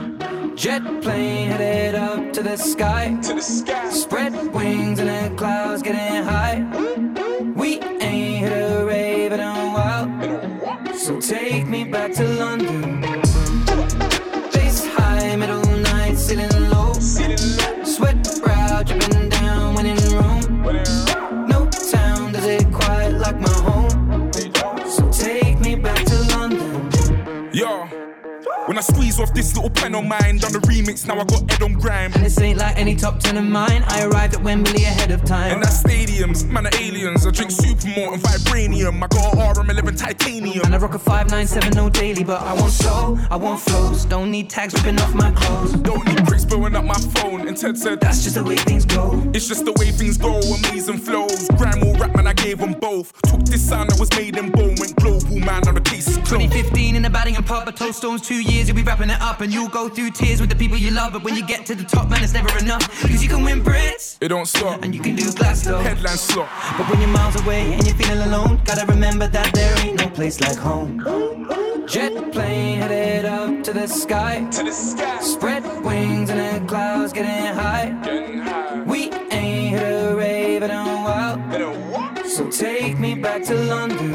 Jet 0.57 0.83
plane 1.03 1.51
headed 1.51 1.96
up 1.97 2.33
to 2.33 2.43
the 2.43 2.57
sky. 2.57 3.19
To 3.23 3.35
the 3.35 3.43
sky. 3.43 3.91
Spread 3.91 4.33
wings 4.55 4.99
and 4.99 5.09
the 5.09 5.37
clouds 5.37 5.83
getting 5.83 6.23
high. 6.23 6.59
We 7.55 7.81
ain't 7.81 8.39
hit 8.39 8.53
a 8.53 8.85
rave 8.85 9.33
in 9.33 9.41
a 9.41 9.55
while. 9.75 10.95
So 10.95 11.21
take 11.21 11.67
me 11.67 11.85
back 11.85 12.13
to 12.15 12.25
London. 12.25 12.96
When 28.77 28.85
I 28.85 28.93
squeeze 28.93 29.19
off 29.19 29.33
this 29.33 29.57
little 29.57 29.71
pen 29.71 29.95
on 29.95 30.07
mine, 30.07 30.37
done 30.37 30.53
the 30.53 30.59
remix, 30.69 31.07
now 31.07 31.19
I 31.19 31.25
got 31.25 31.51
Ed 31.51 31.63
on 31.63 31.73
grime. 31.73 32.13
And 32.13 32.23
this 32.23 32.39
ain't 32.39 32.59
like 32.59 32.77
any 32.77 32.95
top 32.95 33.21
ten 33.21 33.39
of 33.39 33.45
mine. 33.45 33.83
I 33.87 34.05
arrived 34.05 34.35
at 34.35 34.43
Wembley 34.43 34.85
ahead 34.85 35.11
of 35.11 35.25
time. 35.25 35.55
And 35.55 35.63
that's 35.63 35.83
stadiums, 35.83 36.47
man 36.47 36.67
are 36.67 36.77
aliens. 36.79 37.27
I 37.27 37.31
drink 37.31 37.53
supermort 37.53 38.13
and 38.13 38.23
vibranium. 38.23 39.03
I 39.03 39.07
got 39.07 39.33
a 39.33 39.61
RM11 39.63 39.99
titanium. 39.99 40.67
And 40.67 40.75
I 40.75 40.77
rock 40.77 40.93
a 40.93 40.99
597 40.99 41.75
no 41.75 41.89
daily, 41.89 42.23
but 42.23 42.43
I 42.43 42.53
want 42.53 42.71
soul, 42.71 43.19
I 43.31 43.37
want 43.37 43.63
flows. 43.63 44.05
Don't 44.05 44.31
need 44.31 44.51
tags 44.51 44.75
ripping 44.75 45.01
off 45.01 45.15
my 45.15 45.31
clothes. 45.31 45.73
Don't 45.73 46.07
need 46.07 46.27
bricks 46.27 46.45
blowing 46.45 46.77
up 46.77 46.85
my 46.85 47.01
phone. 47.17 47.49
And 47.49 47.57
Ted 47.57 47.79
said, 47.79 47.99
That's 48.03 48.25
just 48.25 48.35
the 48.35 48.45
way 48.45 48.57
things 48.57 48.85
go. 48.85 49.23
It's 49.33 49.49
just 49.49 49.65
the 49.65 49.73
way 49.73 49.91
things 49.91 50.19
go. 50.19 50.39
Amazing 50.39 50.99
flows. 50.99 51.49
Grime 51.57 51.83
or 51.83 51.95
rap, 51.95 52.15
man, 52.15 52.27
I 52.27 52.35
gave 52.35 52.59
them 52.59 52.75
both. 52.75 53.15
Took 53.23 53.41
this 53.45 53.67
sound 53.67 53.89
that 53.89 53.99
was 53.99 54.11
made 54.19 54.37
in 54.37 54.51
bone, 54.51 54.75
went 54.79 54.97
global, 54.97 55.41
man. 55.41 55.63
Now 55.65 55.73
the 55.73 55.81
case 55.81 56.09
is 56.09 56.17
closed. 56.17 56.43
2015 56.43 56.97
in 56.97 57.03
the 57.03 57.09
batting 57.09 57.37
and 57.37 57.47
pub, 57.47 57.67
a 57.67 57.73
toast 57.73 57.99
stones 57.99 58.21
two 58.21 58.43
years, 58.43 58.66
you'll 58.67 58.77
be 58.77 58.83
wrapping 58.83 59.11
it 59.11 59.21
up, 59.21 59.41
and 59.41 59.53
you'll 59.53 59.69
go 59.69 59.89
through 59.89 60.11
tears 60.11 60.41
with 60.41 60.51
the 60.51 60.57
people 60.57 60.77
you 60.77 60.91
love. 60.91 61.13
But 61.13 61.23
when 61.25 61.35
you 61.37 61.47
get 61.47 61.67
to 61.67 61.75
the 61.75 61.85
top, 61.85 62.09
man, 62.11 62.23
it's 62.23 62.33
never 62.35 62.51
enough. 62.59 62.83
Cause 63.03 63.23
you 63.23 63.29
can 63.29 63.43
win 63.43 63.63
Brits, 63.63 64.17
It 64.21 64.29
don't 64.29 64.47
stop. 64.47 64.83
and 64.83 64.95
you 64.95 65.01
can 65.01 65.15
do 65.17 65.31
Glasgow. 65.33 65.79
Headline 65.79 66.17
slot. 66.17 66.49
But 66.77 66.89
when 66.91 67.01
you're 67.01 67.11
miles 67.11 67.41
away 67.43 67.73
and 67.73 67.87
you're 67.87 67.97
feeling 67.97 68.23
alone, 68.29 68.61
gotta 68.65 68.87
remember 68.87 69.27
that 69.29 69.53
there 69.55 69.75
ain't 69.85 69.99
no 70.01 70.09
place 70.09 70.41
like 70.41 70.57
home. 70.57 71.03
Jet 71.87 72.33
plane 72.33 72.79
headed 72.81 73.25
up 73.27 73.63
to 73.65 73.73
the 73.73 73.87
sky. 73.87 74.45
To 74.51 74.63
the 74.65 74.73
sky. 74.73 75.21
Spread 75.21 75.63
wings 75.85 76.31
and 76.31 76.41
the 76.41 76.67
clouds 76.69 77.13
getting 77.13 77.55
high. 77.55 77.97
Getting 78.05 78.39
high. 78.41 78.83
We 78.83 79.11
ain't 79.31 79.79
hit 79.79 79.83
a 79.83 80.17
rave 80.17 80.63
in 80.65 80.71
a 80.71 80.85
while. 80.85 81.37
In 81.55 81.63
a 81.63 81.71
what? 81.91 82.27
So 82.27 82.51
take 82.51 82.99
me 82.99 83.15
back 83.15 83.45
to 83.45 83.55
London. 83.55 84.06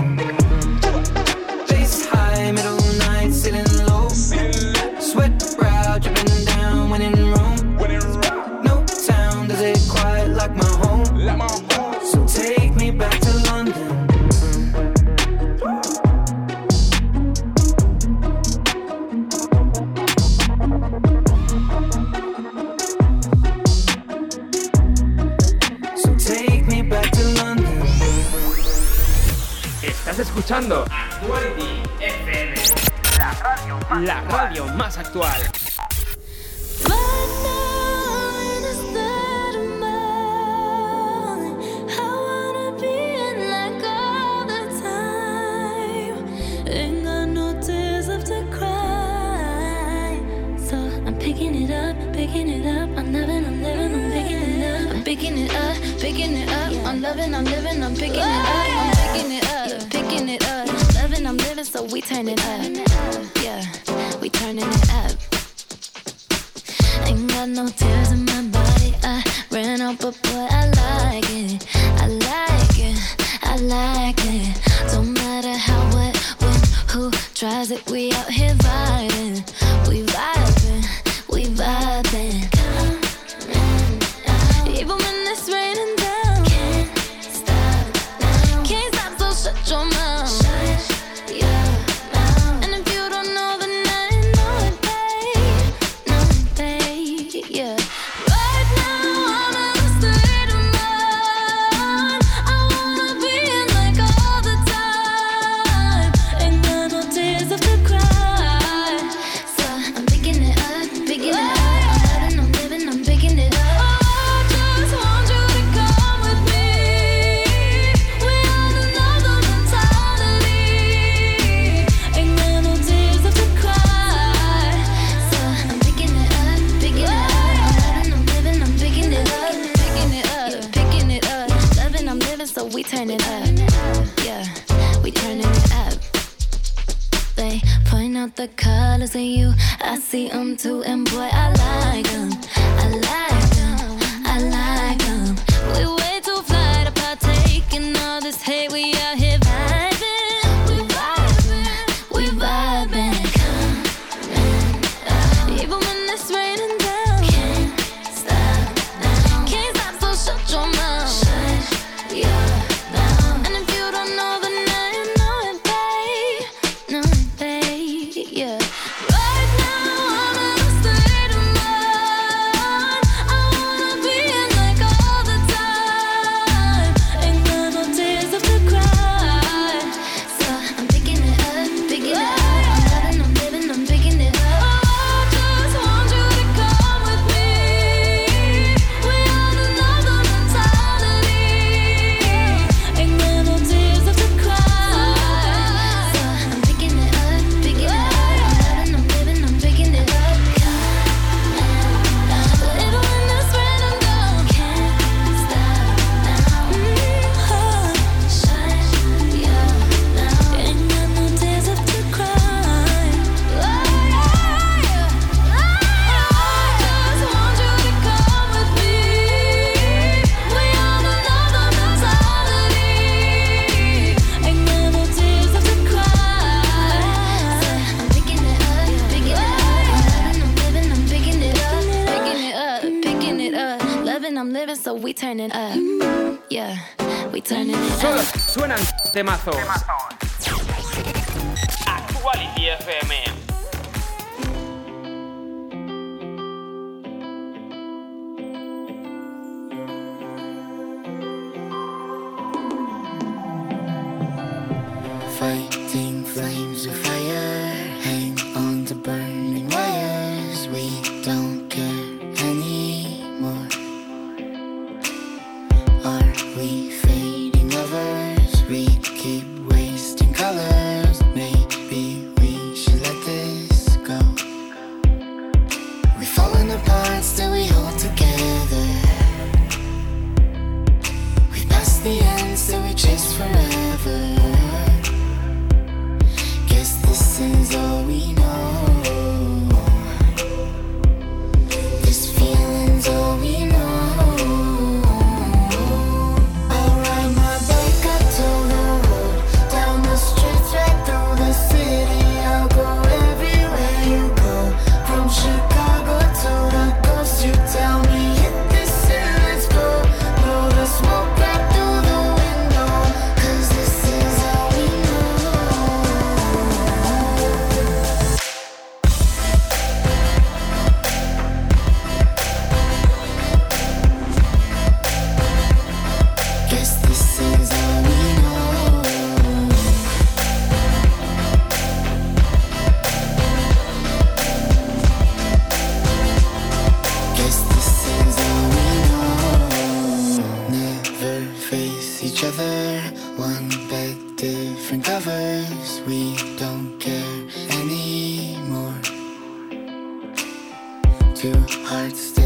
face 341.72 342.22
each 342.22 342.44
other. 342.44 343.00
One 343.38 343.70
bed, 343.88 344.18
different 344.36 345.06
covers. 345.06 346.02
We 346.06 346.36
don't 346.58 347.00
care 347.00 347.38
anymore. 347.80 349.00
Two 351.34 351.56
hearts 351.88 352.41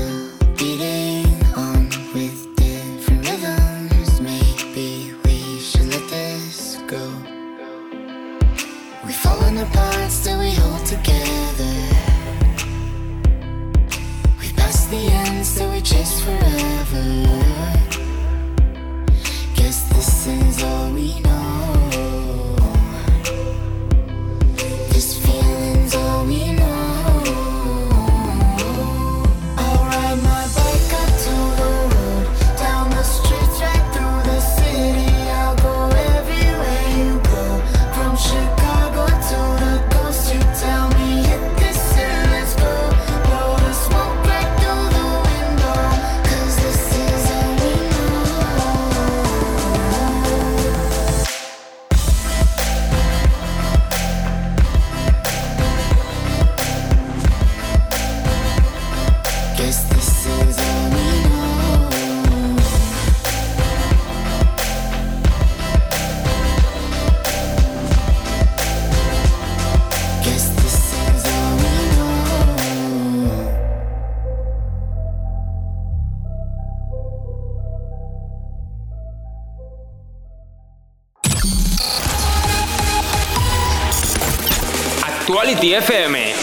FM. 85.74 86.34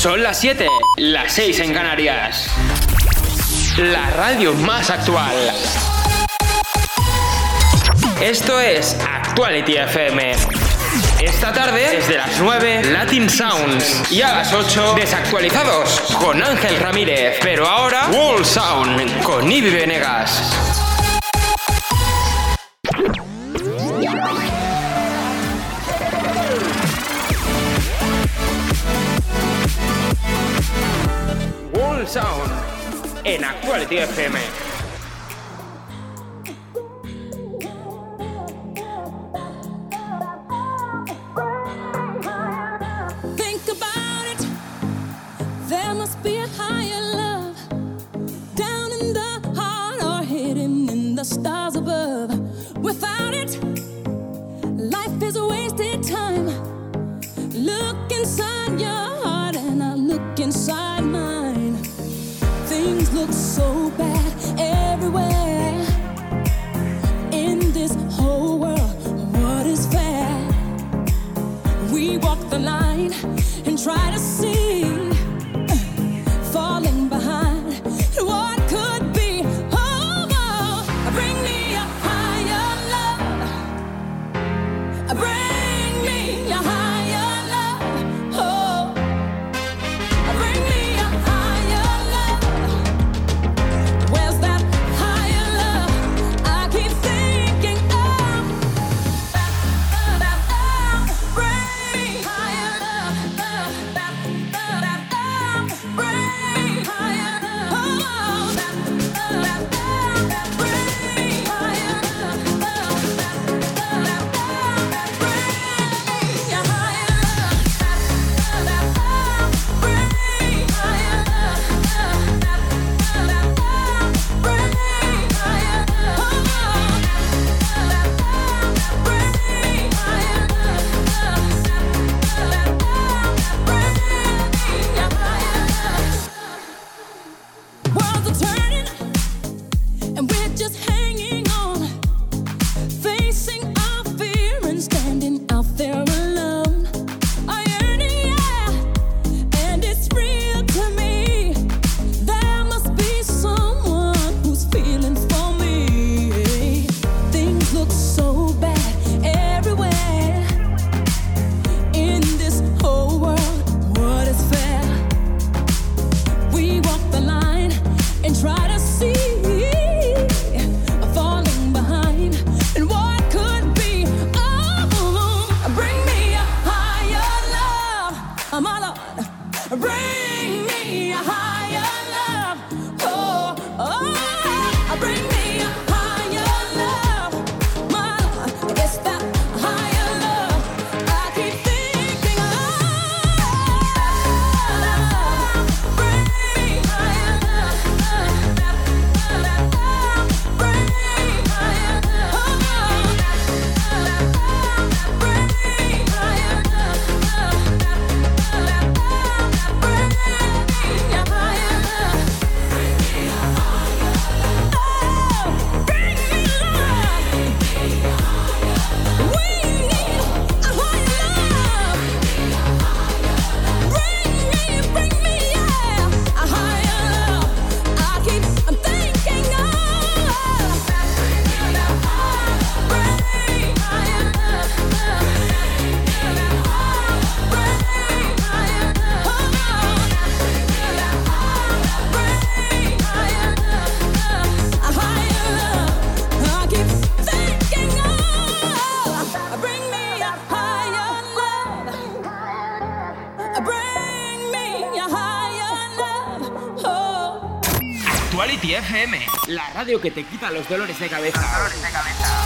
Son 0.00 0.22
las 0.22 0.40
7, 0.40 0.66
las 0.96 1.32
6 1.32 1.60
en 1.60 1.74
Canarias. 1.74 2.48
La 3.76 4.10
radio 4.10 4.54
más 4.54 4.90
actual. 4.90 5.34
Esto 8.20 8.60
es 8.60 8.96
Actuality 9.06 9.76
FM. 9.76 10.34
Esta 11.20 11.52
tarde, 11.52 11.96
desde 11.96 12.16
las 12.16 12.40
9, 12.40 12.84
Latin 12.84 13.28
Sounds. 13.28 14.10
Y 14.10 14.22
a 14.22 14.34
las 14.34 14.52
8, 14.52 14.94
Desactualizados 14.96 16.00
con 16.18 16.42
Ángel 16.42 16.78
Ramírez. 16.78 17.38
Pero 17.42 17.66
ahora, 17.66 18.08
Wall 18.12 18.44
Sound 18.44 19.22
con 19.22 19.50
Ibi 19.50 19.70
Venegas. 19.70 20.53
la 259.54 259.70
radio 259.70 260.00
que 260.00 260.10
te 260.10 260.24
quita 260.24 260.50
los 260.50 260.68
dolores 260.68 260.98
de 260.98 261.08
cabeza. 261.08 262.43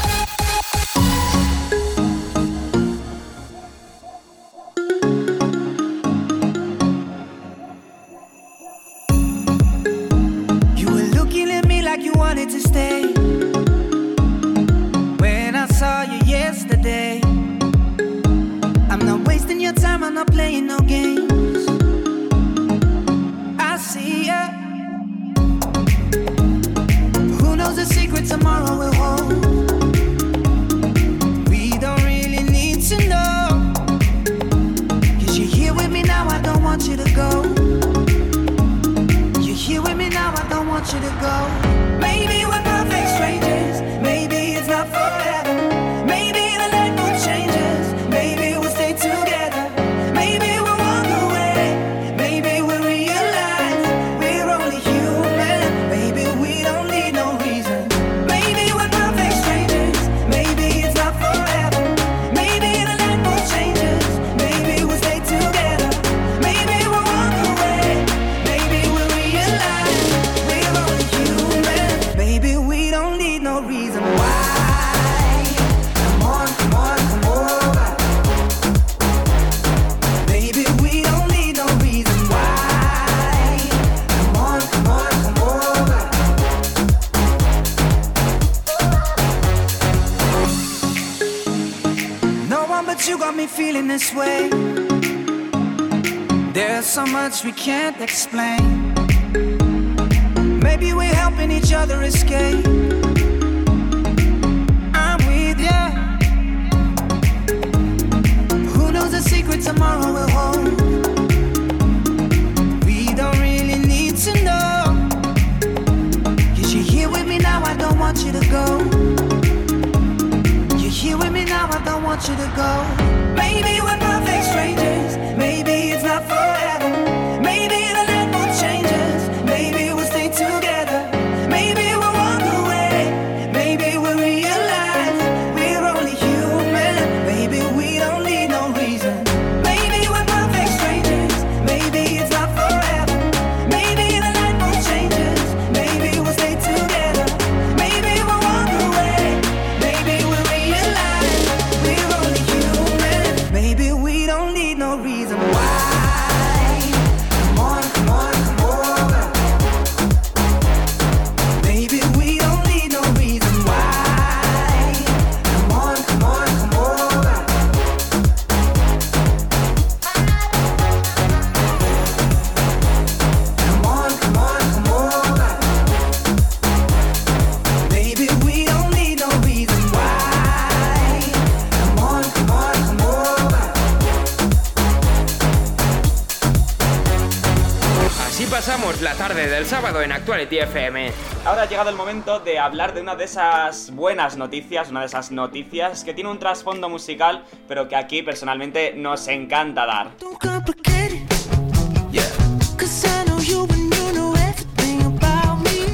En 190.03 190.13
Actuality 190.13 190.59
FM. 190.59 191.13
Ahora 191.45 191.63
ha 191.63 191.67
llegado 191.67 191.91
el 191.91 191.97
momento 191.97 192.41
de 192.41 192.59
hablar 192.59 192.95
de 192.95 193.01
una 193.01 193.17
de 193.17 193.25
esas 193.25 193.91
buenas 193.91 194.37
noticias, 194.37 194.91
una 194.91 195.01
de 195.01 195.07
esas 195.07 195.31
noticias 195.31 196.05
que 196.05 196.15
tiene 196.15 196.31
un 196.31 196.39
trasfondo 196.39 196.89
musical, 196.89 197.45
pero 197.67 197.89
que 197.89 197.97
aquí 197.97 198.23
personalmente 198.23 198.93
nos 198.95 199.27
encanta 199.29 199.87
dar. 199.87 200.11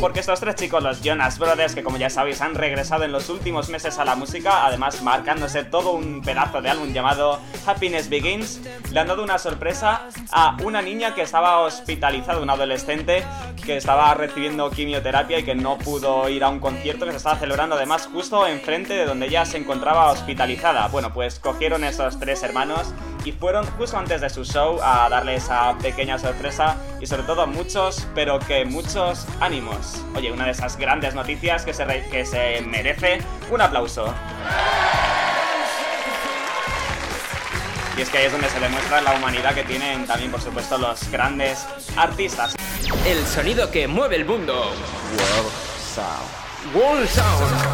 Porque 0.05 0.21
estos 0.21 0.39
tres 0.39 0.57
chicos, 0.57 0.83
los 0.83 1.01
Jonas 1.01 1.39
Brothers, 1.39 1.75
que 1.75 1.83
como 1.83 1.97
ya 1.97 2.11
sabéis 2.11 2.43
han 2.43 2.55
regresado 2.55 3.05
en 3.05 3.13
los 3.13 3.31
últimos 3.31 3.71
meses 3.71 3.99
a 3.99 4.05
la 4.05 4.15
música, 4.15 4.67
además 4.67 5.01
marcándose 5.01 5.65
todo 5.65 5.93
un 5.93 6.21
pedazo 6.21 6.61
de 6.61 6.69
álbum 6.69 6.93
llamado 6.93 7.41
Happiness 7.65 8.11
Begins, 8.11 8.61
le 8.93 9.01
han 9.01 9.07
dado 9.07 9.23
una 9.23 9.39
sorpresa 9.39 10.03
a 10.31 10.59
una 10.63 10.83
niña 10.83 11.15
que 11.15 11.23
estaba 11.23 11.61
hospitalizada, 11.61 12.39
una 12.41 12.53
adolescente 12.53 13.25
que 13.65 13.77
estaba 13.77 14.13
recibiendo 14.15 14.71
quimioterapia 14.71 15.39
y 15.39 15.43
que 15.43 15.55
no 15.55 15.79
pudo 15.79 16.29
ir 16.29 16.45
a 16.45 16.49
un 16.49 16.61
concierto 16.61 17.05
que 17.05 17.13
se 17.13 17.17
estaba 17.17 17.37
celebrando 17.37 17.77
además 17.77 18.09
justo 18.13 18.47
enfrente 18.47 18.95
de 18.95 19.07
donde 19.07 19.27
ella 19.27 19.45
se 19.45 19.57
encontraba 19.57 20.11
hospitalizada. 20.11 20.89
Bueno, 20.89 21.13
pues 21.13 21.39
cogieron 21.39 21.85
esos 21.85 22.19
tres 22.21 22.43
hermanos 22.43 22.95
y 23.25 23.33
fueron 23.33 23.67
justo 23.79 23.97
antes 23.97 24.21
de 24.21 24.29
su 24.29 24.45
show 24.45 24.79
a 24.83 25.09
darle 25.09 25.37
esa 25.37 25.77
pequeña 25.79 26.19
sorpresa 26.19 26.77
y 27.01 27.07
sobre 27.07 27.23
todo 27.23 27.47
muchos, 27.47 28.07
pero 28.15 28.39
que 28.39 28.65
muchos 28.65 29.27
ánimos. 29.41 30.05
Oye, 30.15 30.31
una 30.31 30.45
de 30.45 30.51
esas 30.51 30.77
grandes 30.77 31.15
noticias 31.15 31.65
que 31.65 31.73
se, 31.73 31.87
que 32.11 32.27
se 32.27 32.61
merece 32.63 33.19
un 33.51 33.61
aplauso. 33.61 34.13
Y 37.97 38.03
es 38.03 38.11
que 38.11 38.19
ahí 38.19 38.27
es 38.27 38.33
donde 38.33 38.49
se 38.49 38.59
demuestra 38.59 39.01
la 39.01 39.15
humanidad 39.15 39.55
que 39.55 39.63
tienen 39.63 40.05
también, 40.07 40.31
por 40.31 40.41
supuesto, 40.41 40.77
los 40.79 41.09
grandes 41.11 41.65
artistas. 41.97 42.55
El 43.07 43.27
sonido 43.27 43.71
que 43.71 43.87
mueve 43.87 44.17
el 44.17 44.25
mundo. 44.25 44.55
World 44.55 45.53
Sound. 45.95 46.75
World 46.75 47.09
Sound. 47.09 47.74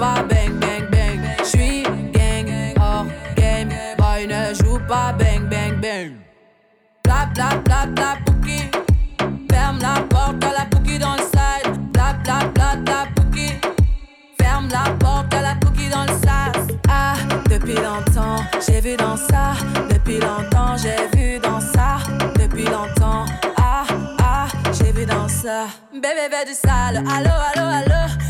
pas 0.00 0.22
bang 0.30 0.52
bang 0.58 0.84
bang. 0.90 1.20
J'suis 1.44 1.82
gang, 2.16 2.48
hors 2.80 3.06
game. 3.36 3.68
Boy 3.98 4.26
ne 4.26 4.54
joue 4.54 4.80
pas 4.88 5.12
bang 5.12 5.46
bang 5.50 5.78
bang. 5.82 6.12
Bla 7.04 7.28
bla 7.34 7.48
bla 7.64 7.86
bla 7.86 8.16
pouki. 8.24 8.60
Ferme 9.50 9.78
la 9.82 10.00
porte 10.08 10.42
à 10.42 10.52
la 10.58 10.64
pouki 10.64 10.98
dans 10.98 11.16
le 11.20 11.26
side. 11.34 11.68
Bla 11.92 12.14
bla 12.24 12.38
bla 12.54 12.76
bla 12.76 13.04
pouki. 13.14 13.48
Ferme 14.40 14.68
la 14.70 14.90
porte 14.98 15.34
à 15.34 15.42
la 15.42 15.54
pouki 15.60 15.90
dans 15.90 16.06
le 16.10 16.16
sas. 16.24 16.66
Ah, 16.88 17.14
depuis 17.50 17.74
longtemps, 17.74 18.42
j'ai 18.66 18.80
vu 18.80 18.96
dans 18.96 19.18
ça. 19.18 19.52
Depuis 19.90 20.18
longtemps, 20.18 20.76
j'ai 20.82 21.02
vu 21.14 21.38
dans 21.38 21.60
ça. 21.60 21.98
Depuis 22.40 22.64
longtemps, 22.64 23.26
ah, 23.58 23.84
ah, 24.18 24.46
j'ai 24.72 24.92
vu 24.92 25.04
dans 25.04 25.28
ça. 25.28 25.66
Bébé 25.92 26.26
veut 26.32 26.46
du 26.46 26.54
sale, 26.54 27.04
allo, 27.14 27.34
allo, 27.52 27.66
allo. 27.68 28.29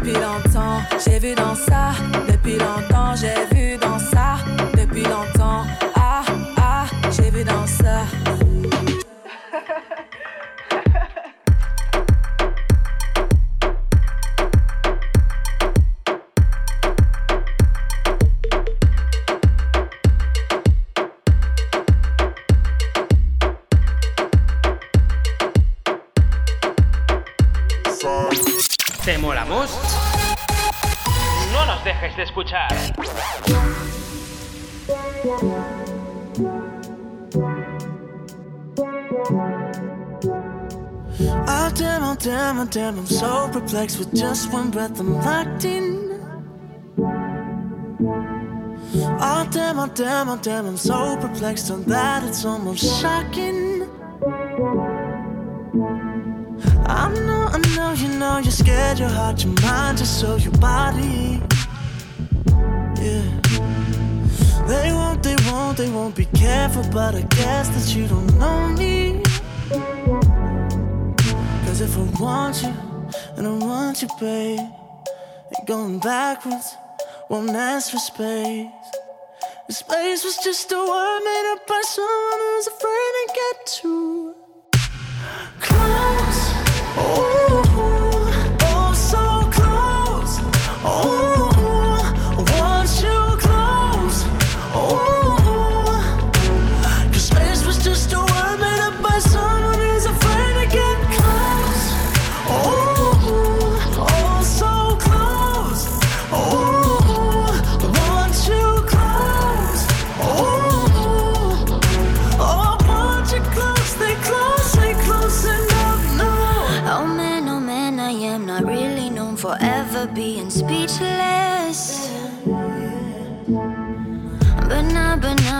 depuis 0.00 0.14
longtemps, 0.14 0.80
j'ai 1.04 1.18
vu 1.18 1.34
dans 1.34 1.54
ça. 1.54 1.92
Depuis 2.28 2.56
longtemps, 2.56 3.14
j'ai 3.14 3.54
vu 3.54 3.59
¿Te 29.10 29.18
molamos? 29.18 29.76
No 31.52 31.66
nos 31.66 31.82
dejes 31.82 32.16
de 32.16 32.22
escuchar. 32.22 32.68
Oh 41.48 41.70
damn, 41.74 42.04
oh 42.04 42.14
damn, 42.14 42.60
oh 42.60 42.66
damn, 42.66 42.98
I'm 42.98 43.06
so 43.06 43.48
perplexed 43.52 43.98
with 43.98 44.14
just 44.14 44.52
one 44.52 44.70
breath 44.70 45.00
I'm 45.00 45.14
locked 45.14 45.64
in. 45.64 46.12
Oh 48.96 49.48
damn, 49.50 49.80
oh 49.80 49.88
damn, 49.92 50.28
oh 50.28 50.36
damn, 50.40 50.66
I'm 50.66 50.76
so 50.76 51.16
perplexed 51.16 51.68
on 51.72 51.82
that 51.86 52.22
it's 52.22 52.44
almost 52.44 52.84
shocking. 53.02 53.88
I 56.86 57.12
know, 57.14 57.48
I 57.52 57.58
know, 57.76 57.92
you 57.92 58.08
know, 58.18 58.38
you're 58.38 58.50
scared, 58.50 58.98
your 58.98 59.08
heart, 59.08 59.44
your 59.44 59.54
mind, 59.62 59.98
just 59.98 60.20
so 60.20 60.36
your 60.36 60.52
body. 60.54 61.40
Yeah. 63.00 63.40
They 64.66 64.92
won't, 64.92 65.22
they 65.22 65.36
won't, 65.46 65.76
they 65.76 65.90
won't 65.90 66.14
be 66.14 66.26
careful, 66.26 66.84
but 66.92 67.14
I 67.14 67.22
guess 67.22 67.68
that 67.70 67.94
you 67.96 68.06
don't 68.06 68.38
know 68.38 68.68
me. 68.68 69.22
Cause 71.64 71.80
if 71.80 71.96
I 71.96 72.22
want 72.22 72.62
you, 72.62 72.74
and 73.36 73.46
I 73.46 73.50
want 73.50 74.02
you, 74.02 74.08
babe, 74.18 74.60
ain't 74.60 75.66
going 75.66 75.98
backwards, 75.98 76.76
won't 77.28 77.50
ask 77.50 77.90
for 77.90 77.98
space. 77.98 78.68
The 79.66 79.74
space 79.74 80.24
was 80.24 80.36
just 80.38 80.72
a 80.72 80.76
word 80.76 81.20
made 81.24 81.52
up 81.52 81.66
by 81.66 81.80
someone 81.84 82.38
who's 82.38 82.66
afraid 82.66 83.12
to 83.16 83.32
get 83.34 83.66
too 83.66 84.34
close. 85.60 86.19
Ooh, 87.00 87.06
oh, 87.06 87.39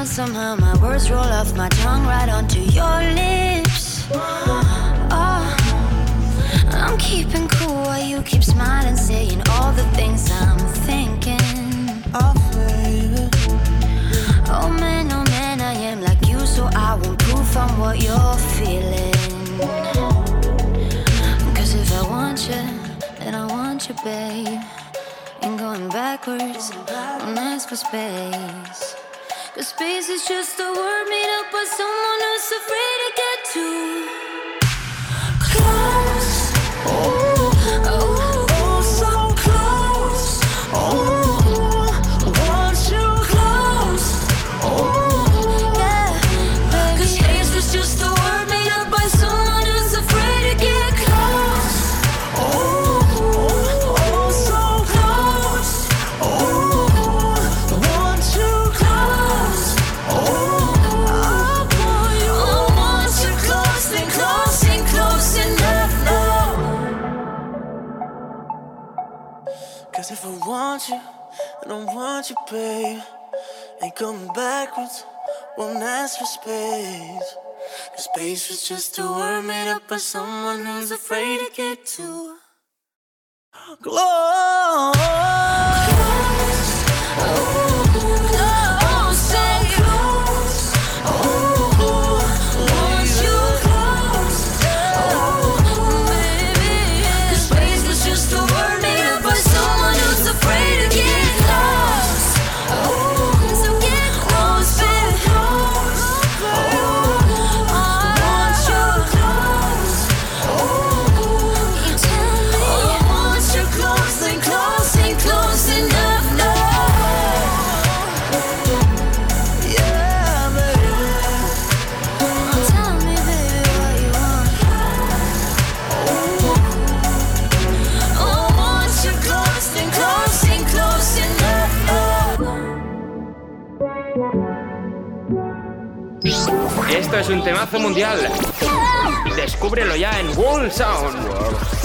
now, 0.00 0.06
somehow 0.06 0.56
my 0.56 0.74
words 0.80 1.10
roll 1.10 1.30
off 1.38 1.54
my 1.56 1.68
tongue 1.68 2.06
right 2.06 2.28
onto 2.28 2.60
your 2.60 2.98
lips. 3.20 4.08
Oh, 5.12 5.44
I'm 6.70 6.96
keeping 6.96 7.46
cool 7.48 7.82
while 7.88 8.02
you 8.02 8.22
keep 8.22 8.42
smiling, 8.42 8.96
saying 8.96 9.42
all 9.50 9.72
the 9.72 9.84
things 9.98 10.30
I'm 10.30 10.58
thinking. 10.88 11.38
Oh, 12.14 12.34
baby. 12.54 13.28
Oh 14.48 14.70
man, 14.80 15.12
oh 15.12 15.24
man, 15.24 15.60
I 15.60 15.74
am 15.74 16.00
like 16.00 16.26
you, 16.26 16.40
so 16.46 16.68
I 16.74 16.94
won't 16.94 17.18
proof 17.18 17.56
on 17.56 17.70
what 17.78 18.02
you're 18.02 18.38
feeling. 18.56 19.20
Cause 21.56 21.74
if 21.74 21.92
I 21.92 22.02
want 22.08 22.48
you, 22.48 22.64
then 23.18 23.34
I 23.34 23.46
want 23.46 23.88
you, 23.88 23.94
babe. 24.02 24.60
Ain't 25.42 25.58
going 25.58 25.88
backwards, 25.88 26.70
don't 26.70 27.38
ask 27.38 27.68
for 27.68 27.76
space. 27.76 28.99
Cause 29.54 29.66
space 29.66 30.08
is 30.08 30.28
just 30.28 30.60
a 30.60 30.62
word 30.62 31.04
made 31.08 31.30
up 31.40 31.50
by 31.50 31.64
someone 31.64 32.20
who's 32.24 32.52
afraid 32.60 32.98
to 33.02 33.10
get 33.20 33.38
too 33.52 34.08
close. 35.40 35.99
Cause 70.10 70.18
if 70.18 70.26
I 70.26 70.48
want 70.48 70.88
you, 70.88 71.00
I 71.62 71.68
don't 71.68 71.86
want 71.86 72.30
you, 72.30 72.36
babe. 72.50 73.00
Ain't 73.80 73.94
coming 73.94 74.26
backwards, 74.34 75.04
won't 75.56 75.84
ask 75.84 76.18
for 76.18 76.24
space. 76.24 77.36
Cause 77.92 78.04
space 78.12 78.48
was 78.48 78.68
just 78.68 78.98
a 78.98 79.02
word 79.02 79.42
made 79.42 79.70
up 79.70 79.86
by 79.86 79.98
someone 79.98 80.66
who's 80.66 80.90
afraid 80.90 81.38
to 81.38 81.52
get 81.54 81.86
too 81.86 82.38
close. 83.82 84.96
Oh, 87.22 87.69
temazo 137.50 137.80
mundial. 137.80 138.16
Descúbrelo 139.34 139.96
ya 139.96 140.20
en 140.20 140.38
World 140.38 140.70
Sound. 140.70 141.79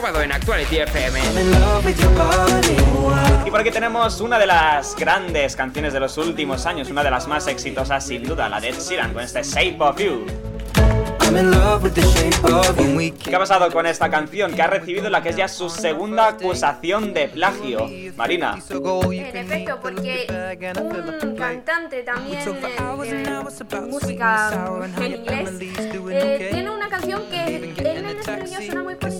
Sábado 0.00 0.22
en 0.22 0.32
Actuality 0.32 0.78
FM. 0.78 1.20
Y 3.44 3.50
por 3.50 3.60
aquí 3.60 3.70
tenemos 3.70 4.20
una 4.22 4.38
de 4.38 4.46
las 4.46 4.96
grandes 4.96 5.54
canciones 5.54 5.92
de 5.92 6.00
los 6.00 6.16
últimos 6.16 6.64
años, 6.64 6.88
una 6.88 7.04
de 7.04 7.10
las 7.10 7.28
más 7.28 7.46
exitosas 7.48 8.06
sin 8.06 8.22
duda, 8.22 8.48
la 8.48 8.60
de 8.60 8.70
Ed 8.70 8.78
Sheeran 8.80 9.12
con 9.12 9.22
este 9.22 9.42
Shape 9.42 9.76
of 9.78 9.98
You. 10.00 10.24
¿Qué 13.22 13.36
ha 13.36 13.38
pasado 13.38 13.70
con 13.70 13.86
esta 13.86 14.10
canción? 14.10 14.52
Que 14.52 14.62
ha 14.62 14.66
recibido 14.68 15.10
la 15.10 15.22
que 15.22 15.28
es 15.28 15.36
ya 15.36 15.48
su 15.48 15.68
segunda 15.68 16.28
acusación 16.28 17.12
de 17.12 17.28
plagio. 17.28 17.86
Marina. 18.16 18.58
En 18.68 19.36
efecto, 19.36 19.78
porque 19.80 20.26
un 21.22 21.36
cantante 21.36 22.02
también 22.02 22.40
eh, 22.40 23.24
de 23.68 23.80
música 23.82 24.72
en 25.02 25.14
inglés 25.14 25.50
eh, 26.10 26.48
tiene 26.52 26.70
una 26.70 26.88
canción 26.88 27.22
que 27.30 27.56
en 27.56 27.64
el 28.06 28.22
suena 28.24 28.82
muy 28.82 28.94
parecido 28.96 29.19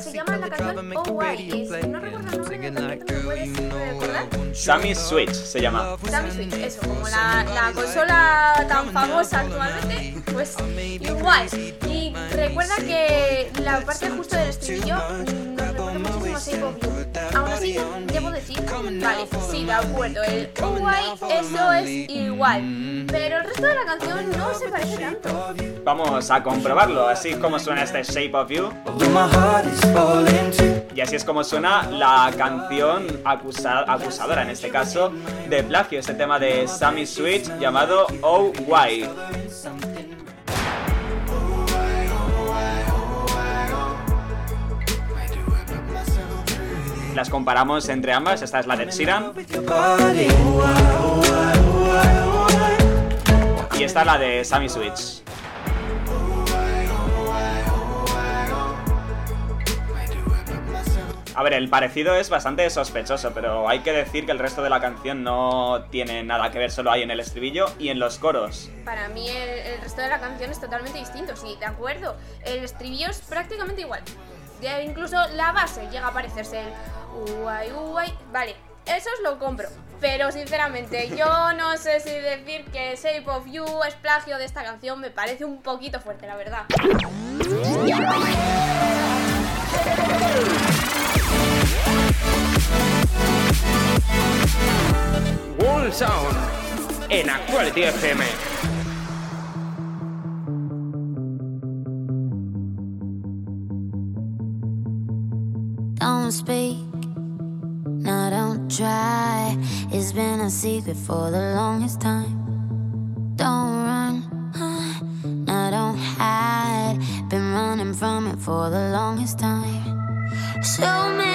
se 0.00 0.12
llama 0.12 0.36
la 0.36 0.48
canción 0.50 0.92
Oh 0.96 1.02
Why. 1.12 1.62
Es- 1.62 1.88
No 1.88 2.00
recuerdo 2.00 2.30
el 2.30 2.38
nombre 2.38 2.58
del 2.60 2.74
cantante, 2.74 3.14
¿me 3.14 3.20
puedes 3.20 3.56
recordar? 3.56 4.26
Sammy 4.54 4.94
Switch 4.94 5.32
se 5.32 5.60
llama. 5.60 5.96
Sammy 6.10 6.30
Switch, 6.32 6.52
eso, 6.54 6.80
como 6.80 7.08
la, 7.08 7.44
la 7.44 7.72
consola 7.72 8.66
tan 8.68 8.92
famosa 8.92 9.40
actualmente, 9.40 10.20
pues 10.32 10.56
igual. 11.00 11.46
Y 11.88 12.14
recuerda 12.34 12.76
que 12.76 13.50
la 13.62 13.80
parte 13.80 14.10
justo 14.10 14.36
del 14.36 14.48
estribillo 14.48 14.96
nos 14.96 15.68
recuerda 15.68 15.98
muchísimo 15.98 16.36
a 16.36 16.40
Shape 16.40 16.62
of 16.64 16.80
You. 16.80 16.90
Aún 17.38 17.48
así, 17.52 17.76
debo 18.12 18.30
decir, 18.30 18.60
vale, 19.00 19.26
sí, 19.50 19.64
de 19.64 19.72
acuerdo, 19.72 20.22
el 20.24 20.50
Oh 20.62 20.70
Why, 20.70 21.30
eso 21.40 21.72
es 21.72 21.88
igual. 22.10 22.62
Pero 23.10 23.38
el 23.38 23.44
resto 23.44 23.62
de 23.66 23.74
la 23.74 23.84
canción 23.84 24.30
no 24.36 24.54
se 24.54 24.68
parece 24.68 24.96
tanto. 24.98 25.54
Vamos 25.84 26.30
a 26.30 26.42
comprobarlo, 26.42 27.08
así 27.08 27.30
es 27.30 27.36
como 27.38 27.58
suena 27.58 27.82
este 27.82 28.02
Shape 28.02 28.34
of 28.36 28.50
You. 28.50 28.70
Y 30.94 31.00
así 31.00 31.16
es 31.16 31.24
como 31.24 31.42
suena 31.44 31.88
la 31.90 32.30
canción 32.36 33.06
acusa- 33.24 33.84
acusadora, 33.86 34.42
en 34.42 34.50
este 34.50 34.68
caso, 34.70 35.12
de 35.48 35.62
plagio, 35.62 35.98
este 35.98 36.14
tema 36.14 36.38
de 36.38 36.68
Sammy 36.68 37.06
Switch 37.06 37.48
llamado 37.58 38.06
Oh 38.22 38.52
Why. 38.66 39.08
Las 47.14 47.28
comparamos 47.28 47.88
entre 47.88 48.12
ambas, 48.12 48.40
esta 48.42 48.60
es 48.60 48.66
la 48.66 48.76
de 48.76 48.86
Sheeran 48.90 49.32
y 53.80 53.84
esta 53.84 54.04
la 54.04 54.18
de 54.18 54.44
Sammy 54.44 54.68
Switch. 54.68 55.22
A 61.34 61.42
ver, 61.42 61.54
el 61.54 61.70
parecido 61.70 62.14
es 62.14 62.28
bastante 62.28 62.68
sospechoso, 62.68 63.32
pero 63.32 63.70
hay 63.70 63.78
que 63.78 63.92
decir 63.92 64.26
que 64.26 64.32
el 64.32 64.38
resto 64.38 64.62
de 64.62 64.68
la 64.68 64.82
canción 64.82 65.24
no 65.24 65.86
tiene 65.90 66.22
nada 66.22 66.50
que 66.50 66.58
ver, 66.58 66.70
solo 66.70 66.90
hay 66.90 67.00
en 67.00 67.10
el 67.10 67.20
estribillo 67.20 67.72
y 67.78 67.88
en 67.88 67.98
los 67.98 68.18
coros. 68.18 68.70
Para 68.84 69.08
mí 69.08 69.26
el, 69.30 69.80
resto 69.80 70.02
de 70.02 70.10
la 70.10 70.20
canción 70.20 70.50
es 70.50 70.60
totalmente 70.60 70.98
distinto, 70.98 71.34
sí, 71.34 71.56
de 71.58 71.64
acuerdo. 71.64 72.16
El 72.44 72.62
estribillo 72.62 73.08
es 73.08 73.22
prácticamente 73.22 73.80
igual. 73.80 74.02
Ya 74.60 74.82
incluso 74.82 75.16
la 75.36 75.52
base 75.52 75.88
llega 75.90 76.08
a 76.08 76.12
parecerse 76.12 76.60
el 76.60 77.32
uay, 77.42 77.72
uay. 77.72 78.14
Vale, 78.30 78.56
eso 78.96 79.08
os 79.16 79.22
lo 79.22 79.38
compro. 79.38 79.68
Pero 80.00 80.32
sinceramente, 80.32 81.10
yo 81.16 81.52
no 81.52 81.76
sé 81.76 82.00
si 82.00 82.10
decir 82.10 82.64
que 82.72 82.96
Shape 82.96 83.28
of 83.28 83.46
You 83.46 83.64
es 83.86 83.94
plagio 83.96 84.38
de 84.38 84.46
esta 84.46 84.64
canción, 84.64 85.00
me 85.00 85.10
parece 85.10 85.44
un 85.44 85.60
poquito 85.60 86.00
fuerte, 86.00 86.26
la 86.26 86.36
verdad. 86.36 86.64
Wall 95.58 95.92
Sound 95.92 96.36
en 97.10 97.28
Actuality 97.28 97.82
FM. 97.82 98.49
Try. 108.80 109.56
It's 109.92 110.12
been 110.12 110.40
a 110.40 110.48
secret 110.48 110.96
for 110.96 111.30
the 111.30 111.54
longest 111.54 112.00
time. 112.00 112.32
Don't 113.36 113.74
run, 113.90 114.14
no, 115.44 115.70
don't 115.70 115.98
hide. 115.98 116.98
Been 117.28 117.52
running 117.52 117.92
from 117.92 118.26
it 118.28 118.38
for 118.38 118.70
the 118.70 118.84
longest 118.98 119.38
time. 119.38 119.84
So 120.62 120.90
many 121.18 121.29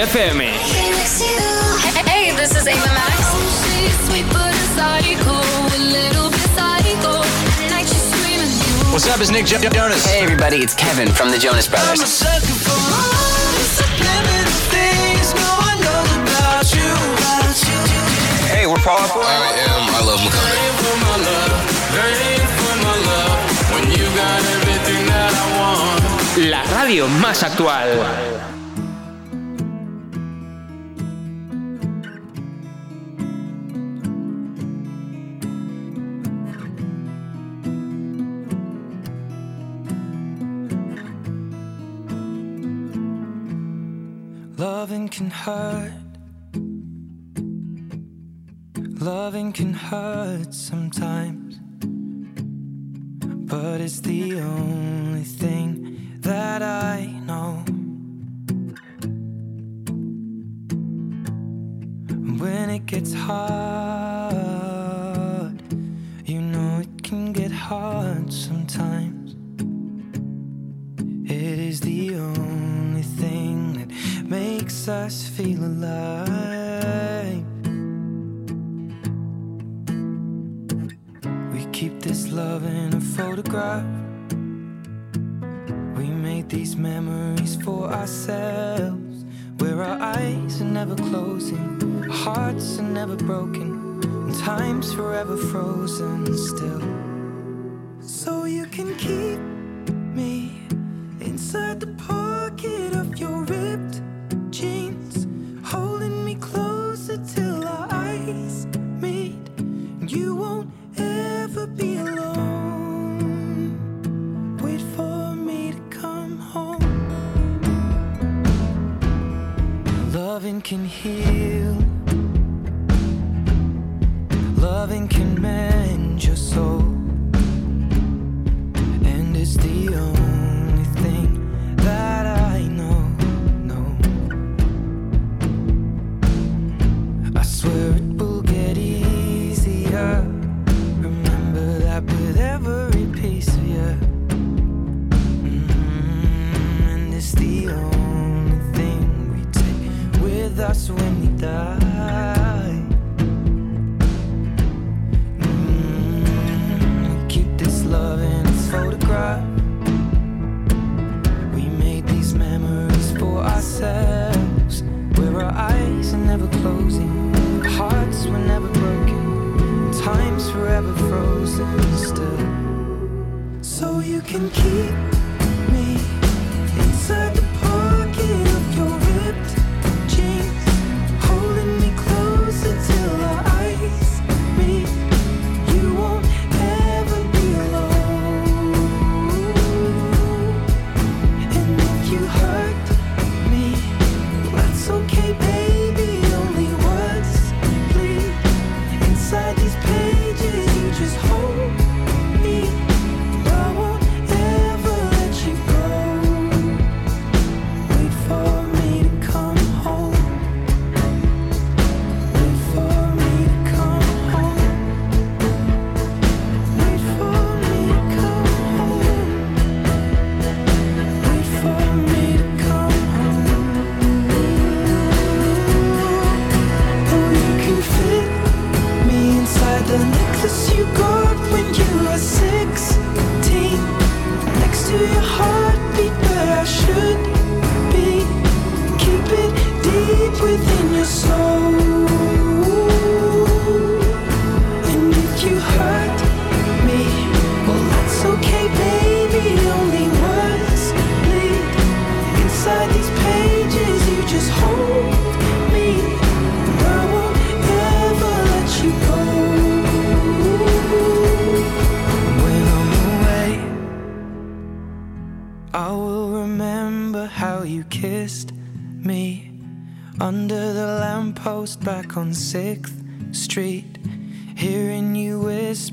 FM. 0.00 0.39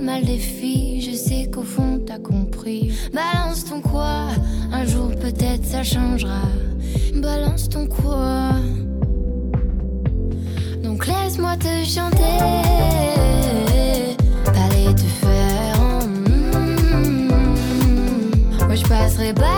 Mal 0.00 0.24
des 0.24 0.38
filles, 0.38 1.00
je 1.00 1.16
sais 1.16 1.50
qu'au 1.52 1.62
fond 1.62 2.00
t'as 2.06 2.18
compris. 2.18 2.92
Balance 3.12 3.64
ton 3.64 3.80
quoi, 3.80 4.28
un 4.72 4.84
jour 4.84 5.10
peut-être 5.20 5.64
ça 5.64 5.82
changera. 5.82 6.42
Balance 7.14 7.68
ton 7.68 7.86
quoi. 7.86 8.50
Donc 10.82 11.06
laisse-moi 11.06 11.56
te 11.56 11.84
chanter. 11.84 12.38
Allez 14.54 14.94
te 14.94 15.02
faire. 15.02 15.80
en. 15.80 16.00
Moi 18.66 18.74
je 18.74 18.84
passerai 18.84 19.32
pas 19.34 19.57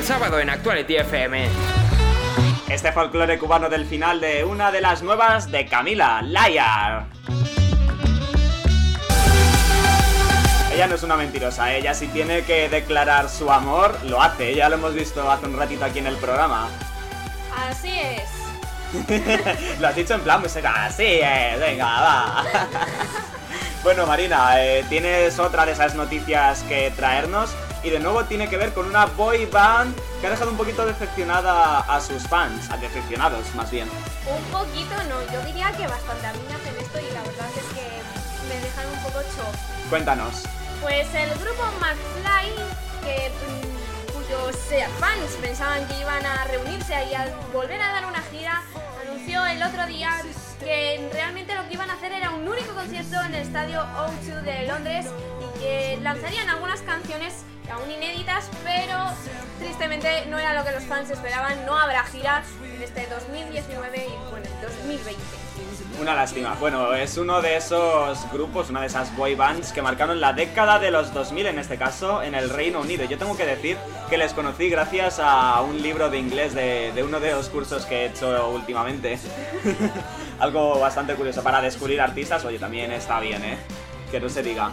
del 0.00 0.06
sábado 0.06 0.40
en 0.40 0.48
Actuality 0.48 0.96
FM. 0.96 1.46
Este 2.70 2.90
folclore 2.90 3.38
cubano 3.38 3.68
del 3.68 3.84
final 3.84 4.18
de 4.18 4.44
una 4.44 4.72
de 4.72 4.80
las 4.80 5.02
nuevas 5.02 5.50
de 5.50 5.66
Camila, 5.66 6.22
Liar. 6.22 7.04
Ella 10.72 10.86
no 10.86 10.94
es 10.94 11.02
una 11.02 11.16
mentirosa, 11.16 11.74
ella 11.74 11.92
si 11.92 12.06
tiene 12.06 12.44
que 12.44 12.70
declarar 12.70 13.28
su 13.28 13.52
amor, 13.52 13.94
lo 14.04 14.22
hace. 14.22 14.54
Ya 14.54 14.70
lo 14.70 14.76
hemos 14.76 14.94
visto 14.94 15.30
hace 15.30 15.44
un 15.44 15.58
ratito 15.58 15.84
aquí 15.84 15.98
en 15.98 16.06
el 16.06 16.16
programa. 16.16 16.70
Así 17.68 17.92
es. 17.92 19.78
lo 19.80 19.86
has 19.86 19.96
dicho 19.96 20.14
en 20.14 20.22
plan, 20.22 20.40
pues 20.40 20.56
así 20.56 21.20
es, 21.20 21.60
venga, 21.60 21.84
va. 21.84 22.44
bueno, 23.82 24.06
Marina, 24.06 24.64
eh, 24.64 24.82
tienes 24.88 25.38
otra 25.38 25.66
de 25.66 25.72
esas 25.72 25.94
noticias 25.94 26.62
que 26.62 26.90
traernos 26.96 27.50
y 27.82 27.90
de 27.90 27.98
nuevo 27.98 28.24
tiene 28.24 28.48
que 28.48 28.56
ver 28.56 28.72
con 28.72 28.86
una 28.86 29.06
boy 29.06 29.46
band 29.46 29.94
que 30.20 30.26
ha 30.26 30.30
dejado 30.30 30.50
un 30.50 30.56
poquito 30.56 30.84
decepcionada 30.84 31.80
a 31.80 32.00
sus 32.00 32.22
fans, 32.24 32.70
a 32.70 32.76
decepcionados 32.76 33.54
más 33.54 33.70
bien. 33.70 33.88
Un 34.28 34.42
poquito 34.52 34.94
no, 35.08 35.20
yo 35.32 35.40
diría 35.46 35.72
que 35.72 35.86
bastante. 35.86 36.26
A 36.26 36.32
mí 36.32 36.40
me 36.48 36.54
hacen 36.54 36.76
esto 36.78 36.98
y 37.00 37.14
la 37.14 37.22
verdad 37.22 37.48
es 37.56 37.64
que 37.74 37.86
me 38.48 38.60
dejan 38.60 38.86
un 38.86 39.02
poco 39.02 39.20
shock. 39.22 39.54
Cuéntanos. 39.88 40.42
Pues 40.82 41.06
el 41.14 41.30
grupo 41.38 41.62
McFly, 41.80 42.52
que, 43.04 43.30
mm, 43.30 44.12
cuyos 44.12 44.56
fans 44.98 45.36
pensaban 45.40 45.86
que 45.88 46.00
iban 46.00 46.24
a 46.24 46.44
reunirse 46.44 46.94
y 47.10 47.14
a 47.14 47.28
volver 47.52 47.80
a 47.80 47.92
dar 47.92 48.06
una 48.06 48.22
gira, 48.30 48.62
anunció 49.02 49.44
el 49.46 49.62
otro 49.62 49.86
día 49.86 50.22
que 50.60 51.08
realmente 51.12 51.54
lo 51.54 51.66
que 51.66 51.74
iban 51.74 51.88
a 51.88 51.94
hacer 51.94 52.12
era 52.12 52.30
un 52.30 52.46
único 52.46 52.74
concierto 52.74 53.16
en 53.22 53.34
el 53.34 53.42
estadio 53.42 53.80
O2 53.80 54.42
de 54.42 54.66
Londres 54.66 55.06
y 55.40 55.58
que 55.58 55.98
lanzarían 56.02 56.48
algunas 56.50 56.82
canciones 56.82 57.44
aún 57.70 57.90
inéditas, 57.90 58.48
pero 58.64 58.96
tristemente 59.58 60.26
no 60.26 60.38
era 60.38 60.54
lo 60.54 60.64
que 60.64 60.72
los 60.72 60.84
fans 60.84 61.10
esperaban. 61.10 61.64
No 61.66 61.76
habrá 61.76 62.04
giras 62.04 62.46
en 62.64 62.82
este 62.82 63.06
2019 63.06 64.06
y 64.06 64.30
bueno, 64.30 64.46
en 64.46 64.60
2020. 64.60 65.20
Una 66.00 66.14
lástima. 66.14 66.56
Bueno, 66.58 66.94
es 66.94 67.18
uno 67.18 67.42
de 67.42 67.56
esos 67.56 68.30
grupos, 68.32 68.70
una 68.70 68.80
de 68.80 68.86
esas 68.86 69.14
boy 69.16 69.34
bands 69.34 69.72
que 69.72 69.82
marcaron 69.82 70.20
la 70.20 70.32
década 70.32 70.78
de 70.78 70.90
los 70.90 71.12
2000 71.12 71.46
en 71.46 71.58
este 71.58 71.76
caso 71.76 72.22
en 72.22 72.34
el 72.34 72.48
Reino 72.48 72.80
Unido. 72.80 73.04
Yo 73.04 73.18
tengo 73.18 73.36
que 73.36 73.44
decir 73.44 73.76
que 74.08 74.16
les 74.16 74.32
conocí 74.32 74.70
gracias 74.70 75.20
a 75.20 75.60
un 75.60 75.82
libro 75.82 76.08
de 76.08 76.18
inglés 76.18 76.54
de, 76.54 76.92
de 76.92 77.02
uno 77.02 77.20
de 77.20 77.32
los 77.32 77.50
cursos 77.50 77.84
que 77.84 78.02
he 78.02 78.06
hecho 78.06 78.48
últimamente. 78.48 79.18
Algo 80.38 80.78
bastante 80.80 81.14
curioso 81.14 81.42
para 81.42 81.60
descubrir 81.60 82.00
artistas, 82.00 82.44
oye, 82.46 82.58
también 82.58 82.90
está 82.92 83.20
bien, 83.20 83.44
¿eh? 83.44 83.58
Que 84.10 84.18
no 84.20 84.28
se 84.28 84.42
diga. 84.42 84.72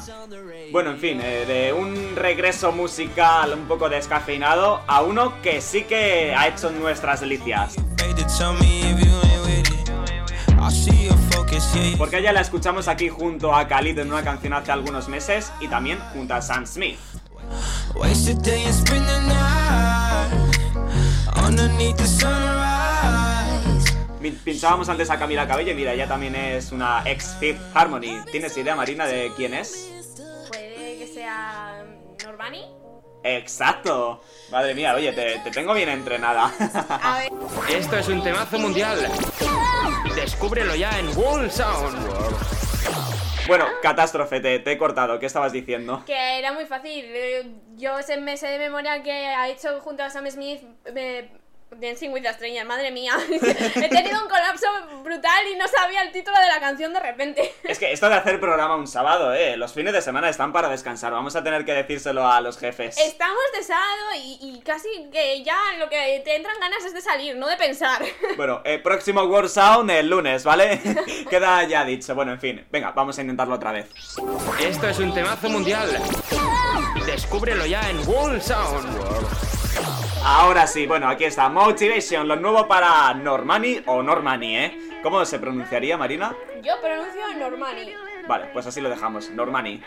Bueno, 0.71 0.91
en 0.91 0.97
fin, 0.97 1.21
eh, 1.21 1.45
de 1.45 1.73
un 1.73 2.15
regreso 2.15 2.71
musical 2.71 3.53
un 3.53 3.67
poco 3.67 3.87
descafeinado 3.87 4.81
a 4.87 5.01
uno 5.01 5.41
que 5.41 5.61
sí 5.61 5.83
que 5.83 6.33
ha 6.35 6.47
hecho 6.47 6.71
nuestras 6.71 7.21
delicias. 7.21 7.75
Porque 11.97 12.21
ya 12.21 12.31
la 12.33 12.41
escuchamos 12.41 12.87
aquí 12.87 13.09
junto 13.09 13.53
a 13.53 13.67
Khalid 13.67 13.99
en 13.99 14.09
una 14.09 14.23
canción 14.23 14.53
hace 14.53 14.71
algunos 14.71 15.07
meses 15.07 15.51
y 15.59 15.67
también 15.67 15.99
junto 16.13 16.33
a 16.33 16.41
Sam 16.41 16.65
Smith. 16.65 16.97
Pinchábamos 24.43 24.89
antes 24.89 25.09
a 25.09 25.19
Camila 25.19 25.47
Cabello 25.47 25.71
y 25.71 25.75
mira, 25.75 25.93
ella 25.93 26.07
también 26.07 26.35
es 26.35 26.71
una 26.71 27.03
ex 27.05 27.35
Fifth 27.39 27.61
Harmony. 27.75 28.23
¿Tienes 28.31 28.57
idea, 28.57 28.75
Marina, 28.75 29.05
de 29.05 29.31
quién 29.35 29.53
es? 29.53 29.91
Puede 30.47 30.97
que 30.97 31.07
sea 31.07 31.83
Normani. 32.23 32.65
Exacto. 33.23 34.21
Madre 34.51 34.73
mía, 34.73 34.93
oye, 34.95 35.11
te, 35.13 35.39
te 35.39 35.51
tengo 35.51 35.73
bien 35.73 35.89
entrenada. 35.89 36.51
A 36.89 37.19
ver. 37.19 37.31
Esto 37.77 37.97
es 37.97 38.07
un 38.07 38.23
temazo 38.23 38.57
mundial. 38.57 39.07
Descúbrelo 40.15 40.75
ya 40.75 40.97
en 40.99 41.15
World 41.17 41.51
Sound. 41.51 41.97
bueno, 43.47 43.65
catástrofe, 43.83 44.39
te, 44.39 44.59
te 44.59 44.71
he 44.71 44.77
cortado. 44.77 45.19
¿Qué 45.19 45.25
estabas 45.27 45.51
diciendo? 45.51 46.03
Que 46.05 46.39
era 46.39 46.53
muy 46.53 46.65
fácil. 46.65 47.05
eh, 47.07 47.51
Yo 47.75 48.01
sé- 48.01 48.17
me 48.17 48.35
sé 48.37 48.47
de 48.47 48.57
memoria 48.59 49.03
que 49.03 49.11
ha 49.11 49.47
hecho 49.49 49.79
junto 49.81 50.03
a 50.03 50.09
Sam 50.09 50.27
Smith 50.31 50.61
eh, 50.85 51.29
Dancing 51.75 52.11
with 52.11 52.23
the 52.23 52.33
Stranger. 52.33 52.65
Madre 52.65 52.91
mía. 52.91 53.13
He 53.29 53.89
tenido 53.89 54.21
un 54.21 54.29
colapso 54.29 54.67
brutal 55.03 55.47
y 55.51 55.55
no 55.57 55.67
sabía 55.67 56.01
el 56.01 56.11
título 56.11 56.37
de 56.39 56.47
la 56.47 56.59
canción 56.59 56.93
de 56.93 56.99
repente. 56.99 57.53
Es 57.63 57.77
que 57.79 57.91
esto 57.91 58.07
de 58.09 58.15
hacer 58.15 58.39
programa 58.39 58.75
un 58.75 58.87
sábado, 58.87 59.33
eh, 59.33 59.57
los 59.57 59.73
fines 59.73 59.93
de 59.93 60.01
semana 60.01 60.29
están 60.29 60.53
para 60.53 60.69
descansar. 60.69 61.11
Vamos 61.11 61.35
a 61.35 61.43
tener 61.43 61.65
que 61.65 61.73
decírselo 61.73 62.25
a 62.27 62.39
los 62.41 62.57
jefes. 62.57 62.97
Estamos 62.97 63.43
de 63.55 63.63
sábado 63.63 64.13
y, 64.15 64.39
y 64.41 64.61
casi 64.61 64.87
que 65.11 65.43
ya 65.43 65.59
lo 65.77 65.89
que 65.89 66.21
te 66.23 66.35
entran 66.35 66.57
ganas 66.59 66.83
es 66.85 66.93
de 66.93 67.01
salir, 67.01 67.35
no 67.35 67.47
de 67.47 67.57
pensar. 67.57 68.01
Bueno, 68.37 68.61
eh, 68.65 68.77
próximo 68.77 69.23
World 69.23 69.49
Sound 69.49 69.89
el 69.89 70.09
lunes, 70.09 70.43
¿vale? 70.43 70.79
Queda 71.29 71.63
ya 71.63 71.83
dicho. 71.83 72.13
Bueno, 72.13 72.33
en 72.33 72.39
fin, 72.39 72.65
venga, 72.71 72.91
vamos 72.91 73.17
a 73.17 73.21
intentarlo 73.21 73.55
otra 73.55 73.71
vez. 73.71 73.89
Esto 74.61 74.87
es 74.87 74.99
un 74.99 75.13
temazo 75.13 75.49
mundial. 75.49 75.89
Descúbrelo 77.05 77.65
ya 77.65 77.89
en 77.89 78.07
World 78.07 78.41
Sound. 78.41 79.47
Ahora 80.23 80.67
sí, 80.67 80.85
bueno, 80.85 81.07
aquí 81.07 81.23
está 81.23 81.47
Motivation, 81.57 82.27
lo 82.27 82.35
nuevo 82.35 82.67
para 82.67 83.11
Normani 83.15 83.81
o 83.87 84.03
Normani, 84.03 84.57
¿eh? 84.57 84.77
¿Cómo 85.01 85.25
se 85.25 85.39
pronunciaría, 85.39 85.97
Marina? 85.97 86.35
Yo 86.63 86.79
pronuncio 86.79 87.33
Normani. 87.35 87.93
Vale, 88.27 88.45
pues 88.53 88.67
así 88.67 88.79
lo 88.79 88.89
dejamos, 88.89 89.31
Normani. 89.31 89.81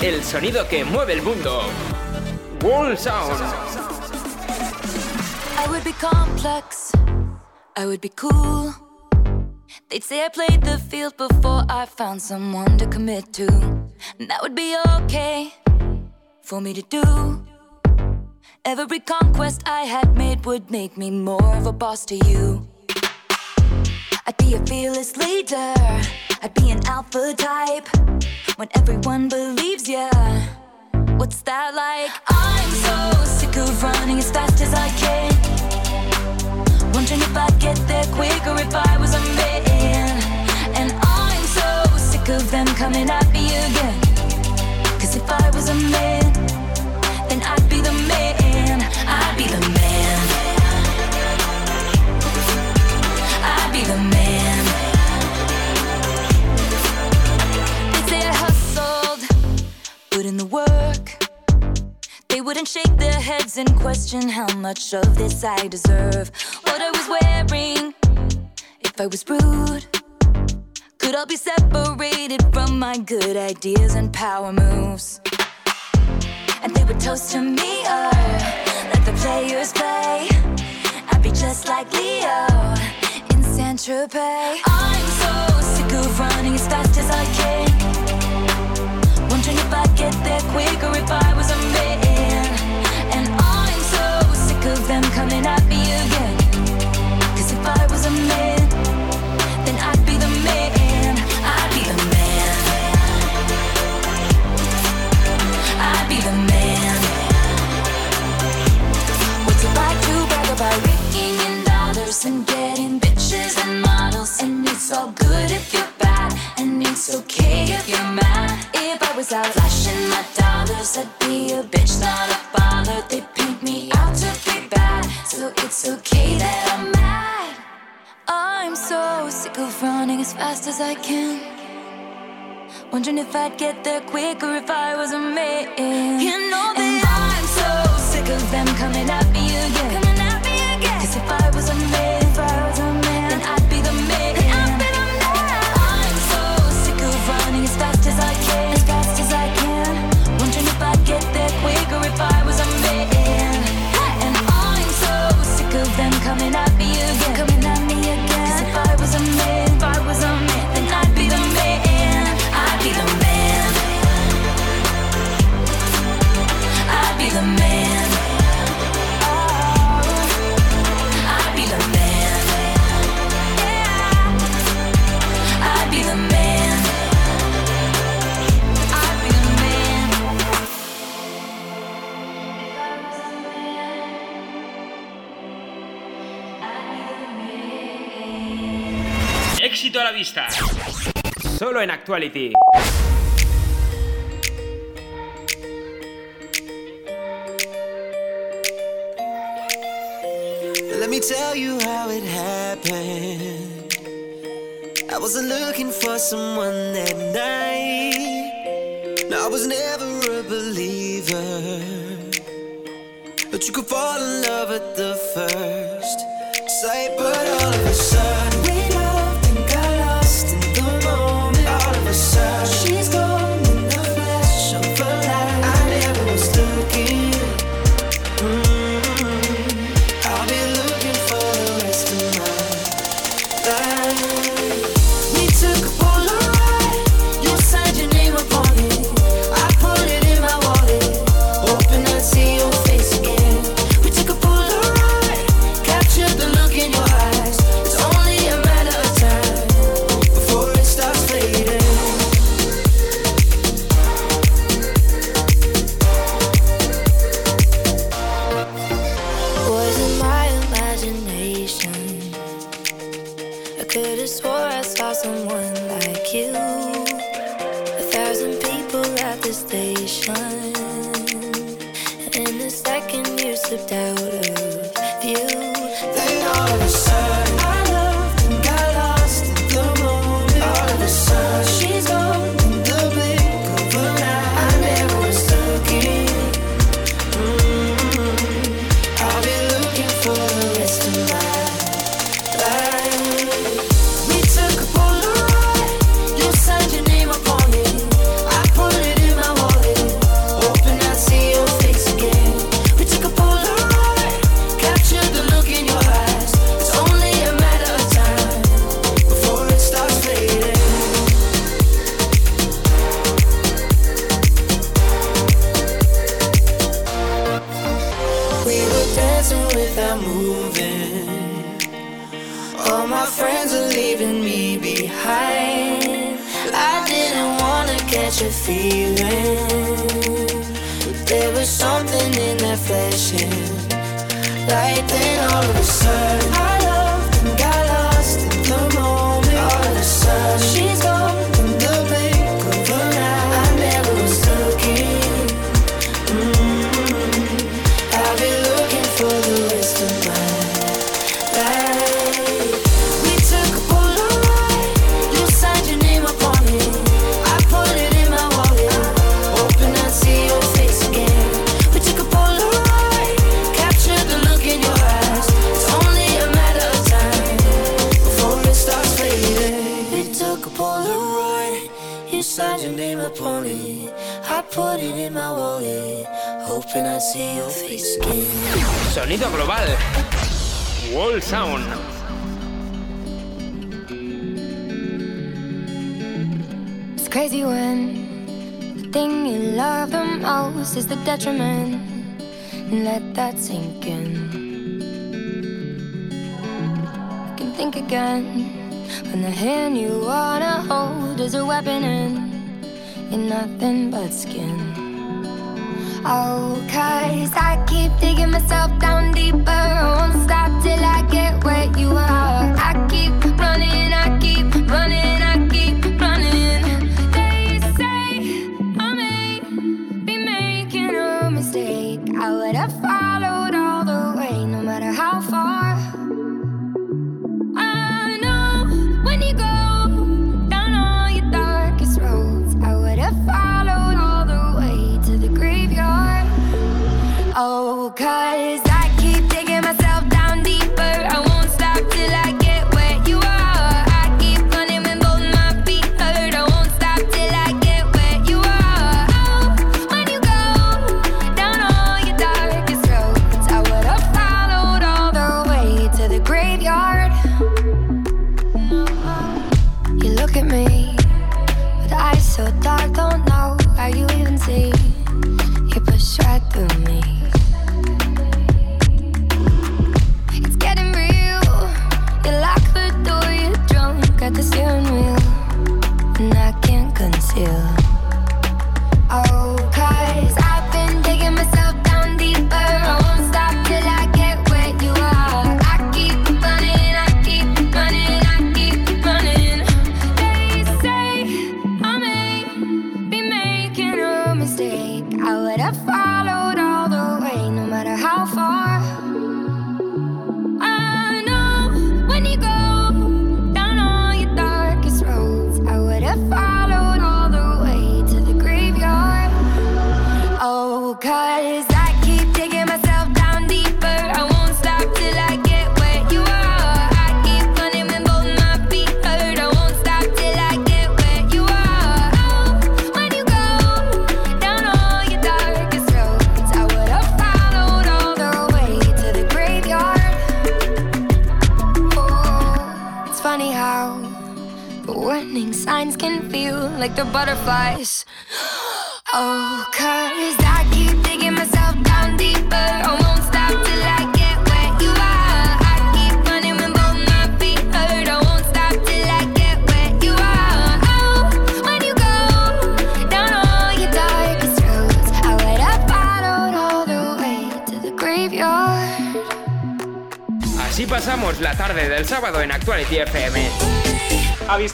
El 0.00 0.24
sonido 0.24 0.66
que 0.66 0.82
mueve 0.82 1.12
el 1.12 1.20
mundo. 1.20 1.60
World 2.64 2.96
Sound. 2.96 3.38
I 5.58 5.68
would 5.68 5.84
be 5.84 5.92
complex. 6.00 6.92
I 7.76 7.84
would 7.84 8.00
be 8.00 8.08
cool. 8.08 8.72
They'd 9.90 10.02
say 10.02 10.24
I 10.24 10.30
played 10.30 10.62
the 10.62 10.78
field 10.78 11.18
before 11.18 11.66
I 11.68 11.84
found 11.84 12.22
someone 12.22 12.78
to 12.78 12.86
commit 12.86 13.30
to. 13.34 13.46
And 14.18 14.30
that 14.30 14.40
would 14.40 14.54
be 14.54 14.74
okay 15.02 15.52
for 16.40 16.62
me 16.62 16.72
to 16.72 16.80
do. 16.80 17.35
Every 18.68 18.98
conquest 18.98 19.62
I 19.64 19.82
had 19.82 20.16
made 20.16 20.44
would 20.44 20.72
make 20.72 20.96
me 20.96 21.08
more 21.08 21.54
of 21.54 21.66
a 21.66 21.72
boss 21.72 22.04
to 22.06 22.16
you. 22.26 22.66
I'd 24.26 24.36
be 24.38 24.54
a 24.54 24.66
fearless 24.66 25.16
leader. 25.16 25.72
I'd 26.42 26.52
be 26.52 26.72
an 26.72 26.84
alpha 26.84 27.32
type. 27.36 27.86
When 28.56 28.68
everyone 28.74 29.28
believes 29.28 29.88
ya. 29.88 30.10
What's 31.16 31.42
that 31.42 31.76
like? 31.76 32.10
I'm 32.26 32.70
so 32.88 33.24
sick 33.24 33.56
of 33.56 33.80
running 33.84 34.18
as 34.18 34.32
fast 34.32 34.60
as 34.60 34.74
I 34.74 34.88
can. 34.98 35.30
Wondering 36.92 37.20
if 37.20 37.36
I'd 37.36 37.56
get 37.60 37.76
there 37.86 38.06
quicker 38.06 38.58
if 38.58 38.74
I 38.74 38.98
was 38.98 39.14
a 39.14 39.22
man. 39.38 40.10
And 40.74 40.92
I'm 41.02 41.44
so 41.54 41.96
sick 41.98 42.28
of 42.30 42.50
them 42.50 42.66
coming 42.74 43.08
at 43.10 43.30
me 43.32 43.46
again. 43.46 44.00
Cause 44.98 45.14
if 45.14 45.30
I 45.30 45.50
was 45.54 45.68
a 45.68 45.74
man, 45.76 46.25
much 64.66 64.94
of 64.94 65.16
this 65.16 65.44
I 65.44 65.68
deserve. 65.68 66.30
What 66.62 66.80
I 66.82 66.90
was 66.90 67.06
wearing, 67.08 67.94
if 68.80 69.00
I 69.00 69.06
was 69.06 69.24
rude, 69.28 69.86
could 70.98 71.14
all 71.14 71.24
be 71.24 71.36
separated 71.36 72.42
from 72.52 72.78
my 72.78 72.98
good 72.98 73.36
ideas 73.36 73.94
and 73.94 74.12
power 74.12 74.52
moves. 74.52 75.20
And 76.62 76.74
they 76.74 76.84
would 76.84 76.98
toast 76.98 77.30
to 77.32 77.40
me, 77.40 77.84
let 77.84 78.75
the 79.06 79.12
players 79.12 79.72
play. 79.72 80.26
I'd 81.12 81.22
be 81.22 81.30
just 81.30 81.68
like 81.68 81.86
Leo 81.92 82.74
in 83.30 83.40
Saint 83.40 83.78
Tropez. 83.78 84.58
I'm 84.66 85.06
so 85.22 85.32
sick 85.74 85.92
of 85.92 86.18
running 86.18 86.54
as 86.54 86.66
fast 86.66 86.98
as 86.98 87.08
I 87.08 87.24
can. 87.38 87.68
Wondering 89.30 89.58
if 89.58 89.72
I'd 89.72 89.96
get 89.96 90.12
there 90.26 90.40
quicker 90.50 90.90
if 91.02 91.08
I 91.08 91.32
was 91.38 91.48
a 91.52 91.58
man. 91.76 92.46
And 93.16 93.28
I'm 93.38 93.80
so 93.94 94.06
sick 94.46 94.64
of 94.74 94.88
them 94.88 95.04
coming 95.14 95.46
at 95.46 95.64
me 95.66 95.82
again. 96.02 96.36
Cause 97.36 97.52
if 97.52 97.64
I 97.64 97.86
was 97.88 98.06
a 98.06 98.10
man, 98.10 98.55
it's 114.88 114.96
all 114.96 115.10
good 115.10 115.50
if 115.50 115.74
you're 115.74 115.92
bad, 115.98 116.32
and 116.58 116.80
it's 116.80 117.12
okay 117.12 117.64
if 117.64 117.88
you're 117.88 118.12
mad. 118.12 118.68
If 118.72 119.02
I 119.02 119.16
was 119.16 119.32
out 119.32 119.46
flashing 119.46 120.08
my 120.08 120.24
dollars, 120.38 120.96
I'd 120.96 121.08
be 121.18 121.50
a 121.54 121.64
bitch, 121.64 122.00
not 122.00 122.30
a 122.30 122.38
bother. 122.54 123.02
They 123.08 123.20
paint 123.34 123.64
me 123.64 123.90
out 123.96 124.14
to 124.14 124.30
be 124.46 124.68
bad, 124.68 125.02
so 125.26 125.52
it's 125.64 125.88
okay 125.88 126.38
that 126.38 126.78
I'm 126.78 126.92
mad. 126.92 127.56
I'm 128.28 128.76
so 128.76 129.28
sick 129.28 129.58
of 129.58 129.82
running 129.82 130.20
as 130.20 130.32
fast 130.34 130.68
as 130.68 130.80
I 130.80 130.94
can. 130.94 131.42
Wondering 132.92 133.18
if 133.18 133.34
I'd 133.34 133.58
get 133.58 133.82
there 133.82 134.02
quicker 134.02 134.54
if 134.54 134.70
I 134.70 134.94
was 134.94 135.10
a 135.10 135.18
man. 135.18 136.20
You 136.20 136.36
know 136.48 136.68
that 136.78 136.96
I'm 137.18 137.46
so 137.58 137.70
sick 138.12 138.28
of 138.28 138.50
them 138.52 138.68
coming 138.78 139.10
at 139.10 139.26
me 139.32 139.46
again. 139.66 140.00
Coming 140.00 140.20
at 140.30 140.38
me 140.44 140.54
again. 140.76 141.00
Cause 141.00 141.16
if 141.16 141.28
I 141.28 141.50
was 141.56 141.70
a 141.70 141.74
man, 141.74 142.15
vista. 190.16 190.46
Solo 191.58 191.80
en 191.82 191.90
Actuality. 191.90 192.52
Let 201.00 201.10
me 201.10 201.20
tell 201.20 201.54
you 201.54 201.78
how 201.80 202.08
it 202.08 202.24
happened. 202.24 203.92
I 205.12 205.18
wasn't 205.18 205.48
looking 205.48 205.90
for 205.90 206.18
someone 206.18 206.94
that 206.94 207.16
night. 207.34 209.28
No, 209.28 209.44
I 209.44 209.48
was 209.48 209.66
never 209.66 210.10
a 210.40 210.42
believer. 210.54 211.46
But 213.50 213.66
you 213.66 213.72
could 213.74 213.86
fall 213.86 214.18
in 214.18 214.42
love 214.48 214.70
at 214.70 214.96
the 214.96 215.05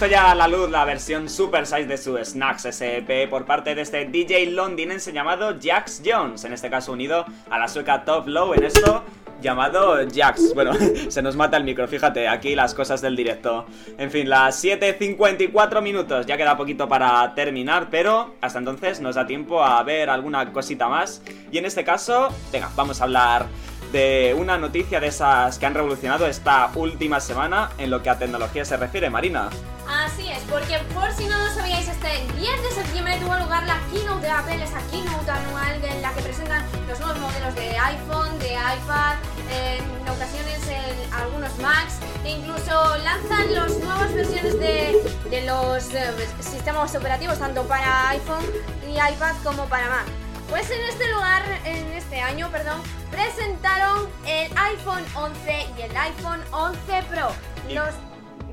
visto 0.02 0.16
ya 0.16 0.32
a 0.32 0.34
la 0.34 0.48
luz 0.48 0.68
la 0.68 0.84
versión 0.84 1.28
Super 1.28 1.64
Size 1.64 1.86
de 1.86 1.96
su 1.96 2.18
Snacks 2.18 2.64
SP 2.66 3.30
por 3.30 3.44
parte 3.44 3.76
de 3.76 3.82
este 3.82 4.04
DJ 4.04 4.46
londinense 4.46 5.12
llamado 5.12 5.56
Jax 5.62 6.02
Jones, 6.04 6.44
en 6.44 6.52
este 6.52 6.68
caso 6.68 6.90
unido 6.90 7.24
a 7.48 7.56
la 7.56 7.68
sueca 7.68 8.04
Top 8.04 8.26
Low 8.26 8.52
en 8.54 8.64
esto 8.64 9.04
llamado 9.40 9.98
Jax. 10.12 10.54
Bueno, 10.54 10.72
se 11.08 11.22
nos 11.22 11.36
mata 11.36 11.56
el 11.56 11.62
micro, 11.62 11.86
fíjate, 11.86 12.26
aquí 12.26 12.56
las 12.56 12.74
cosas 12.74 13.00
del 13.00 13.14
directo. 13.14 13.64
En 13.96 14.10
fin, 14.10 14.28
las 14.28 14.64
7.54 14.64 15.80
minutos, 15.82 16.26
ya 16.26 16.36
queda 16.36 16.56
poquito 16.56 16.88
para 16.88 17.32
terminar, 17.36 17.86
pero 17.88 18.34
hasta 18.40 18.58
entonces 18.58 19.00
nos 19.00 19.14
da 19.14 19.24
tiempo 19.24 19.62
a 19.62 19.80
ver 19.84 20.10
alguna 20.10 20.52
cosita 20.52 20.88
más. 20.88 21.22
Y 21.52 21.58
en 21.58 21.64
este 21.64 21.84
caso, 21.84 22.28
venga, 22.50 22.70
vamos 22.74 23.00
a 23.00 23.04
hablar 23.04 23.46
de 23.92 24.34
una 24.36 24.56
noticia 24.56 24.98
de 25.00 25.08
esas 25.08 25.58
que 25.58 25.66
han 25.66 25.74
revolucionado 25.74 26.26
esta 26.26 26.70
última 26.74 27.20
semana 27.20 27.70
en 27.78 27.90
lo 27.90 28.02
que 28.02 28.10
a 28.10 28.18
tecnología 28.18 28.64
se 28.64 28.76
refiere, 28.76 29.10
Marina. 29.10 29.50
Así 29.86 30.28
es, 30.28 30.38
porque 30.50 30.78
por 30.94 31.12
si 31.12 31.26
no 31.26 31.36
lo 31.38 31.50
sabíais, 31.52 31.86
este 31.86 32.08
10 32.38 32.62
de 32.62 32.70
septiembre 32.70 33.18
tuvo 33.20 33.36
lugar 33.36 33.64
la 33.66 33.78
keynote 33.92 34.22
de 34.22 34.30
Apple, 34.30 34.64
esa 34.64 34.80
keynote 34.90 35.30
anual 35.30 35.84
en 35.84 36.00
la 36.00 36.12
que 36.14 36.22
presentan 36.22 36.64
los 36.88 36.98
nuevos 37.00 37.18
modelos 37.18 37.54
de 37.54 37.76
iPhone, 37.76 38.38
de 38.38 38.52
iPad, 38.54 39.16
en 39.50 40.08
ocasiones 40.08 40.66
en 40.68 41.12
algunos 41.12 41.56
Macs, 41.58 41.98
e 42.24 42.30
incluso 42.30 42.96
lanzan 42.98 43.52
las 43.52 43.76
nuevas 43.78 44.14
versiones 44.14 44.58
de, 44.58 45.02
de 45.28 45.42
los 45.42 45.92
eh, 45.92 46.10
sistemas 46.40 46.94
operativos, 46.94 47.38
tanto 47.38 47.62
para 47.64 48.08
iPhone 48.10 48.44
y 48.88 48.92
iPad 48.92 49.34
como 49.44 49.66
para 49.66 49.88
Mac. 49.90 50.31
Pues 50.52 50.70
en 50.70 50.82
este 50.82 51.10
lugar, 51.10 51.42
en 51.64 51.92
este 51.94 52.20
año, 52.20 52.50
perdón, 52.50 52.82
presentaron 53.10 54.06
el 54.26 54.52
iPhone 54.54 55.02
11 55.14 55.66
y 55.78 55.80
el 55.80 55.96
iPhone 55.96 56.40
11 56.52 56.78
Pro. 57.08 57.28
Los... 57.70 57.94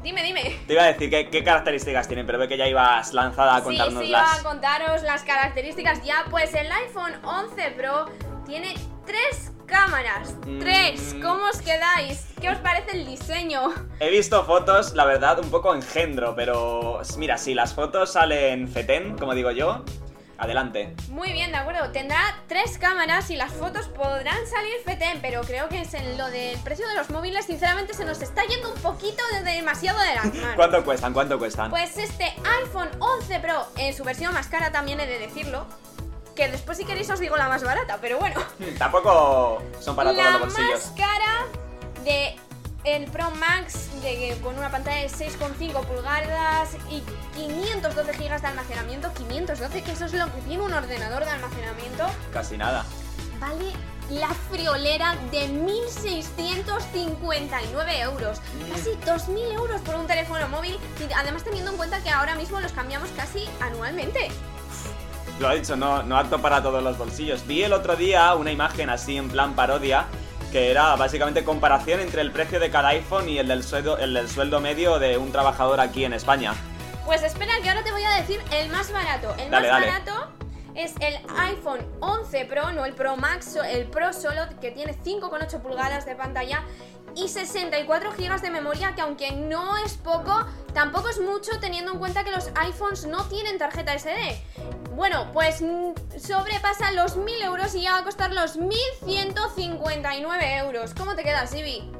Dime, 0.01 0.23
dime. 0.23 0.57
Te 0.65 0.73
iba 0.75 0.83
a 0.83 0.93
decir 0.93 1.09
qué, 1.09 1.29
qué 1.29 1.43
características 1.43 2.07
tienen, 2.07 2.25
pero 2.25 2.39
ve 2.39 2.47
que 2.47 2.55
ya 2.55 2.69
ibas 2.69 3.13
lanzada 3.13 3.57
a 3.57 3.57
Sí, 3.57 3.63
sí, 3.63 3.67
contárnoslas. 3.77 4.07
iba 4.09 4.33
a 4.33 4.43
contaros 4.43 5.03
las 5.03 5.23
características 5.23 6.01
ya. 6.05 6.23
Pues 6.29 6.53
el 6.53 6.71
iPhone 6.71 7.15
11 7.21 7.71
Pro 7.71 8.05
tiene 8.45 8.75
tres 9.05 9.51
cámaras. 9.65 10.35
Mm. 10.47 10.59
Tres. 10.59 11.15
¿Cómo 11.21 11.43
os 11.49 11.61
quedáis? 11.61 12.27
¿Qué 12.39 12.49
os 12.49 12.59
parece 12.59 12.91
el 12.93 13.07
diseño? 13.07 13.73
He 13.99 14.09
visto 14.09 14.45
fotos, 14.45 14.93
la 14.95 15.03
verdad, 15.03 15.37
un 15.39 15.51
poco 15.51 15.75
engendro, 15.75 16.33
pero 16.33 17.01
mira, 17.17 17.37
si 17.37 17.53
las 17.53 17.73
fotos 17.73 18.13
salen 18.13 18.69
fetén, 18.69 19.17
como 19.17 19.35
digo 19.35 19.51
yo, 19.51 19.83
adelante. 20.39 20.95
Muy 21.09 21.31
bien, 21.33 21.51
de 21.51 21.57
acuerdo. 21.57 21.91
Tendrá 21.91 22.19
tres 22.47 22.77
cámaras 22.77 23.29
y 23.29 23.35
las 23.35 23.51
fotos 23.51 23.87
podrán 23.87 24.47
salir 24.47 24.73
FETEN, 24.85 25.19
pero 25.21 25.41
creo 25.41 25.67
que 25.69 25.81
es 25.81 25.93
en 25.93 26.17
lo 26.17 26.27
del 26.29 26.57
precio 26.59 26.87
de 26.87 26.95
los 26.95 27.09
móviles, 27.09 27.45
sinceramente, 27.45 27.93
se 27.93 28.05
nos 28.05 28.21
está 28.21 28.43
yendo 28.45 28.73
un 28.73 28.79
poquito 28.81 29.21
de 29.33 29.43
demasiado 29.51 29.99
de 29.99 30.15
las 30.15 30.25
manos. 30.33 30.55
¿Cuánto 30.55 30.83
cuestan? 30.83 31.13
¿Cuánto 31.13 31.37
cuestan? 31.37 31.69
Pues 31.69 31.97
este 31.97 32.33
iPhone 32.63 32.89
11 32.99 33.39
Pro, 33.39 33.67
en 33.77 33.93
su 33.95 34.03
versión 34.03 34.33
más 34.33 34.47
cara 34.47 34.71
también 34.71 34.99
he 34.99 35.07
de 35.07 35.19
decirlo, 35.19 35.65
que 36.35 36.47
después 36.49 36.77
si 36.77 36.85
queréis 36.85 37.09
os 37.09 37.19
digo 37.19 37.35
la 37.35 37.49
más 37.49 37.63
barata, 37.63 37.97
pero 38.01 38.17
bueno. 38.17 38.39
Tampoco 38.77 39.61
son 39.79 39.95
para 39.95 40.11
todos 40.11 40.23
la 40.23 40.31
los 40.31 40.41
bolsillos. 40.41 40.85
más 40.85 40.93
cara 40.97 41.45
de 42.05 42.35
el 42.83 43.05
Pro 43.11 43.31
Max 43.31 43.89
de, 44.01 44.37
con 44.41 44.57
una 44.57 44.71
pantalla 44.71 45.01
de 45.01 45.09
6,5 45.09 45.85
pulgadas 45.85 46.77
y 46.89 47.03
512 47.35 48.13
GB 48.13 48.41
de 48.41 48.47
almacenamiento. 48.47 49.13
512, 49.13 49.83
que 49.83 49.91
eso 49.91 50.05
es 50.05 50.13
lo 50.13 50.33
que 50.33 50.41
tiene 50.41 50.63
un 50.63 50.73
ordenador 50.73 51.25
de 51.25 51.31
almacenamiento. 51.31 52.07
Casi 52.31 52.57
nada. 52.57 52.85
Vale 53.39 53.73
la 54.09 54.29
friolera 54.29 55.15
de 55.31 55.49
1.659 55.49 57.99
euros. 58.01 58.39
Casi 58.71 58.91
2.000 59.05 59.53
euros 59.53 59.81
por 59.81 59.95
un 59.95 60.07
teléfono 60.07 60.47
móvil. 60.49 60.79
Y 60.99 61.03
además 61.13 61.43
teniendo 61.43 61.69
en 61.71 61.77
cuenta 61.77 62.01
que 62.01 62.09
ahora 62.09 62.33
mismo 62.35 62.59
los 62.59 62.71
cambiamos 62.71 63.11
casi 63.11 63.47
anualmente. 63.61 64.29
Lo 65.39 65.47
ha 65.47 65.53
dicho, 65.53 65.75
no, 65.77 66.03
no 66.03 66.17
apto 66.17 66.41
para 66.41 66.61
todos 66.61 66.83
los 66.83 66.97
bolsillos. 66.97 67.47
Vi 67.47 67.63
el 67.63 67.71
otro 67.71 67.95
día 67.95 68.35
una 68.35 68.51
imagen 68.51 68.89
así 68.89 69.15
en 69.15 69.29
plan 69.29 69.55
parodia 69.55 70.07
que 70.51 70.71
era 70.71 70.95
básicamente 70.95 71.43
comparación 71.43 71.99
entre 71.99 72.21
el 72.21 72.31
precio 72.31 72.59
de 72.59 72.69
cada 72.69 72.89
iPhone 72.89 73.29
y 73.29 73.37
el 73.37 73.47
del 73.47 73.63
sueldo, 73.63 73.97
el 73.97 74.13
del 74.13 74.29
sueldo 74.29 74.59
medio 74.59 74.99
de 74.99 75.17
un 75.17 75.31
trabajador 75.31 75.79
aquí 75.79 76.05
en 76.05 76.13
España. 76.13 76.53
Pues 77.05 77.23
espera, 77.23 77.53
que 77.61 77.69
ahora 77.69 77.83
te 77.83 77.91
voy 77.91 78.03
a 78.03 78.11
decir 78.11 78.39
el 78.51 78.69
más 78.69 78.91
barato. 78.91 79.33
El 79.37 79.49
Dale, 79.49 79.71
más 79.71 79.81
dale. 79.81 79.87
barato 79.87 80.38
es 80.83 80.93
el 81.01 81.19
iPhone 81.37 81.85
11 81.99 82.45
Pro, 82.45 82.71
no 82.71 82.85
el 82.85 82.93
Pro 82.93 83.17
Max, 83.17 83.55
el 83.55 83.85
Pro 83.85 84.13
solo, 84.13 84.43
que 84.61 84.71
tiene 84.71 84.95
5,8 84.95 85.61
pulgadas 85.61 86.05
de 86.05 86.15
pantalla 86.15 86.63
y 87.15 87.27
64 87.27 88.11
GB 88.11 88.41
de 88.41 88.49
memoria, 88.49 88.95
que 88.95 89.01
aunque 89.01 89.31
no 89.31 89.77
es 89.77 89.97
poco, 89.97 90.45
tampoco 90.73 91.09
es 91.09 91.19
mucho 91.19 91.59
teniendo 91.59 91.91
en 91.91 91.99
cuenta 91.99 92.23
que 92.23 92.31
los 92.31 92.49
iPhones 92.55 93.05
no 93.07 93.25
tienen 93.25 93.57
tarjeta 93.57 93.97
SD. 93.97 94.41
Bueno, 94.91 95.29
pues 95.33 95.61
mm, 95.61 95.93
sobrepasa 96.17 96.91
los 96.93 97.17
1000 97.17 97.41
euros 97.43 97.75
y 97.75 97.81
ya 97.81 97.93
va 97.93 97.99
a 97.99 98.03
costar 98.03 98.31
los 98.31 98.57
1159 98.57 100.57
euros. 100.57 100.93
¿Cómo 100.93 101.15
te 101.15 101.23
quedas, 101.23 101.53
Ibi? 101.53 101.91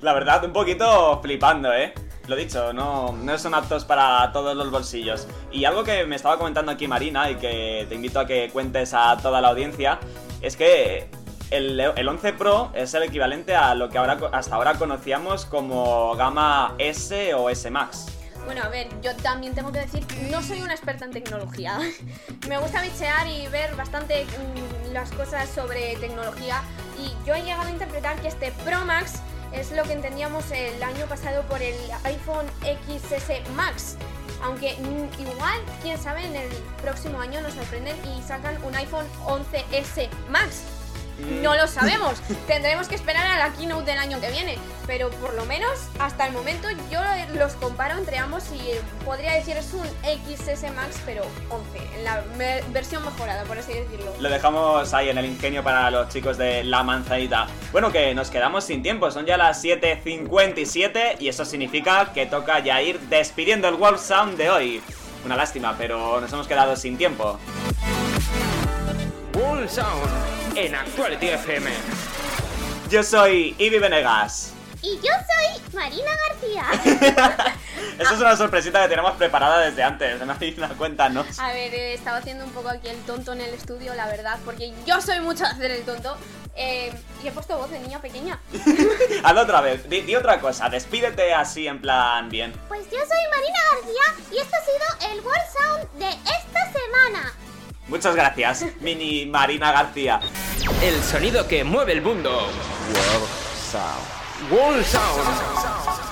La 0.00 0.12
verdad, 0.12 0.44
un 0.44 0.52
poquito 0.52 1.20
flipando, 1.22 1.72
¿eh? 1.72 1.92
Lo 2.30 2.36
dicho, 2.36 2.72
no, 2.72 3.10
no 3.10 3.38
son 3.38 3.54
aptos 3.54 3.84
para 3.84 4.30
todos 4.30 4.54
los 4.56 4.70
bolsillos. 4.70 5.26
Y 5.50 5.64
algo 5.64 5.82
que 5.82 6.06
me 6.06 6.14
estaba 6.14 6.38
comentando 6.38 6.70
aquí 6.70 6.86
Marina 6.86 7.28
y 7.28 7.34
que 7.34 7.86
te 7.88 7.96
invito 7.96 8.20
a 8.20 8.26
que 8.28 8.50
cuentes 8.52 8.94
a 8.94 9.16
toda 9.16 9.40
la 9.40 9.48
audiencia 9.48 9.98
es 10.40 10.56
que 10.56 11.08
el, 11.50 11.80
el 11.80 12.08
11 12.08 12.32
Pro 12.34 12.70
es 12.72 12.94
el 12.94 13.02
equivalente 13.02 13.56
a 13.56 13.74
lo 13.74 13.88
que 13.88 13.98
ahora, 13.98 14.16
hasta 14.30 14.54
ahora 14.54 14.74
conocíamos 14.74 15.44
como 15.44 16.14
gama 16.14 16.76
S 16.78 17.34
o 17.34 17.50
S 17.50 17.68
Max. 17.68 18.06
Bueno, 18.44 18.62
a 18.62 18.68
ver, 18.68 18.86
yo 19.02 19.16
también 19.16 19.52
tengo 19.52 19.72
que 19.72 19.80
decir, 19.80 20.06
no 20.30 20.40
soy 20.40 20.62
una 20.62 20.74
experta 20.74 21.06
en 21.06 21.10
tecnología. 21.10 21.80
Me 22.48 22.58
gusta 22.58 22.80
bichear 22.80 23.26
y 23.26 23.48
ver 23.48 23.74
bastante 23.74 24.24
mm, 24.24 24.92
las 24.92 25.10
cosas 25.10 25.48
sobre 25.48 25.96
tecnología 25.96 26.62
y 26.96 27.12
yo 27.26 27.34
he 27.34 27.42
llegado 27.42 27.66
a 27.66 27.70
interpretar 27.72 28.20
que 28.20 28.28
este 28.28 28.52
Pro 28.64 28.84
Max 28.84 29.20
es 29.52 29.72
lo 29.72 29.82
que 29.84 29.92
entendíamos 29.92 30.50
el 30.50 30.82
año 30.82 31.06
pasado 31.06 31.42
por 31.44 31.62
el 31.62 31.74
iPhone 32.04 32.46
XS 32.62 33.48
Max. 33.54 33.96
Aunque 34.42 34.74
mm, 34.74 35.20
igual, 35.20 35.60
quién 35.82 35.98
sabe, 35.98 36.24
en 36.24 36.34
el 36.34 36.48
próximo 36.82 37.20
año 37.20 37.40
nos 37.40 37.54
sorprenden 37.54 37.96
y 38.06 38.22
sacan 38.22 38.56
un 38.64 38.74
iPhone 38.74 39.06
11S 39.26 40.08
Max. 40.30 40.79
No 41.42 41.54
lo 41.54 41.66
sabemos. 41.66 42.20
Tendremos 42.46 42.88
que 42.88 42.94
esperar 42.94 43.26
a 43.26 43.38
la 43.38 43.52
keynote 43.54 43.90
del 43.90 43.98
año 43.98 44.20
que 44.20 44.30
viene. 44.30 44.58
Pero 44.86 45.10
por 45.10 45.34
lo 45.34 45.44
menos 45.44 45.70
hasta 45.98 46.26
el 46.26 46.32
momento 46.32 46.68
yo 46.90 47.00
los 47.34 47.52
comparo 47.54 47.96
entre 47.96 48.18
ambos 48.18 48.44
y 48.52 48.72
podría 49.04 49.34
decir 49.34 49.56
es 49.56 49.72
un 49.72 49.86
XS 50.02 50.62
Max, 50.74 51.00
pero 51.06 51.22
11, 51.48 51.96
en 51.96 52.04
la 52.04 52.24
versión 52.72 53.04
mejorada, 53.04 53.44
por 53.44 53.58
así 53.58 53.72
decirlo. 53.72 54.12
Lo 54.18 54.28
dejamos 54.28 54.92
ahí 54.92 55.10
en 55.10 55.18
el 55.18 55.26
ingenio 55.26 55.62
para 55.62 55.90
los 55.90 56.08
chicos 56.08 56.38
de 56.38 56.64
La 56.64 56.82
Manzanita. 56.82 57.46
Bueno, 57.70 57.92
que 57.92 58.14
nos 58.14 58.30
quedamos 58.30 58.64
sin 58.64 58.82
tiempo, 58.82 59.10
son 59.10 59.26
ya 59.26 59.36
las 59.36 59.62
7.57 59.62 61.20
y 61.20 61.28
eso 61.28 61.44
significa 61.44 62.12
que 62.12 62.26
toca 62.26 62.58
ya 62.58 62.82
ir 62.82 62.98
despidiendo 63.00 63.68
el 63.68 63.74
World 63.74 64.00
Sound 64.00 64.36
de 64.36 64.50
hoy. 64.50 64.82
Una 65.24 65.36
lástima, 65.36 65.74
pero 65.76 66.20
nos 66.20 66.32
hemos 66.32 66.48
quedado 66.48 66.74
sin 66.76 66.96
tiempo. 66.96 67.38
World 69.34 69.68
Sound 69.68 70.10
en 70.56 70.74
Actuality 70.74 71.28
FM. 71.28 71.70
Yo 72.90 73.02
soy 73.02 73.54
Ibi 73.58 73.78
Venegas. 73.78 74.52
Y 74.82 74.96
yo 74.96 75.02
soy 75.12 75.74
Marina 75.74 76.10
García. 76.28 76.64
Esta 77.98 78.14
es 78.14 78.20
una 78.20 78.36
sorpresita 78.36 78.82
que 78.82 78.88
tenemos 78.88 79.12
preparada 79.12 79.60
desde 79.60 79.82
antes. 79.82 80.24
Marina, 80.24 80.68
cuéntanos. 80.76 81.38
A 81.38 81.48
ver, 81.52 81.72
eh, 81.74 81.94
estaba 81.94 82.16
haciendo 82.18 82.44
un 82.44 82.50
poco 82.52 82.70
aquí 82.70 82.88
el 82.88 82.96
tonto 83.02 83.32
en 83.34 83.42
el 83.42 83.52
estudio, 83.54 83.94
la 83.94 84.06
verdad, 84.06 84.38
porque 84.44 84.72
yo 84.86 85.00
soy 85.00 85.20
mucho 85.20 85.44
de 85.44 85.50
hacer 85.50 85.70
el 85.70 85.82
tonto. 85.84 86.16
eh, 86.56 86.92
y 87.22 87.28
he 87.28 87.30
puesto 87.30 87.56
voz 87.58 87.70
de 87.70 87.78
niña 87.78 88.00
pequeña. 88.00 88.40
Hazlo 89.24 89.42
otra 89.42 89.60
vez, 89.60 89.88
di, 89.88 90.00
di 90.00 90.16
otra 90.16 90.40
cosa, 90.40 90.68
despídete 90.68 91.32
así 91.34 91.66
en 91.68 91.80
plan 91.80 92.28
bien. 92.30 92.52
Pues 92.68 92.84
yo 92.90 92.98
soy 92.98 93.30
Marina 93.30 93.58
García 93.72 94.24
y 94.32 94.38
esto 94.38 94.56
ha 94.56 94.64
sido 94.64 95.12
el 95.12 95.20
World 95.20 95.42
Sound 95.58 95.98
de 95.98 96.08
esta 96.08 96.72
semana. 96.72 97.32
Muchas 97.90 98.14
gracias, 98.14 98.66
mini 98.80 99.26
Marina 99.26 99.72
García. 99.72 100.20
El 100.80 101.02
sonido 101.02 101.48
que 101.48 101.64
mueve 101.64 101.92
el 101.92 102.02
mundo. 102.02 102.30
World 102.30 103.28
Sound. 103.68 104.52
World 104.52 104.84
Sound. 104.86 106.09